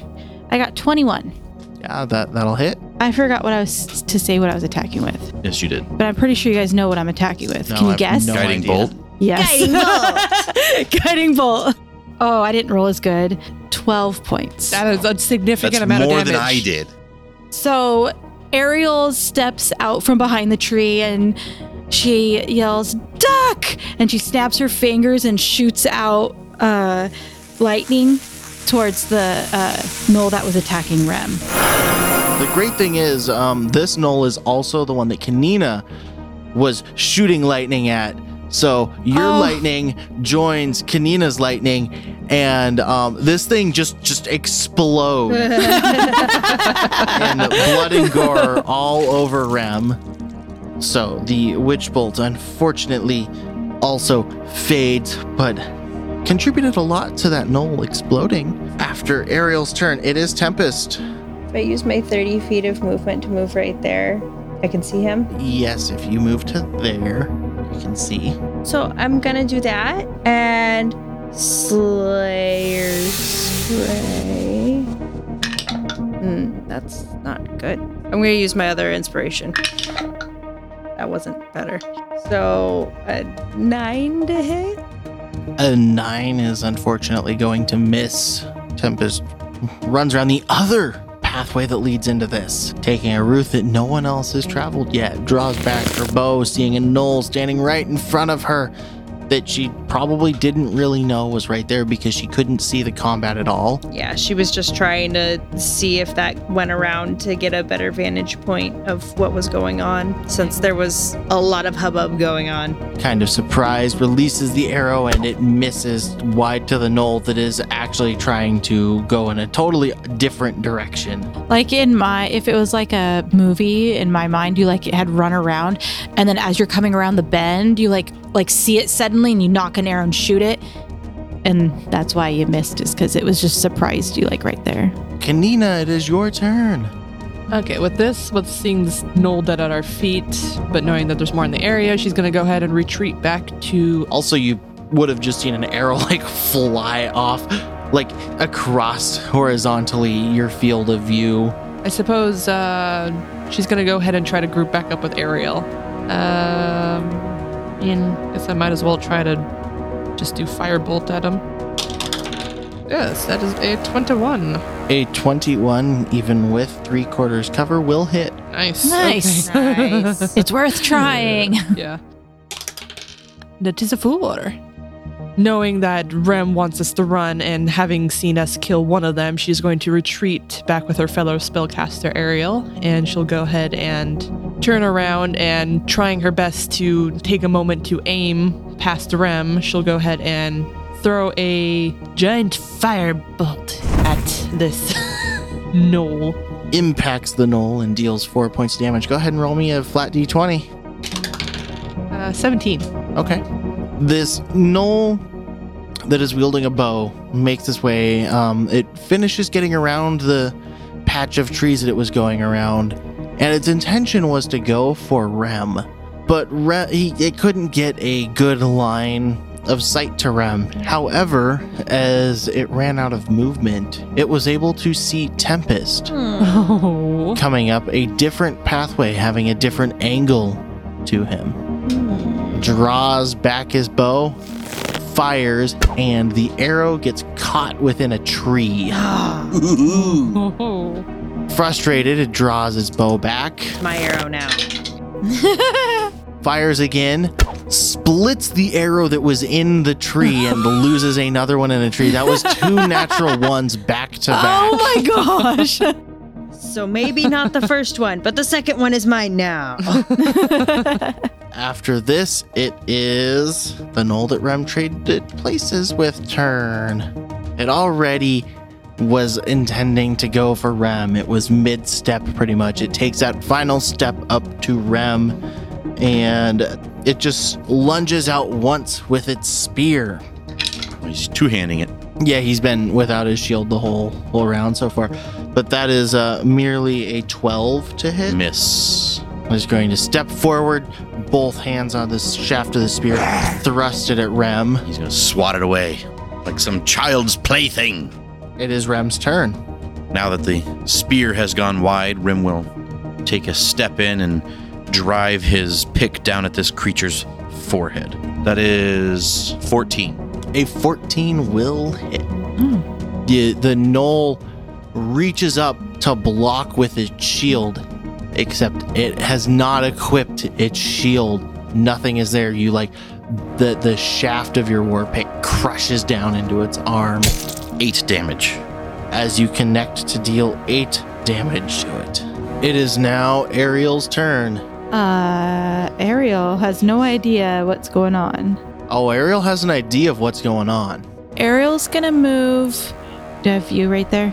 i 0.50 0.58
got 0.58 0.76
21 0.76 1.32
Yeah, 1.80 2.04
that 2.04 2.32
that'll 2.32 2.54
hit. 2.54 2.78
I 3.02 3.12
forgot 3.12 3.42
what 3.44 3.52
i 3.52 3.60
was 3.60 4.02
to 4.02 4.18
say 4.18 4.38
what 4.38 4.50
i 4.50 4.54
was 4.54 4.62
attacking 4.64 5.02
with 5.02 5.32
Yes, 5.44 5.62
you 5.62 5.68
did. 5.68 5.86
but 5.98 6.06
i'm 6.06 6.14
pretty 6.14 6.34
sure 6.34 6.52
you 6.52 6.58
guys 6.58 6.72
know 6.74 6.88
what 6.88 6.98
i'm 6.98 7.08
attacking 7.08 7.48
with 7.48 7.68
No, 7.70 7.76
can 7.76 7.84
I 7.84 7.86
you 7.86 7.90
have 7.90 7.98
guess 7.98 8.26
no 8.26 8.34
Guiding 8.34 8.58
idea. 8.58 8.72
bolt. 8.72 8.92
yes 9.18 9.50
Guiding 9.50 9.72
bolt. 10.90 10.90
guiding 11.04 11.34
bolt 11.34 11.76
oh 12.20 12.42
i 12.42 12.52
didn't 12.52 12.72
roll 12.72 12.86
as 12.86 13.00
good 13.00 13.38
12 13.70 14.22
points 14.24 14.70
That 14.70 14.86
is 14.88 15.04
a 15.04 15.18
significant 15.18 15.72
That's 15.72 15.84
amount 15.84 16.04
more 16.04 16.18
of 16.20 16.24
damage. 16.26 16.32
More 16.40 16.40
than 16.40 16.56
I 16.56 16.60
did. 16.60 16.86
So 17.50 18.12
Ariel 18.52 19.12
steps 19.12 19.72
out 19.80 20.02
from 20.02 20.18
behind 20.18 20.52
the 20.52 20.56
tree 20.58 21.00
and 21.00 21.36
she 21.88 22.44
yells, 22.44 22.94
Duck! 23.18 23.64
And 23.98 24.10
she 24.10 24.18
snaps 24.18 24.58
her 24.58 24.68
fingers 24.68 25.24
and 25.24 25.40
shoots 25.40 25.86
out 25.86 26.36
uh, 26.60 27.08
lightning 27.58 28.18
towards 28.66 29.08
the 29.08 29.44
uh, 29.52 29.76
gnoll 30.12 30.30
that 30.30 30.44
was 30.44 30.54
attacking 30.54 31.06
Rem. 31.08 31.30
The 32.38 32.50
great 32.54 32.74
thing 32.74 32.96
is, 32.96 33.28
um, 33.30 33.68
this 33.68 33.96
gnoll 33.96 34.26
is 34.26 34.36
also 34.38 34.84
the 34.84 34.92
one 34.92 35.08
that 35.08 35.20
Kanina 35.20 35.84
was 36.54 36.82
shooting 36.96 37.42
lightning 37.42 37.88
at. 37.88 38.16
So 38.48 38.92
your 39.04 39.22
Oh. 39.24 39.38
lightning 39.40 39.94
joins 40.20 40.82
Kanina's 40.82 41.40
lightning, 41.40 42.26
and 42.28 42.80
um, 42.80 43.16
this 43.18 43.46
thing 43.46 43.72
just 43.72 43.98
just 44.02 44.26
explodes, 44.26 45.36
and 45.40 47.38
blood 47.48 47.92
and 47.92 48.10
gore 48.12 48.62
all 48.66 49.02
over 49.08 49.46
Rem. 49.48 49.96
So 50.80 51.22
the 51.24 51.56
witch 51.56 51.92
bolt, 51.92 52.18
unfortunately, 52.18 53.26
also 53.80 54.24
fades, 54.48 55.16
but 55.36 55.56
contributed 56.26 56.76
a 56.76 56.80
lot 56.82 57.16
to 57.18 57.30
that 57.30 57.46
gnoll 57.46 57.82
exploding. 57.84 58.58
After 58.80 59.26
Ariel's 59.30 59.72
turn, 59.72 59.98
it 60.02 60.16
is 60.18 60.34
Tempest. 60.34 61.00
If 61.52 61.56
I 61.56 61.60
use 61.60 61.84
my 61.84 62.00
30 62.00 62.40
feet 62.40 62.64
of 62.64 62.82
movement 62.82 63.24
to 63.24 63.28
move 63.28 63.54
right 63.54 63.78
there, 63.82 64.22
I 64.62 64.68
can 64.68 64.82
see 64.82 65.02
him. 65.02 65.28
Yes, 65.38 65.90
if 65.90 66.02
you 66.06 66.18
move 66.18 66.46
to 66.46 66.60
there, 66.80 67.28
you 67.74 67.78
can 67.78 67.94
see. 67.94 68.32
So 68.64 68.90
I'm 68.96 69.20
gonna 69.20 69.44
do 69.44 69.60
that 69.60 70.08
and 70.24 70.94
Slayer's 71.30 73.12
Prey. 73.66 74.80
Hmm, 76.20 76.66
that's 76.68 77.04
not 77.22 77.58
good. 77.58 77.78
I'm 77.78 78.12
gonna 78.12 78.30
use 78.30 78.54
my 78.56 78.70
other 78.70 78.90
inspiration. 78.90 79.52
That 80.96 81.10
wasn't 81.10 81.36
better. 81.52 81.78
So 82.30 82.90
a 83.06 83.24
nine 83.58 84.26
to 84.26 84.42
hit. 84.42 84.78
A 85.58 85.76
nine 85.76 86.40
is 86.40 86.62
unfortunately 86.62 87.34
going 87.34 87.66
to 87.66 87.76
miss. 87.76 88.46
Tempest 88.78 89.22
runs 89.82 90.14
around 90.14 90.28
the 90.28 90.42
other 90.48 90.98
pathway 91.32 91.64
that 91.64 91.78
leads 91.78 92.08
into 92.08 92.26
this, 92.26 92.74
taking 92.82 93.10
a 93.10 93.24
route 93.24 93.46
that 93.46 93.64
no 93.64 93.86
one 93.86 94.04
else 94.04 94.34
has 94.34 94.44
traveled 94.46 94.94
yet. 94.94 95.24
Draws 95.24 95.56
back 95.64 95.86
her 95.94 96.04
bow, 96.12 96.44
seeing 96.44 96.76
a 96.76 96.78
gnoll 96.78 97.24
standing 97.24 97.58
right 97.58 97.86
in 97.86 97.96
front 97.96 98.30
of 98.30 98.42
her 98.42 98.70
that 99.32 99.48
she 99.48 99.70
probably 99.88 100.30
didn't 100.30 100.76
really 100.76 101.02
know 101.02 101.26
was 101.26 101.48
right 101.48 101.66
there 101.66 101.86
because 101.86 102.12
she 102.12 102.26
couldn't 102.26 102.58
see 102.58 102.82
the 102.82 102.92
combat 102.92 103.38
at 103.38 103.48
all. 103.48 103.80
Yeah, 103.90 104.14
she 104.14 104.34
was 104.34 104.50
just 104.50 104.76
trying 104.76 105.14
to 105.14 105.40
see 105.58 106.00
if 106.00 106.14
that 106.16 106.50
went 106.50 106.70
around 106.70 107.18
to 107.22 107.34
get 107.34 107.54
a 107.54 107.64
better 107.64 107.90
vantage 107.90 108.38
point 108.42 108.76
of 108.86 109.18
what 109.18 109.32
was 109.32 109.48
going 109.48 109.80
on, 109.80 110.28
since 110.28 110.58
there 110.58 110.74
was 110.74 111.14
a 111.30 111.40
lot 111.40 111.64
of 111.64 111.74
hubbub 111.74 112.18
going 112.18 112.50
on. 112.50 112.74
Kind 112.96 113.22
of 113.22 113.30
surprised, 113.30 114.02
releases 114.02 114.52
the 114.52 114.70
arrow 114.70 115.06
and 115.06 115.24
it 115.24 115.40
misses 115.40 116.14
wide 116.16 116.68
to 116.68 116.76
the 116.76 116.88
gnoll 116.88 117.24
that 117.24 117.38
is 117.38 117.62
actually 117.70 118.16
trying 118.16 118.60
to 118.60 119.02
go 119.04 119.30
in 119.30 119.38
a 119.38 119.46
totally 119.46 119.92
different 120.18 120.60
direction. 120.60 121.22
Like 121.48 121.72
in 121.72 121.96
my, 121.96 122.28
if 122.28 122.48
it 122.48 122.54
was 122.54 122.74
like 122.74 122.92
a 122.92 123.26
movie 123.32 123.96
in 123.96 124.12
my 124.12 124.28
mind, 124.28 124.58
you 124.58 124.66
like 124.66 124.86
it 124.86 124.92
had 124.92 125.08
run 125.08 125.32
around, 125.32 125.78
and 126.18 126.28
then 126.28 126.36
as 126.36 126.58
you're 126.58 126.68
coming 126.68 126.94
around 126.94 127.16
the 127.16 127.22
bend, 127.22 127.78
you 127.78 127.88
like 127.88 128.10
like 128.34 128.50
see 128.50 128.78
it 128.78 128.90
suddenly, 128.90 129.32
and 129.32 129.42
you 129.42 129.48
knock 129.48 129.78
an 129.78 129.86
arrow 129.86 130.02
and 130.02 130.14
shoot 130.14 130.42
it, 130.42 130.60
and 131.44 131.72
that's 131.90 132.14
why 132.14 132.28
you 132.28 132.46
missed, 132.46 132.80
is 132.80 132.94
because 132.94 133.16
it 133.16 133.24
was 133.24 133.40
just 133.40 133.60
surprised 133.60 134.16
you 134.16 134.26
like 134.26 134.44
right 134.44 134.64
there. 134.64 134.90
Kanina, 135.18 135.82
it 135.82 135.88
is 135.88 136.08
your 136.08 136.30
turn. 136.30 136.88
Okay, 137.52 137.78
with 137.78 137.96
this, 137.96 138.32
with 138.32 138.48
seeing 138.48 138.84
this 138.86 139.02
gnoll 139.14 139.44
dead 139.44 139.60
at 139.60 139.70
our 139.70 139.82
feet, 139.82 140.24
but 140.72 140.84
knowing 140.84 141.08
that 141.08 141.18
there's 141.18 141.34
more 141.34 141.44
in 141.44 141.50
the 141.50 141.60
area, 141.60 141.98
she's 141.98 142.14
gonna 142.14 142.30
go 142.30 142.40
ahead 142.42 142.62
and 142.62 142.72
retreat 142.72 143.20
back 143.20 143.48
to. 143.60 144.06
Also, 144.08 144.36
you 144.36 144.58
would 144.90 145.08
have 145.08 145.20
just 145.20 145.40
seen 145.40 145.54
an 145.54 145.64
arrow 145.64 145.96
like 146.10 146.22
fly 146.22 147.08
off, 147.08 147.46
like 147.92 148.10
across 148.40 149.18
horizontally 149.18 150.12
your 150.12 150.48
field 150.48 150.88
of 150.88 151.02
view. 151.02 151.52
I 151.84 151.88
suppose 151.88 152.48
uh, 152.48 153.50
she's 153.50 153.66
gonna 153.66 153.84
go 153.84 153.96
ahead 153.96 154.14
and 154.14 154.26
try 154.26 154.40
to 154.40 154.46
group 154.46 154.72
back 154.72 154.90
up 154.90 155.02
with 155.02 155.18
Ariel. 155.18 155.58
Um, 156.10 157.31
and 157.90 158.16
I 158.16 158.32
guess 158.34 158.48
I 158.48 158.54
might 158.54 158.72
as 158.72 158.82
well 158.84 158.96
try 158.98 159.22
to 159.22 159.36
just 160.16 160.34
do 160.34 160.44
firebolt 160.44 161.10
at 161.10 161.24
him. 161.24 161.34
Yes, 162.88 163.24
that 163.24 163.42
is 163.42 163.54
a 163.54 163.82
21. 163.90 164.56
A 164.90 165.06
21, 165.06 166.08
even 166.12 166.50
with 166.50 166.70
three 166.84 167.06
quarters 167.06 167.48
cover, 167.48 167.80
will 167.80 168.04
hit. 168.04 168.34
Nice. 168.50 168.84
Nice. 168.90 169.48
Okay. 169.48 170.02
Nice. 170.02 170.36
it's 170.36 170.52
worth 170.52 170.82
trying. 170.82 171.54
yeah. 171.74 171.98
That 173.62 173.80
is 173.80 173.92
a 173.92 173.96
fool 173.96 174.24
order. 174.24 174.52
Knowing 175.38 175.80
that 175.80 176.12
Rem 176.12 176.52
wants 176.52 176.78
us 176.82 176.92
to 176.92 177.04
run 177.04 177.40
and 177.40 177.70
having 177.70 178.10
seen 178.10 178.36
us 178.36 178.58
kill 178.58 178.84
one 178.84 179.04
of 179.04 179.14
them, 179.14 179.38
she's 179.38 179.62
going 179.62 179.78
to 179.78 179.90
retreat 179.90 180.62
back 180.66 180.86
with 180.86 180.98
her 180.98 181.08
fellow 181.08 181.38
spellcaster 181.38 182.12
Ariel, 182.14 182.70
and 182.82 183.08
she'll 183.08 183.24
go 183.24 183.42
ahead 183.44 183.72
and 183.72 184.20
turn 184.62 184.84
around 184.84 185.36
and 185.36 185.86
trying 185.88 186.20
her 186.20 186.30
best 186.30 186.70
to 186.70 187.10
take 187.18 187.42
a 187.42 187.48
moment 187.48 187.84
to 187.86 188.00
aim 188.06 188.76
past 188.76 189.12
Rem, 189.12 189.60
she'll 189.60 189.82
go 189.82 189.96
ahead 189.96 190.20
and 190.20 190.64
throw 191.02 191.32
a 191.36 191.90
giant 192.14 192.54
firebolt 192.54 193.84
at 194.04 194.58
this 194.58 194.92
gnoll. 195.72 196.34
Impacts 196.72 197.32
the 197.32 197.44
gnoll 197.44 197.82
and 197.82 197.96
deals 197.96 198.24
four 198.24 198.48
points 198.48 198.74
of 198.74 198.80
damage. 198.80 199.08
Go 199.08 199.16
ahead 199.16 199.32
and 199.32 199.42
roll 199.42 199.56
me 199.56 199.72
a 199.72 199.82
flat 199.82 200.12
d20. 200.12 200.80
Uh, 202.12 202.32
17. 202.32 202.82
Okay. 203.16 203.42
This 204.00 204.40
gnoll 204.54 205.18
that 206.08 206.20
is 206.20 206.34
wielding 206.34 206.64
a 206.64 206.70
bow 206.70 207.08
makes 207.34 207.68
its 207.68 207.82
way. 207.82 208.26
Um, 208.26 208.68
it 208.70 208.86
finishes 208.96 209.50
getting 209.50 209.74
around 209.74 210.20
the 210.20 210.54
patch 211.06 211.38
of 211.38 211.50
trees 211.50 211.82
that 211.82 211.88
it 211.88 211.96
was 211.96 212.10
going 212.10 212.42
around, 212.42 212.92
and 213.42 213.52
its 213.52 213.66
intention 213.68 214.28
was 214.28 214.46
to 214.46 214.58
go 214.60 214.94
for 214.94 215.28
Rem, 215.28 215.80
but 216.28 216.46
Rem, 216.50 216.88
he 216.88 217.12
it 217.18 217.36
couldn't 217.36 217.72
get 217.72 217.96
a 217.98 218.28
good 218.28 218.60
line 218.60 219.36
of 219.68 219.82
sight 219.82 220.18
to 220.18 220.30
Rem. 220.30 220.70
However, 220.70 221.60
as 221.88 222.48
it 222.48 222.70
ran 222.70 222.98
out 222.98 223.12
of 223.12 223.30
movement, 223.30 224.04
it 224.16 224.28
was 224.28 224.48
able 224.48 224.72
to 224.74 224.94
see 224.94 225.28
Tempest 225.30 226.10
Oh. 226.12 227.34
coming 227.36 227.70
up 227.70 227.86
a 227.92 228.06
different 228.06 228.64
pathway, 228.64 229.12
having 229.12 229.50
a 229.50 229.54
different 229.54 230.02
angle 230.02 230.56
to 231.06 231.24
him. 231.24 231.50
Hmm. 231.90 232.60
Draws 232.60 233.34
back 233.34 233.72
his 233.72 233.88
bow, 233.88 234.30
fires, 235.14 235.76
and 235.98 236.32
the 236.32 236.50
arrow 236.58 236.96
gets 236.96 237.24
caught 237.36 237.80
within 237.80 238.12
a 238.12 238.18
tree. 238.18 238.92
Frustrated, 241.56 242.18
it 242.18 242.32
draws 242.32 242.76
its 242.76 242.90
bow 242.90 243.18
back, 243.18 243.60
My 243.82 243.96
arrow 243.98 244.28
now. 244.28 244.48
fires 246.42 246.80
again, 246.80 247.34
splits 247.70 248.48
the 248.48 248.74
arrow 248.74 249.06
that 249.08 249.20
was 249.20 249.42
in 249.42 249.82
the 249.82 249.94
tree, 249.94 250.46
and 250.46 250.58
loses 250.62 251.16
another 251.18 251.58
one 251.58 251.70
in 251.70 251.80
a 251.82 251.90
tree. 251.90 252.10
That 252.10 252.26
was 252.26 252.42
two 252.42 252.74
natural 252.74 253.38
ones 253.38 253.76
back 253.76 254.12
to 254.12 254.30
back. 254.32 254.70
Oh 254.72 254.76
my 254.76 255.02
gosh. 255.62 255.80
So 256.58 256.86
maybe 256.86 257.28
not 257.28 257.52
the 257.52 257.66
first 257.66 257.98
one, 257.98 258.20
but 258.20 258.34
the 258.34 258.44
second 258.44 258.78
one 258.80 258.94
is 258.94 259.06
mine 259.06 259.36
now. 259.36 259.76
After 261.54 262.00
this, 262.00 262.44
it 262.54 262.74
is 262.86 263.76
the 263.76 264.02
gnoll 264.02 264.28
that 264.30 264.40
Rem 264.40 264.64
traded 264.64 265.28
places 265.28 265.92
with 265.92 266.26
turn. 266.28 267.02
It 267.58 267.68
already 267.68 268.44
was 268.98 269.38
intending 269.38 270.16
to 270.16 270.28
go 270.28 270.54
for 270.54 270.72
Rem. 270.72 271.16
It 271.16 271.26
was 271.26 271.50
mid 271.50 271.88
step 271.88 272.22
pretty 272.34 272.54
much. 272.54 272.82
It 272.82 272.94
takes 272.94 273.20
that 273.20 273.42
final 273.44 273.80
step 273.80 274.14
up 274.30 274.62
to 274.62 274.78
Rem 274.78 275.42
and 275.98 276.62
it 277.04 277.18
just 277.18 277.58
lunges 277.68 278.28
out 278.28 278.50
once 278.50 279.08
with 279.08 279.28
its 279.28 279.48
spear. 279.48 280.20
He's 281.04 281.28
two 281.28 281.48
handing 281.48 281.80
it. 281.80 281.90
Yeah, 282.20 282.40
he's 282.40 282.60
been 282.60 282.92
without 282.94 283.26
his 283.26 283.38
shield 283.38 283.68
the 283.70 283.78
whole 283.78 284.10
whole 284.10 284.46
round 284.46 284.76
so 284.76 284.88
far. 284.88 285.10
But 285.54 285.70
that 285.70 285.90
is 285.90 286.14
uh, 286.14 286.42
merely 286.44 287.18
a 287.18 287.22
12 287.22 287.96
to 287.98 288.10
hit. 288.10 288.34
Miss. 288.34 289.20
is 289.50 289.66
going 289.66 289.90
to 289.90 289.96
step 289.96 290.30
forward, 290.30 290.86
both 291.30 291.58
hands 291.58 291.94
on 291.94 292.08
the 292.08 292.18
shaft 292.18 292.74
of 292.76 292.82
the 292.82 292.88
spear, 292.88 293.16
thrust 293.62 294.10
it 294.10 294.18
at 294.18 294.30
Rem. 294.30 294.76
He's 294.86 294.98
gonna 294.98 295.10
swat 295.10 295.56
it 295.56 295.62
away 295.62 295.98
like 296.44 296.58
some 296.58 296.84
child's 296.84 297.36
plaything. 297.36 298.10
It 298.62 298.70
is 298.70 298.86
Rem's 298.86 299.18
turn. 299.18 299.50
Now 300.12 300.30
that 300.30 300.44
the 300.44 300.62
spear 300.86 301.32
has 301.32 301.52
gone 301.52 301.80
wide, 301.80 302.16
Rim 302.20 302.44
will 302.44 302.64
take 303.24 303.48
a 303.48 303.54
step 303.54 303.98
in 303.98 304.20
and 304.20 304.40
drive 304.92 305.42
his 305.42 305.84
pick 305.94 306.22
down 306.22 306.44
at 306.44 306.54
this 306.54 306.70
creature's 306.70 307.26
forehead. 307.62 308.16
That 308.44 308.58
is 308.58 309.56
14. 309.62 310.52
A 310.54 310.64
14 310.64 311.52
will 311.52 311.90
hit. 311.90 312.22
Hmm. 312.22 313.26
The, 313.26 313.54
the 313.54 313.74
gnoll 313.74 314.40
reaches 314.94 315.58
up 315.58 315.76
to 316.02 316.14
block 316.14 316.78
with 316.78 316.98
its 316.98 317.20
shield, 317.24 317.84
except 318.34 318.96
it 318.96 319.18
has 319.18 319.48
not 319.48 319.82
equipped 319.82 320.44
its 320.60 320.78
shield. 320.78 321.42
Nothing 321.74 322.18
is 322.18 322.30
there. 322.30 322.52
You 322.52 322.70
like 322.70 322.92
the 323.56 323.76
the 323.82 323.96
shaft 323.96 324.56
of 324.56 324.70
your 324.70 324.84
war 324.84 325.04
pick 325.06 325.26
crushes 325.42 326.04
down 326.04 326.36
into 326.36 326.62
its 326.62 326.78
arm 326.78 327.22
Eight 327.84 328.04
damage. 328.06 328.52
as 329.10 329.40
you 329.40 329.48
connect 329.48 330.06
to 330.06 330.18
deal 330.20 330.56
eight 330.68 331.02
damage 331.24 331.82
to 331.82 331.98
it. 331.98 332.22
It 332.64 332.76
is 332.76 332.96
now 332.96 333.46
Ariel's 333.46 334.06
turn. 334.06 334.58
Uh, 334.92 335.92
Ariel 335.98 336.56
has 336.58 336.84
no 336.84 337.02
idea 337.02 337.64
what's 337.66 337.88
going 337.88 338.14
on. 338.14 338.56
Oh, 338.88 339.10
Ariel 339.10 339.40
has 339.40 339.64
an 339.64 339.70
idea 339.70 340.12
of 340.12 340.20
what's 340.20 340.40
going 340.40 340.68
on. 340.68 341.04
Ariel's 341.36 341.88
gonna 341.88 342.12
move. 342.12 342.94
Do 343.42 343.50
I 343.50 343.54
have 343.54 343.72
you 343.72 343.88
right 343.88 344.08
there? 344.12 344.32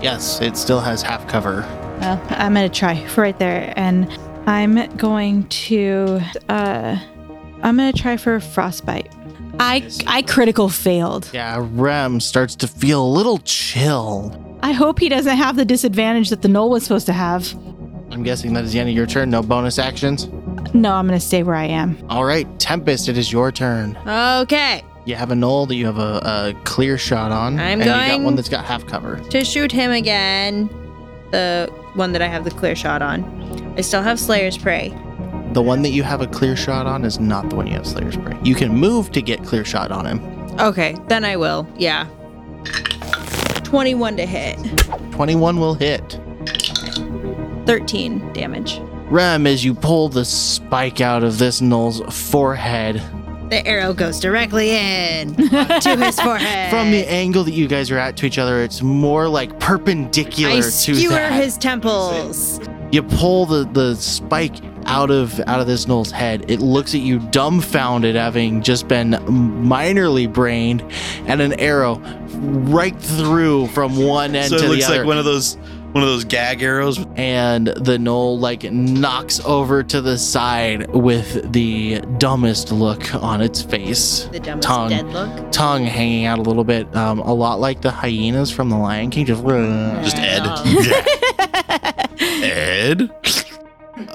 Yes, 0.00 0.40
it 0.40 0.56
still 0.56 0.80
has 0.80 1.02
half 1.02 1.28
cover. 1.28 1.60
Well, 2.00 2.18
I'm 2.30 2.54
gonna 2.54 2.70
try 2.70 3.04
for 3.08 3.20
right 3.20 3.38
there, 3.38 3.74
and 3.76 4.10
I'm 4.46 4.96
going 4.96 5.46
to. 5.68 6.22
Uh, 6.48 6.96
I'm 7.62 7.76
gonna 7.76 7.92
try 7.92 8.16
for 8.16 8.40
frostbite. 8.40 9.12
I 9.60 9.88
I 10.06 10.22
critical 10.22 10.68
failed. 10.68 11.28
Yeah, 11.32 11.58
Rem 11.60 12.20
starts 12.20 12.54
to 12.56 12.68
feel 12.68 13.04
a 13.04 13.06
little 13.08 13.38
chill. 13.38 14.58
I 14.62 14.72
hope 14.72 14.98
he 14.98 15.08
doesn't 15.08 15.36
have 15.36 15.56
the 15.56 15.64
disadvantage 15.64 16.30
that 16.30 16.42
the 16.42 16.48
gnoll 16.48 16.70
was 16.70 16.82
supposed 16.84 17.06
to 17.06 17.12
have. 17.12 17.52
I'm 18.10 18.22
guessing 18.22 18.52
that 18.54 18.64
is 18.64 18.72
the 18.72 18.80
end 18.80 18.88
of 18.88 18.94
your 18.94 19.06
turn. 19.06 19.30
No 19.30 19.42
bonus 19.42 19.78
actions. 19.78 20.28
No, 20.74 20.92
I'm 20.94 21.06
gonna 21.06 21.20
stay 21.20 21.42
where 21.42 21.54
I 21.54 21.64
am. 21.66 21.98
All 22.08 22.24
right, 22.24 22.46
Tempest, 22.58 23.08
it 23.08 23.16
is 23.18 23.32
your 23.32 23.50
turn. 23.52 23.96
okay. 24.06 24.82
You 25.04 25.16
have 25.16 25.32
a 25.32 25.34
gnoll 25.34 25.66
that 25.68 25.74
you 25.74 25.86
have 25.86 25.98
a, 25.98 26.20
a 26.22 26.54
clear 26.64 26.96
shot 26.96 27.32
on. 27.32 27.54
I'm 27.58 27.60
and 27.60 27.80
you 27.80 27.84
got 27.86 28.08
going- 28.08 28.22
one 28.24 28.36
that's 28.36 28.48
got 28.48 28.64
half 28.64 28.86
cover. 28.86 29.16
To 29.30 29.44
shoot 29.44 29.72
him 29.72 29.90
again, 29.90 30.68
the 31.32 31.68
one 31.94 32.12
that 32.12 32.22
I 32.22 32.28
have 32.28 32.44
the 32.44 32.52
clear 32.52 32.76
shot 32.76 33.02
on. 33.02 33.74
I 33.76 33.80
still 33.80 34.02
have 34.02 34.20
Slayer's 34.20 34.56
Prey. 34.56 34.96
The 35.52 35.62
one 35.62 35.82
that 35.82 35.90
you 35.90 36.02
have 36.02 36.20
a 36.22 36.26
clear 36.26 36.56
shot 36.56 36.86
on 36.86 37.04
is 37.04 37.20
not 37.20 37.50
the 37.50 37.56
one 37.56 37.66
you 37.66 37.74
have 37.74 37.86
Slayer's 37.86 38.16
Prey. 38.16 38.38
You 38.42 38.54
can 38.54 38.72
move 38.74 39.10
to 39.12 39.20
get 39.22 39.44
clear 39.44 39.64
shot 39.64 39.90
on 39.92 40.06
him. 40.06 40.20
Okay, 40.60 40.96
then 41.08 41.24
I 41.24 41.36
will. 41.36 41.66
Yeah. 41.76 42.06
21 43.64 44.16
to 44.16 44.26
hit. 44.26 44.58
21 45.12 45.58
will 45.60 45.74
hit. 45.74 46.18
13 47.66 48.32
damage. 48.32 48.80
Rem, 49.10 49.46
as 49.46 49.64
you 49.64 49.74
pull 49.74 50.08
the 50.08 50.24
spike 50.24 51.00
out 51.00 51.22
of 51.22 51.38
this 51.38 51.60
gnoll's 51.60 52.00
forehead, 52.30 52.96
The 53.50 53.66
arrow 53.66 53.92
goes 53.92 54.18
directly 54.20 54.70
in 54.70 55.34
to 55.36 55.96
his 55.98 56.18
forehead. 56.18 56.70
from 56.70 56.90
the 56.90 57.06
angle 57.10 57.44
that 57.44 57.52
you 57.52 57.68
guys 57.68 57.90
are 57.90 57.98
at 57.98 58.16
to 58.18 58.26
each 58.26 58.38
other, 58.38 58.62
it's 58.62 58.80
more 58.82 59.28
like 59.28 59.58
perpendicular 59.60 60.52
I 60.52 60.56
to 60.56 60.62
skewer 60.62 61.10
that. 61.10 61.32
his 61.34 61.58
temples. 61.58 62.58
You 62.90 63.02
pull 63.02 63.44
the, 63.46 63.64
the 63.72 63.94
spike 63.96 64.54
out 64.86 65.10
of 65.10 65.38
out 65.46 65.60
of 65.60 65.66
this 65.66 65.86
gnoll's 65.86 66.10
head. 66.10 66.50
It 66.50 66.60
looks 66.60 66.94
at 66.94 67.00
you 67.00 67.18
dumbfounded, 67.18 68.14
having 68.14 68.62
just 68.62 68.88
been 68.88 69.12
minorly 69.12 70.32
brained, 70.32 70.82
and 71.26 71.40
an 71.40 71.58
arrow 71.60 71.96
right 72.36 72.96
through 72.98 73.68
from 73.68 73.96
one 73.96 74.34
end 74.34 74.50
So 74.50 74.58
to 74.58 74.64
it 74.64 74.68
looks 74.68 74.88
like 74.88 75.04
one 75.06 75.18
of 75.18 75.24
those 75.24 75.56
one 75.92 76.02
of 76.02 76.08
those 76.08 76.24
gag 76.24 76.62
arrows. 76.62 76.98
and 77.16 77.66
the 77.66 77.98
gnoll 77.98 78.40
like 78.40 78.62
knocks 78.72 79.40
over 79.44 79.82
to 79.82 80.00
the 80.00 80.16
side 80.16 80.88
with 80.90 81.52
the 81.52 82.00
dumbest 82.16 82.72
look 82.72 83.14
on 83.14 83.42
its 83.42 83.60
face. 83.60 84.24
The 84.32 84.40
dumbest 84.40 84.66
Tongue. 84.66 84.88
dead 84.88 85.06
look. 85.08 85.52
Tongue 85.52 85.84
hanging 85.84 86.24
out 86.24 86.38
a 86.38 86.42
little 86.42 86.64
bit, 86.64 86.94
um, 86.96 87.18
a 87.18 87.34
lot 87.34 87.60
like 87.60 87.82
the 87.82 87.90
hyenas 87.90 88.50
from 88.50 88.70
the 88.70 88.76
Lion 88.78 89.10
King. 89.10 89.26
Just, 89.26 89.44
Just 89.44 90.16
Ed. 90.16 90.46
Ed. 92.20 93.10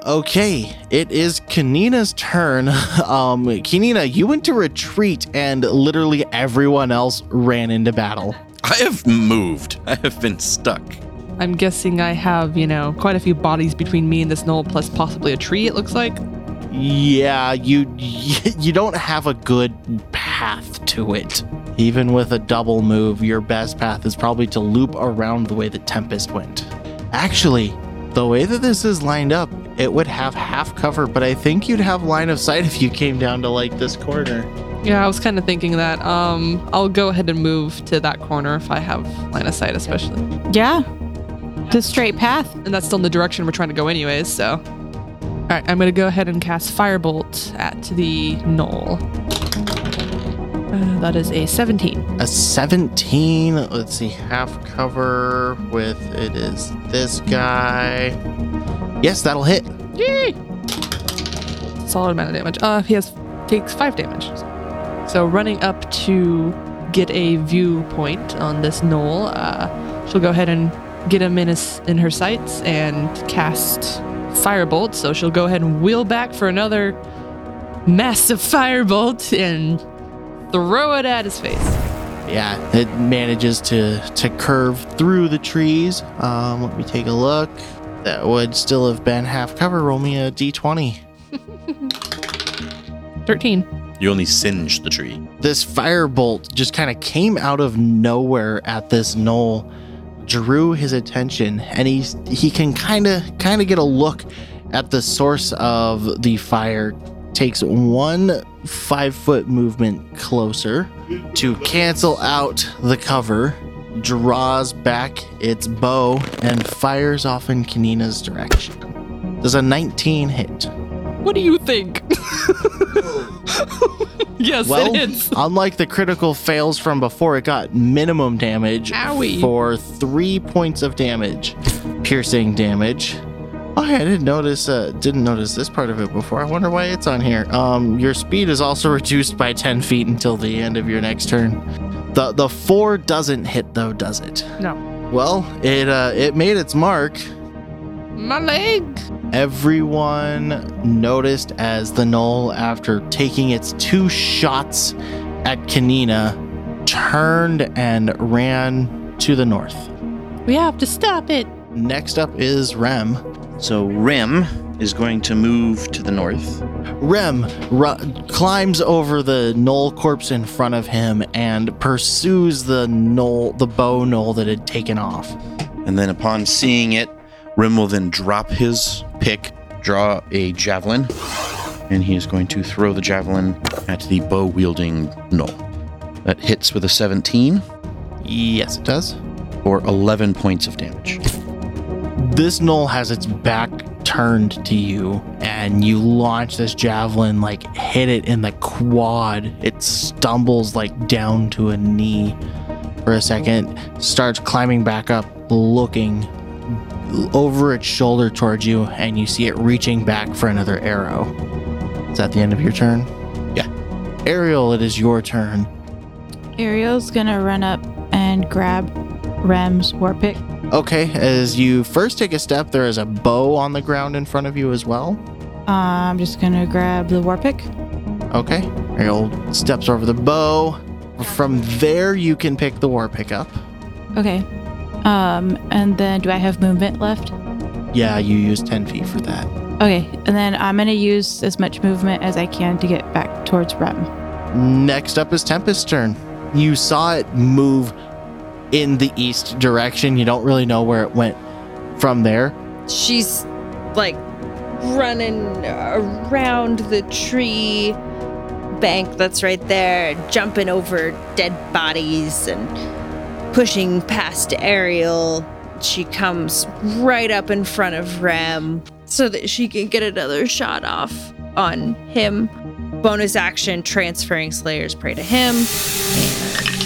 Okay, 0.06 0.76
it 0.90 1.10
is 1.10 1.40
Kanina's 1.40 2.12
turn. 2.14 2.68
Um, 3.08 3.46
Kanina, 3.46 4.12
you 4.12 4.26
went 4.26 4.44
to 4.44 4.54
retreat, 4.54 5.26
and 5.34 5.62
literally 5.62 6.26
everyone 6.32 6.92
else 6.92 7.22
ran 7.28 7.70
into 7.70 7.92
battle. 7.92 8.34
I 8.64 8.74
have 8.76 9.06
moved. 9.06 9.80
I 9.86 9.94
have 9.96 10.20
been 10.20 10.38
stuck. 10.38 10.82
I'm 11.38 11.52
guessing 11.52 12.00
I 12.00 12.12
have, 12.12 12.56
you 12.56 12.66
know, 12.66 12.94
quite 12.98 13.16
a 13.16 13.20
few 13.20 13.34
bodies 13.34 13.74
between 13.74 14.08
me 14.08 14.20
and 14.20 14.30
this 14.30 14.42
gnoll, 14.42 14.68
plus 14.68 14.90
possibly 14.90 15.32
a 15.32 15.36
tree, 15.36 15.66
it 15.66 15.74
looks 15.74 15.94
like. 15.94 16.18
Yeah, 16.70 17.52
you 17.52 17.92
you 17.98 18.72
don't 18.72 18.96
have 18.96 19.26
a 19.26 19.34
good 19.34 19.72
path 20.12 20.84
to 20.86 21.14
it. 21.14 21.42
Even 21.76 22.12
with 22.12 22.32
a 22.32 22.38
double 22.38 22.82
move, 22.82 23.22
your 23.22 23.40
best 23.40 23.78
path 23.78 24.04
is 24.04 24.16
probably 24.16 24.46
to 24.48 24.60
loop 24.60 24.94
around 24.96 25.46
the 25.46 25.54
way 25.54 25.68
the 25.68 25.78
Tempest 25.78 26.32
went. 26.32 26.66
Actually, 27.12 27.72
the 28.14 28.26
way 28.26 28.44
that 28.44 28.62
this 28.62 28.84
is 28.84 29.02
lined 29.02 29.32
up, 29.32 29.50
it 29.78 29.92
would 29.92 30.06
have 30.06 30.34
half 30.34 30.74
cover, 30.74 31.06
but 31.06 31.22
I 31.22 31.34
think 31.34 31.68
you'd 31.68 31.80
have 31.80 32.02
line 32.02 32.30
of 32.30 32.40
sight 32.40 32.66
if 32.66 32.82
you 32.82 32.90
came 32.90 33.18
down 33.18 33.42
to 33.42 33.48
like 33.48 33.78
this 33.78 33.96
corner. 33.96 34.44
Yeah, 34.84 35.04
I 35.04 35.06
was 35.06 35.20
kind 35.20 35.38
of 35.38 35.44
thinking 35.44 35.72
that. 35.76 36.00
Um, 36.04 36.68
I'll 36.72 36.88
go 36.88 37.08
ahead 37.08 37.28
and 37.28 37.42
move 37.42 37.84
to 37.86 38.00
that 38.00 38.20
corner 38.20 38.54
if 38.56 38.70
I 38.70 38.78
have 38.78 39.06
line 39.30 39.46
of 39.46 39.54
sight, 39.54 39.76
especially. 39.76 40.22
Yeah. 40.52 40.82
The 41.72 41.82
straight 41.82 42.16
path. 42.16 42.52
And 42.54 42.68
that's 42.68 42.86
still 42.86 42.96
in 42.96 43.02
the 43.02 43.10
direction 43.10 43.44
we're 43.44 43.52
trying 43.52 43.68
to 43.68 43.74
go, 43.74 43.88
anyways. 43.88 44.32
So, 44.32 44.52
all 44.52 45.46
right, 45.48 45.68
I'm 45.68 45.78
gonna 45.78 45.92
go 45.92 46.06
ahead 46.06 46.28
and 46.28 46.40
cast 46.40 46.76
Firebolt 46.76 47.58
at 47.58 47.82
the 47.96 48.36
gnoll. 48.36 48.98
Uh, 50.72 51.00
that 51.00 51.16
is 51.16 51.30
a 51.30 51.46
17. 51.46 52.20
A 52.20 52.26
17, 52.26 53.54
let's 53.70 53.96
see, 53.96 54.08
half 54.08 54.62
cover 54.66 55.56
with 55.70 56.00
it 56.14 56.36
is 56.36 56.72
this 56.88 57.20
guy. 57.20 58.08
Yes, 59.02 59.22
that'll 59.22 59.44
hit. 59.44 59.64
Yay! 59.94 60.34
Solid 61.86 62.10
amount 62.10 62.28
of 62.28 62.34
damage. 62.34 62.58
Uh, 62.60 62.82
he 62.82 62.94
has 62.94 63.12
takes 63.46 63.72
five 63.72 63.96
damage. 63.96 64.26
So 65.10 65.24
running 65.26 65.62
up 65.62 65.90
to 65.92 66.52
get 66.92 67.10
a 67.10 67.36
viewpoint 67.36 68.36
on 68.36 68.60
this 68.60 68.80
gnoll, 68.82 69.32
uh, 69.34 70.06
she'll 70.08 70.20
go 70.20 70.30
ahead 70.30 70.50
and 70.50 70.70
get 71.08 71.22
him 71.22 71.38
in 71.38 71.48
his 71.48 71.80
in 71.86 71.96
her 71.96 72.10
sights 72.10 72.60
and 72.62 73.08
cast 73.28 73.80
firebolt. 74.42 74.94
So 74.94 75.14
she'll 75.14 75.30
go 75.30 75.46
ahead 75.46 75.62
and 75.62 75.80
wheel 75.80 76.04
back 76.04 76.34
for 76.34 76.46
another 76.46 76.92
massive 77.86 78.38
firebolt 78.38 79.36
and 79.36 79.80
throw 80.52 80.94
it 80.94 81.06
at 81.06 81.24
his 81.24 81.38
face. 81.40 81.56
Yeah, 82.28 82.58
it 82.76 82.86
manages 82.98 83.60
to 83.62 84.00
to 84.16 84.28
curve 84.30 84.78
through 84.98 85.28
the 85.28 85.38
trees. 85.38 86.02
Um, 86.18 86.62
let 86.62 86.76
me 86.76 86.84
take 86.84 87.06
a 87.06 87.12
look. 87.12 87.50
That 88.04 88.26
would 88.26 88.54
still 88.54 88.90
have 88.90 89.02
been 89.04 89.24
half 89.24 89.56
cover. 89.56 89.82
Roll 89.82 89.98
me 89.98 90.18
a 90.18 90.30
d20. 90.30 90.98
13. 93.26 93.66
You 94.00 94.10
only 94.10 94.24
singed 94.24 94.84
the 94.84 94.90
tree. 94.90 95.20
This 95.40 95.64
firebolt 95.64 96.54
just 96.54 96.72
kind 96.72 96.88
of 96.88 97.00
came 97.00 97.36
out 97.36 97.60
of 97.60 97.76
nowhere 97.76 98.60
at 98.64 98.90
this 98.90 99.14
gnoll, 99.16 99.70
drew 100.24 100.72
his 100.72 100.92
attention, 100.92 101.60
and 101.60 101.88
he's 101.88 102.16
he 102.28 102.50
can 102.50 102.72
kind 102.72 103.06
of 103.06 103.22
kind 103.38 103.60
of 103.60 103.66
get 103.68 103.78
a 103.78 103.82
look 103.82 104.24
at 104.72 104.90
the 104.90 105.02
source 105.02 105.52
of 105.54 106.22
the 106.22 106.36
fire. 106.36 106.92
Takes 107.38 107.62
one 107.62 108.42
five 108.64 109.14
foot 109.14 109.46
movement 109.46 110.18
closer 110.18 110.88
to 111.34 111.54
cancel 111.58 112.18
out 112.18 112.68
the 112.82 112.96
cover, 112.96 113.54
draws 114.00 114.72
back 114.72 115.18
its 115.40 115.68
bow, 115.68 116.18
and 116.42 116.66
fires 116.66 117.24
off 117.24 117.48
in 117.48 117.64
Kanina's 117.64 118.20
direction. 118.22 119.38
Does 119.40 119.54
a 119.54 119.62
19 119.62 120.28
hit? 120.28 120.64
What 121.22 121.36
do 121.36 121.40
you 121.40 121.58
think? 121.58 122.02
yes, 124.38 124.66
Well, 124.66 124.92
it 124.92 124.98
hits. 125.10 125.30
unlike 125.36 125.76
the 125.76 125.86
critical 125.86 126.34
fails 126.34 126.76
from 126.76 126.98
before, 126.98 127.36
it 127.36 127.44
got 127.44 127.72
minimum 127.72 128.36
damage 128.36 128.90
Owie. 128.90 129.40
for 129.40 129.76
three 129.76 130.40
points 130.40 130.82
of 130.82 130.96
damage, 130.96 131.54
piercing 132.02 132.56
damage. 132.56 133.16
Oh, 133.78 133.84
yeah, 133.84 133.98
I 133.98 134.04
didn't 134.04 134.24
notice. 134.24 134.68
Uh, 134.68 134.90
didn't 134.98 135.22
notice 135.22 135.54
this 135.54 135.68
part 135.68 135.88
of 135.88 136.00
it 136.00 136.12
before. 136.12 136.40
I 136.40 136.44
wonder 136.44 136.68
why 136.68 136.86
it's 136.86 137.06
on 137.06 137.20
here. 137.20 137.46
Um, 137.50 137.96
your 138.00 138.12
speed 138.12 138.48
is 138.48 138.60
also 138.60 138.90
reduced 138.92 139.36
by 139.36 139.52
ten 139.52 139.80
feet 139.80 140.08
until 140.08 140.36
the 140.36 140.58
end 140.60 140.76
of 140.76 140.88
your 140.88 141.00
next 141.00 141.28
turn. 141.28 141.52
The 142.14 142.32
the 142.32 142.48
four 142.48 142.98
doesn't 142.98 143.44
hit 143.44 143.74
though, 143.74 143.92
does 143.92 144.18
it? 144.18 144.44
No. 144.58 144.74
Well, 145.12 145.46
it 145.62 145.88
uh, 145.88 146.10
it 146.12 146.34
made 146.34 146.56
its 146.56 146.74
mark. 146.74 147.20
My 148.16 148.40
leg. 148.40 148.82
Everyone 149.32 151.00
noticed 151.00 151.52
as 151.58 151.92
the 151.92 152.02
gnoll, 152.02 152.52
after 152.56 152.98
taking 153.10 153.50
its 153.50 153.74
two 153.74 154.08
shots 154.08 154.94
at 155.44 155.58
Kanina, 155.68 156.34
turned 156.84 157.70
and 157.78 158.12
ran 158.18 159.14
to 159.18 159.36
the 159.36 159.46
north. 159.46 159.88
We 160.46 160.54
have 160.56 160.78
to 160.78 160.86
stop 160.86 161.30
it. 161.30 161.46
Next 161.70 162.18
up 162.18 162.30
is 162.40 162.74
Rem. 162.74 163.27
So 163.58 163.86
Rim 163.86 164.44
is 164.80 164.92
going 164.92 165.20
to 165.22 165.34
move 165.34 165.90
to 165.90 166.02
the 166.02 166.12
north. 166.12 166.60
Rem 167.00 167.44
ru- 167.70 167.96
climbs 168.28 168.80
over 168.80 169.22
the 169.22 169.52
gnoll 169.56 169.94
corpse 169.96 170.30
in 170.30 170.44
front 170.44 170.74
of 170.74 170.86
him 170.86 171.24
and 171.34 171.78
pursues 171.80 172.64
the 172.64 172.86
gnoll, 172.86 173.58
the 173.58 173.66
bow 173.66 174.04
gnoll 174.04 174.34
that 174.36 174.46
had 174.46 174.66
taken 174.66 174.96
off. 174.96 175.30
And 175.86 175.98
then 175.98 176.08
upon 176.08 176.46
seeing 176.46 176.92
it, 176.92 177.08
Rim 177.56 177.76
will 177.76 177.88
then 177.88 178.10
drop 178.10 178.48
his 178.48 179.02
pick, 179.20 179.50
draw 179.82 180.20
a 180.30 180.52
javelin, 180.52 181.06
and 181.90 182.04
he 182.04 182.14
is 182.14 182.26
going 182.26 182.46
to 182.48 182.62
throw 182.62 182.92
the 182.92 183.00
javelin 183.00 183.60
at 183.88 184.02
the 184.02 184.20
bow 184.20 184.46
wielding 184.46 185.08
gnoll. 185.30 185.64
That 186.24 186.38
hits 186.38 186.72
with 186.72 186.84
a 186.84 186.88
17 186.88 187.60
Yes, 188.24 188.76
it 188.76 188.84
does. 188.84 189.16
or 189.64 189.80
11 189.80 190.34
points 190.34 190.66
of 190.68 190.76
damage. 190.76 191.18
This 192.30 192.60
gnoll 192.60 192.88
has 192.90 193.10
its 193.10 193.26
back 193.26 193.70
turned 194.04 194.64
to 194.64 194.74
you 194.74 195.14
and 195.40 195.84
you 195.84 195.98
launch 195.98 196.56
this 196.56 196.74
javelin 196.74 197.42
like 197.42 197.62
hit 197.76 198.08
it 198.08 198.24
in 198.24 198.40
the 198.40 198.52
quad 198.52 199.52
it 199.62 199.82
stumbles 199.82 200.74
like 200.74 201.08
down 201.08 201.50
to 201.50 201.68
a 201.68 201.76
knee 201.76 202.34
for 203.04 203.12
a 203.12 203.20
second 203.20 203.78
starts 204.02 204.38
climbing 204.38 204.82
back 204.82 205.10
up 205.10 205.26
looking 205.50 206.26
over 207.34 207.74
its 207.74 207.84
shoulder 207.84 208.30
towards 208.30 208.64
you 208.64 208.84
and 208.84 209.18
you 209.18 209.26
see 209.26 209.46
it 209.46 209.56
reaching 209.58 210.02
back 210.06 210.34
for 210.34 210.48
another 210.48 210.78
arrow 210.80 211.24
is 212.10 212.16
that 212.16 212.32
the 212.32 212.40
end 212.40 212.54
of 212.54 212.62
your 212.62 212.72
turn 212.72 213.00
Yeah. 213.54 213.68
ariel 214.26 214.72
it 214.72 214.80
is 214.80 214.98
your 214.98 215.20
turn 215.20 215.66
Ariel's 216.58 217.10
gonna 217.10 217.40
run 217.40 217.62
up 217.62 217.80
and 218.12 218.48
grab 218.50 218.90
Rem's 219.44 219.94
war 219.94 220.12
pick. 220.14 220.36
Okay 220.72 221.10
as 221.14 221.58
you 221.58 221.82
first 221.84 222.18
take 222.18 222.32
a 222.32 222.38
step 222.38 222.70
there 222.70 222.86
is 222.86 222.98
a 222.98 223.06
bow 223.06 223.54
on 223.54 223.72
the 223.72 223.80
ground 223.80 224.14
in 224.16 224.24
front 224.24 224.46
of 224.46 224.56
you 224.56 224.72
as 224.72 224.84
well 224.84 225.16
Uh, 225.66 226.08
I'm 226.10 226.18
just 226.18 226.40
gonna 226.40 226.64
grab 226.66 227.08
the 227.08 227.20
war 227.20 227.36
pick. 227.36 227.60
Okay. 228.34 228.62
Ariel 228.98 229.28
steps 229.52 229.90
over 229.90 230.06
the 230.06 230.14
bow. 230.14 230.78
From 231.36 231.60
there, 231.78 232.14
you 232.14 232.36
can 232.36 232.56
pick 232.56 232.80
the 232.80 232.88
war 232.88 233.06
pick 233.06 233.32
up. 233.32 233.48
Okay. 234.16 234.38
Um, 235.04 235.58
and 235.70 235.98
then 235.98 236.20
do 236.22 236.30
I 236.30 236.38
have 236.38 236.62
movement 236.62 237.00
left? 237.00 237.32
Yeah, 237.94 238.16
you 238.16 238.36
use 238.38 238.62
10 238.62 238.86
feet 238.86 239.06
for 239.06 239.20
that. 239.22 239.44
Okay, 239.82 240.08
and 240.24 240.34
then 240.34 240.54
I'm 240.54 240.78
gonna 240.78 240.92
use 240.92 241.42
as 241.42 241.58
much 241.58 241.82
movement 241.82 242.22
as 242.22 242.38
I 242.38 242.46
can 242.46 242.78
to 242.78 242.86
get 242.86 243.02
back 243.12 243.44
towards 243.44 243.74
Rem. 243.74 243.98
Next 244.86 245.18
up 245.18 245.34
is 245.34 245.44
Tempest's 245.44 245.84
turn. 245.84 246.16
You 246.54 246.76
saw 246.76 247.14
it 247.14 247.26
move 247.34 247.92
in 248.72 248.98
the 248.98 249.12
east 249.16 249.58
direction. 249.58 250.16
You 250.16 250.24
don't 250.24 250.44
really 250.44 250.66
know 250.66 250.82
where 250.82 251.02
it 251.02 251.14
went 251.14 251.36
from 252.00 252.22
there. 252.22 252.54
She's 252.88 253.44
like 253.94 254.16
running 254.96 255.46
around 255.64 256.80
the 256.80 257.02
tree 257.10 257.92
bank 258.80 259.16
that's 259.16 259.42
right 259.42 259.60
there, 259.68 260.14
jumping 260.30 260.68
over 260.68 261.10
dead 261.34 261.72
bodies 261.72 262.46
and 262.46 263.54
pushing 263.54 264.00
past 264.02 264.54
Ariel. 264.58 265.44
She 265.80 266.04
comes 266.04 266.66
right 266.98 267.30
up 267.30 267.50
in 267.50 267.64
front 267.64 267.94
of 267.94 268.22
Rem 268.22 268.82
so 269.04 269.28
that 269.28 269.48
she 269.50 269.68
can 269.68 269.88
get 269.88 270.02
another 270.02 270.46
shot 270.46 270.84
off 270.84 271.32
on 271.56 271.94
him. 272.10 272.48
Bonus 273.02 273.36
action 273.36 273.82
transferring 273.82 274.52
Slayer's 274.52 274.94
Prey 274.94 275.14
to 275.14 275.22
him. 275.22 275.54
And 275.56 276.77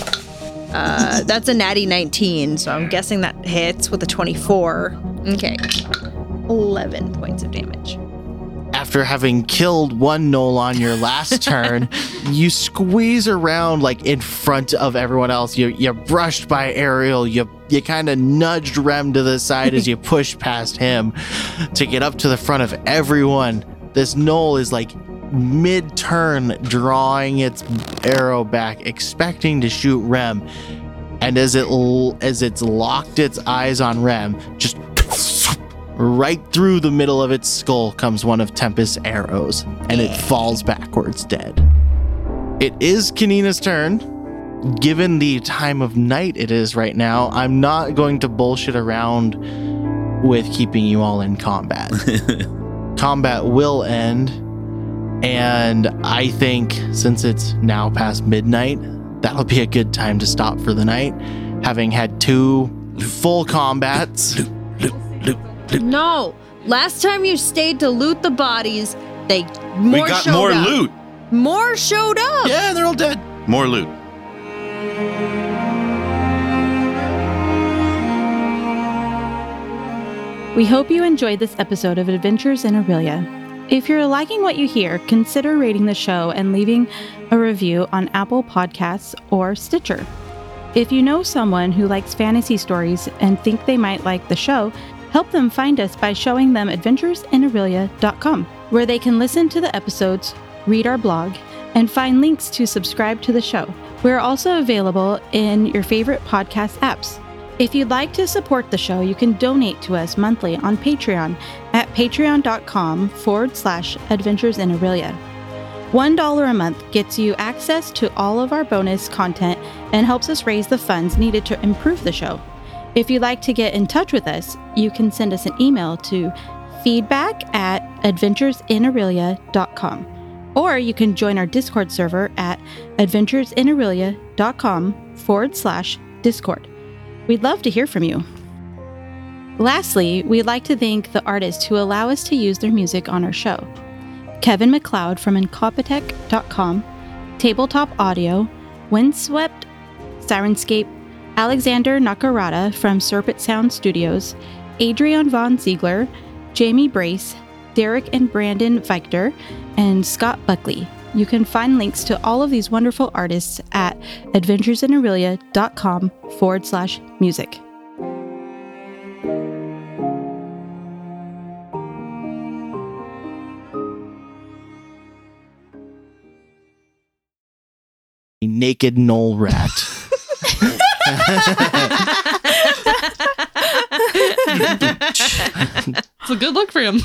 uh, 0.72 1.22
that's 1.24 1.48
a 1.48 1.54
natty 1.54 1.86
19, 1.86 2.58
so 2.58 2.72
I'm 2.72 2.88
guessing 2.88 3.20
that 3.22 3.34
hits 3.44 3.90
with 3.90 4.02
a 4.02 4.06
24. 4.06 4.98
Okay. 5.28 5.56
11 6.48 7.12
points 7.14 7.42
of 7.42 7.50
damage. 7.50 7.98
After 8.74 9.04
having 9.04 9.44
killed 9.44 9.98
one 9.98 10.32
gnoll 10.32 10.56
on 10.56 10.80
your 10.80 10.96
last 10.96 11.42
turn, 11.42 11.88
you 12.30 12.50
squeeze 12.50 13.28
around 13.28 13.82
like 13.82 14.04
in 14.06 14.20
front 14.20 14.74
of 14.74 14.96
everyone 14.96 15.30
else. 15.30 15.56
You 15.56 15.68
you 15.68 15.92
brushed 15.92 16.48
by 16.48 16.72
Ariel. 16.72 17.26
You 17.26 17.48
you 17.68 17.82
kind 17.82 18.08
of 18.08 18.18
nudged 18.18 18.78
Rem 18.78 19.12
to 19.12 19.22
the 19.22 19.38
side 19.38 19.74
as 19.74 19.86
you 19.86 19.96
push 20.14 20.36
past 20.38 20.78
him 20.78 21.12
to 21.74 21.86
get 21.86 22.02
up 22.02 22.16
to 22.18 22.28
the 22.28 22.36
front 22.36 22.62
of 22.62 22.72
everyone. 22.86 23.64
This 23.92 24.14
gnoll 24.14 24.58
is 24.58 24.72
like 24.72 24.90
mid 25.32 25.96
turn, 25.96 26.58
drawing 26.62 27.38
its 27.38 27.64
arrow 28.04 28.44
back, 28.44 28.86
expecting 28.86 29.60
to 29.60 29.68
shoot 29.68 29.98
Rem. 30.00 30.46
And 31.20 31.38
as 31.38 31.54
it 31.54 31.66
l- 31.68 32.18
as 32.20 32.42
it's 32.42 32.62
locked 32.62 33.18
its 33.18 33.38
eyes 33.46 33.80
on 33.80 34.02
Rem, 34.02 34.36
just 34.58 34.76
right 35.94 36.40
through 36.52 36.80
the 36.80 36.90
middle 36.90 37.22
of 37.22 37.30
its 37.30 37.48
skull 37.48 37.92
comes 37.92 38.24
one 38.24 38.40
of 38.40 38.54
Tempest's 38.54 38.98
arrows, 39.04 39.64
and 39.88 40.00
it 40.00 40.14
falls 40.16 40.62
backwards 40.62 41.24
dead. 41.24 41.60
It 42.60 42.74
is 42.80 43.12
Kanina's 43.12 43.60
turn. 43.60 43.98
Given 44.80 45.18
the 45.18 45.40
time 45.40 45.82
of 45.82 45.96
night 45.96 46.36
it 46.36 46.50
is 46.52 46.76
right 46.76 46.94
now, 46.94 47.28
I'm 47.30 47.60
not 47.60 47.94
going 47.96 48.20
to 48.20 48.28
bullshit 48.28 48.76
around 48.76 49.34
with 50.22 50.50
keeping 50.52 50.84
you 50.84 51.02
all 51.02 51.20
in 51.20 51.36
combat. 51.36 51.90
combat 52.96 53.44
will 53.44 53.82
end, 53.82 54.30
and 55.22 55.88
I 56.04 56.28
think 56.28 56.72
since 56.92 57.24
it's 57.24 57.52
now 57.54 57.90
past 57.90 58.24
midnight, 58.24 58.78
that'll 59.22 59.44
be 59.44 59.60
a 59.60 59.66
good 59.66 59.92
time 59.92 60.18
to 60.18 60.26
stop 60.26 60.58
for 60.60 60.74
the 60.74 60.84
night. 60.84 61.14
Having 61.64 61.92
had 61.92 62.20
two 62.20 62.70
full 62.98 63.44
combats. 63.44 64.40
No. 65.80 66.34
Last 66.66 67.02
time 67.02 67.24
you 67.24 67.36
stayed 67.36 67.80
to 67.80 67.88
loot 67.88 68.22
the 68.22 68.30
bodies, 68.30 68.94
they 69.28 69.44
more 69.76 70.02
we 70.02 70.08
got 70.08 70.24
showed 70.24 70.32
more 70.32 70.52
up. 70.52 70.66
loot. 70.68 70.90
More 71.30 71.76
showed 71.76 72.18
up. 72.18 72.46
Yeah, 72.48 72.72
they're 72.72 72.84
all 72.84 72.94
dead. 72.94 73.18
More 73.48 73.66
loot. 73.66 73.88
We 80.56 80.66
hope 80.66 80.90
you 80.90 81.02
enjoyed 81.02 81.38
this 81.38 81.56
episode 81.58 81.96
of 81.96 82.10
Adventures 82.10 82.66
in 82.66 82.76
Aurelia. 82.76 83.41
If 83.72 83.88
you're 83.88 84.06
liking 84.06 84.42
what 84.42 84.58
you 84.58 84.68
hear, 84.68 84.98
consider 84.98 85.56
rating 85.56 85.86
the 85.86 85.94
show 85.94 86.30
and 86.30 86.52
leaving 86.52 86.86
a 87.30 87.38
review 87.38 87.88
on 87.90 88.10
Apple 88.10 88.42
Podcasts 88.42 89.14
or 89.30 89.54
Stitcher. 89.54 90.06
If 90.74 90.92
you 90.92 91.02
know 91.02 91.22
someone 91.22 91.72
who 91.72 91.88
likes 91.88 92.12
fantasy 92.12 92.58
stories 92.58 93.08
and 93.20 93.40
think 93.40 93.64
they 93.64 93.78
might 93.78 94.04
like 94.04 94.28
the 94.28 94.36
show, 94.36 94.68
help 95.10 95.30
them 95.30 95.48
find 95.48 95.80
us 95.80 95.96
by 95.96 96.12
showing 96.12 96.52
them 96.52 96.68
adventuresinaurelia.com, 96.68 98.44
where 98.68 98.84
they 98.84 98.98
can 98.98 99.18
listen 99.18 99.48
to 99.48 99.62
the 99.62 99.74
episodes, 99.74 100.34
read 100.66 100.86
our 100.86 100.98
blog, 100.98 101.34
and 101.74 101.90
find 101.90 102.20
links 102.20 102.50
to 102.50 102.66
subscribe 102.66 103.22
to 103.22 103.32
the 103.32 103.40
show. 103.40 103.72
We're 104.02 104.18
also 104.18 104.58
available 104.58 105.18
in 105.32 105.64
your 105.64 105.82
favorite 105.82 106.22
podcast 106.26 106.76
apps. 106.80 107.21
If 107.58 107.74
you'd 107.74 107.90
like 107.90 108.14
to 108.14 108.26
support 108.26 108.70
the 108.70 108.78
show, 108.78 109.00
you 109.00 109.14
can 109.14 109.34
donate 109.34 109.82
to 109.82 109.94
us 109.94 110.16
monthly 110.16 110.56
on 110.56 110.78
Patreon 110.78 111.36
at 111.74 111.86
patreon.com 111.90 113.10
forward 113.10 113.54
slash 113.56 113.96
adventures 114.10 114.58
in 114.58 114.72
Aurelia. 114.72 115.16
$1 115.92 116.50
a 116.50 116.54
month 116.54 116.90
gets 116.90 117.18
you 117.18 117.34
access 117.34 117.90
to 117.90 118.10
all 118.14 118.40
of 118.40 118.52
our 118.52 118.64
bonus 118.64 119.10
content 119.10 119.58
and 119.92 120.06
helps 120.06 120.30
us 120.30 120.46
raise 120.46 120.66
the 120.66 120.78
funds 120.78 121.18
needed 121.18 121.44
to 121.44 121.62
improve 121.62 122.02
the 122.02 122.10
show. 122.10 122.40
If 122.94 123.10
you'd 123.10 123.20
like 123.20 123.42
to 123.42 123.52
get 123.52 123.74
in 123.74 123.86
touch 123.86 124.14
with 124.14 124.26
us, 124.26 124.56
you 124.74 124.90
can 124.90 125.12
send 125.12 125.34
us 125.34 125.44
an 125.44 125.52
email 125.60 125.98
to 125.98 126.32
feedback 126.82 127.42
at 127.54 127.82
adventuresinaurelia.com. 128.02 130.06
Or 130.54 130.78
you 130.78 130.94
can 130.94 131.14
join 131.14 131.36
our 131.38 131.46
Discord 131.46 131.90
server 131.92 132.30
at 132.38 132.58
adventuresinaurelia.com 132.98 135.16
forward 135.16 135.56
slash 135.56 135.98
Discord. 136.22 136.71
We'd 137.26 137.42
love 137.42 137.62
to 137.62 137.70
hear 137.70 137.86
from 137.86 138.02
you. 138.04 138.24
Lastly, 139.58 140.22
we'd 140.24 140.46
like 140.46 140.64
to 140.64 140.76
thank 140.76 141.12
the 141.12 141.24
artists 141.24 141.64
who 141.64 141.76
allow 141.76 142.08
us 142.08 142.24
to 142.24 142.36
use 142.36 142.58
their 142.58 142.72
music 142.72 143.08
on 143.08 143.24
our 143.24 143.32
show 143.32 143.66
Kevin 144.40 144.70
MacLeod 144.70 145.20
from 145.20 145.36
Incompetech.com, 145.36 146.84
Tabletop 147.38 147.88
Audio, 148.00 148.48
Windswept, 148.90 149.66
Syrinscape, 150.20 150.88
Alexander 151.36 152.00
Nakarada 152.00 152.74
from 152.74 153.00
Serpent 153.00 153.40
Sound 153.40 153.72
Studios, 153.72 154.34
Adrian 154.80 155.30
Von 155.30 155.58
Ziegler, 155.58 156.08
Jamie 156.54 156.88
Brace, 156.88 157.36
Derek 157.74 158.12
and 158.12 158.30
Brandon 158.30 158.80
Fiechter, 158.80 159.32
and 159.76 160.04
Scott 160.04 160.38
Buckley. 160.46 160.86
You 161.14 161.26
can 161.26 161.44
find 161.44 161.78
links 161.78 162.04
to 162.04 162.22
all 162.24 162.42
of 162.42 162.50
these 162.50 162.70
wonderful 162.70 163.10
artists 163.14 163.60
at 163.72 163.98
adventuresinaurelia.com 164.34 166.10
forward 166.38 166.66
slash 166.66 167.00
music. 167.20 167.60
naked 178.62 178.96
gnoll 178.96 179.38
rat. 179.38 179.70
It's 186.22 186.30
a 186.30 186.36
good 186.36 186.54
look 186.54 186.70
for 186.70 186.80
him. 186.80 187.00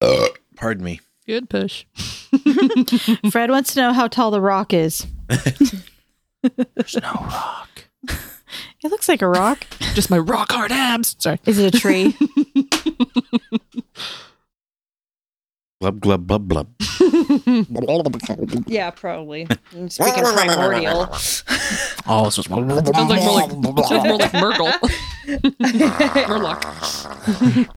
Uh, 0.00 0.26
pardon 0.56 0.84
me. 0.84 1.00
Good 1.26 1.50
push. 1.50 1.84
Fred 3.30 3.50
wants 3.50 3.74
to 3.74 3.80
know 3.80 3.92
how 3.92 4.06
tall 4.08 4.30
the 4.30 4.40
rock 4.40 4.72
is. 4.72 5.06
There's 6.42 6.96
no 6.96 7.12
rock. 7.12 7.84
It 8.84 8.90
looks 8.92 9.08
like 9.08 9.22
a 9.22 9.26
rock. 9.26 9.66
Just 9.94 10.10
my 10.10 10.18
rock 10.18 10.52
hard 10.52 10.70
abs. 10.70 11.16
Sorry. 11.18 11.40
Is 11.46 11.58
it 11.58 11.74
a 11.74 11.78
tree? 11.78 12.14
Blub 15.80 16.00
glub 16.00 16.26
blub 16.26 16.48
blub. 16.48 16.68
Yeah, 18.66 18.90
probably. 18.90 19.46
Speaking 19.88 20.24
of 20.24 20.34
primordial. 20.34 21.08
Oh, 22.06 22.26
it's 22.28 22.36
just 22.36 22.48
Sounds 22.48 22.48
like 22.48 23.22
more 23.22 23.34
like, 23.34 23.50
sounds 23.50 24.04
more 24.04 24.16
like 24.16 24.32
Murgle. 24.32 24.72
Murloc. 26.26 26.62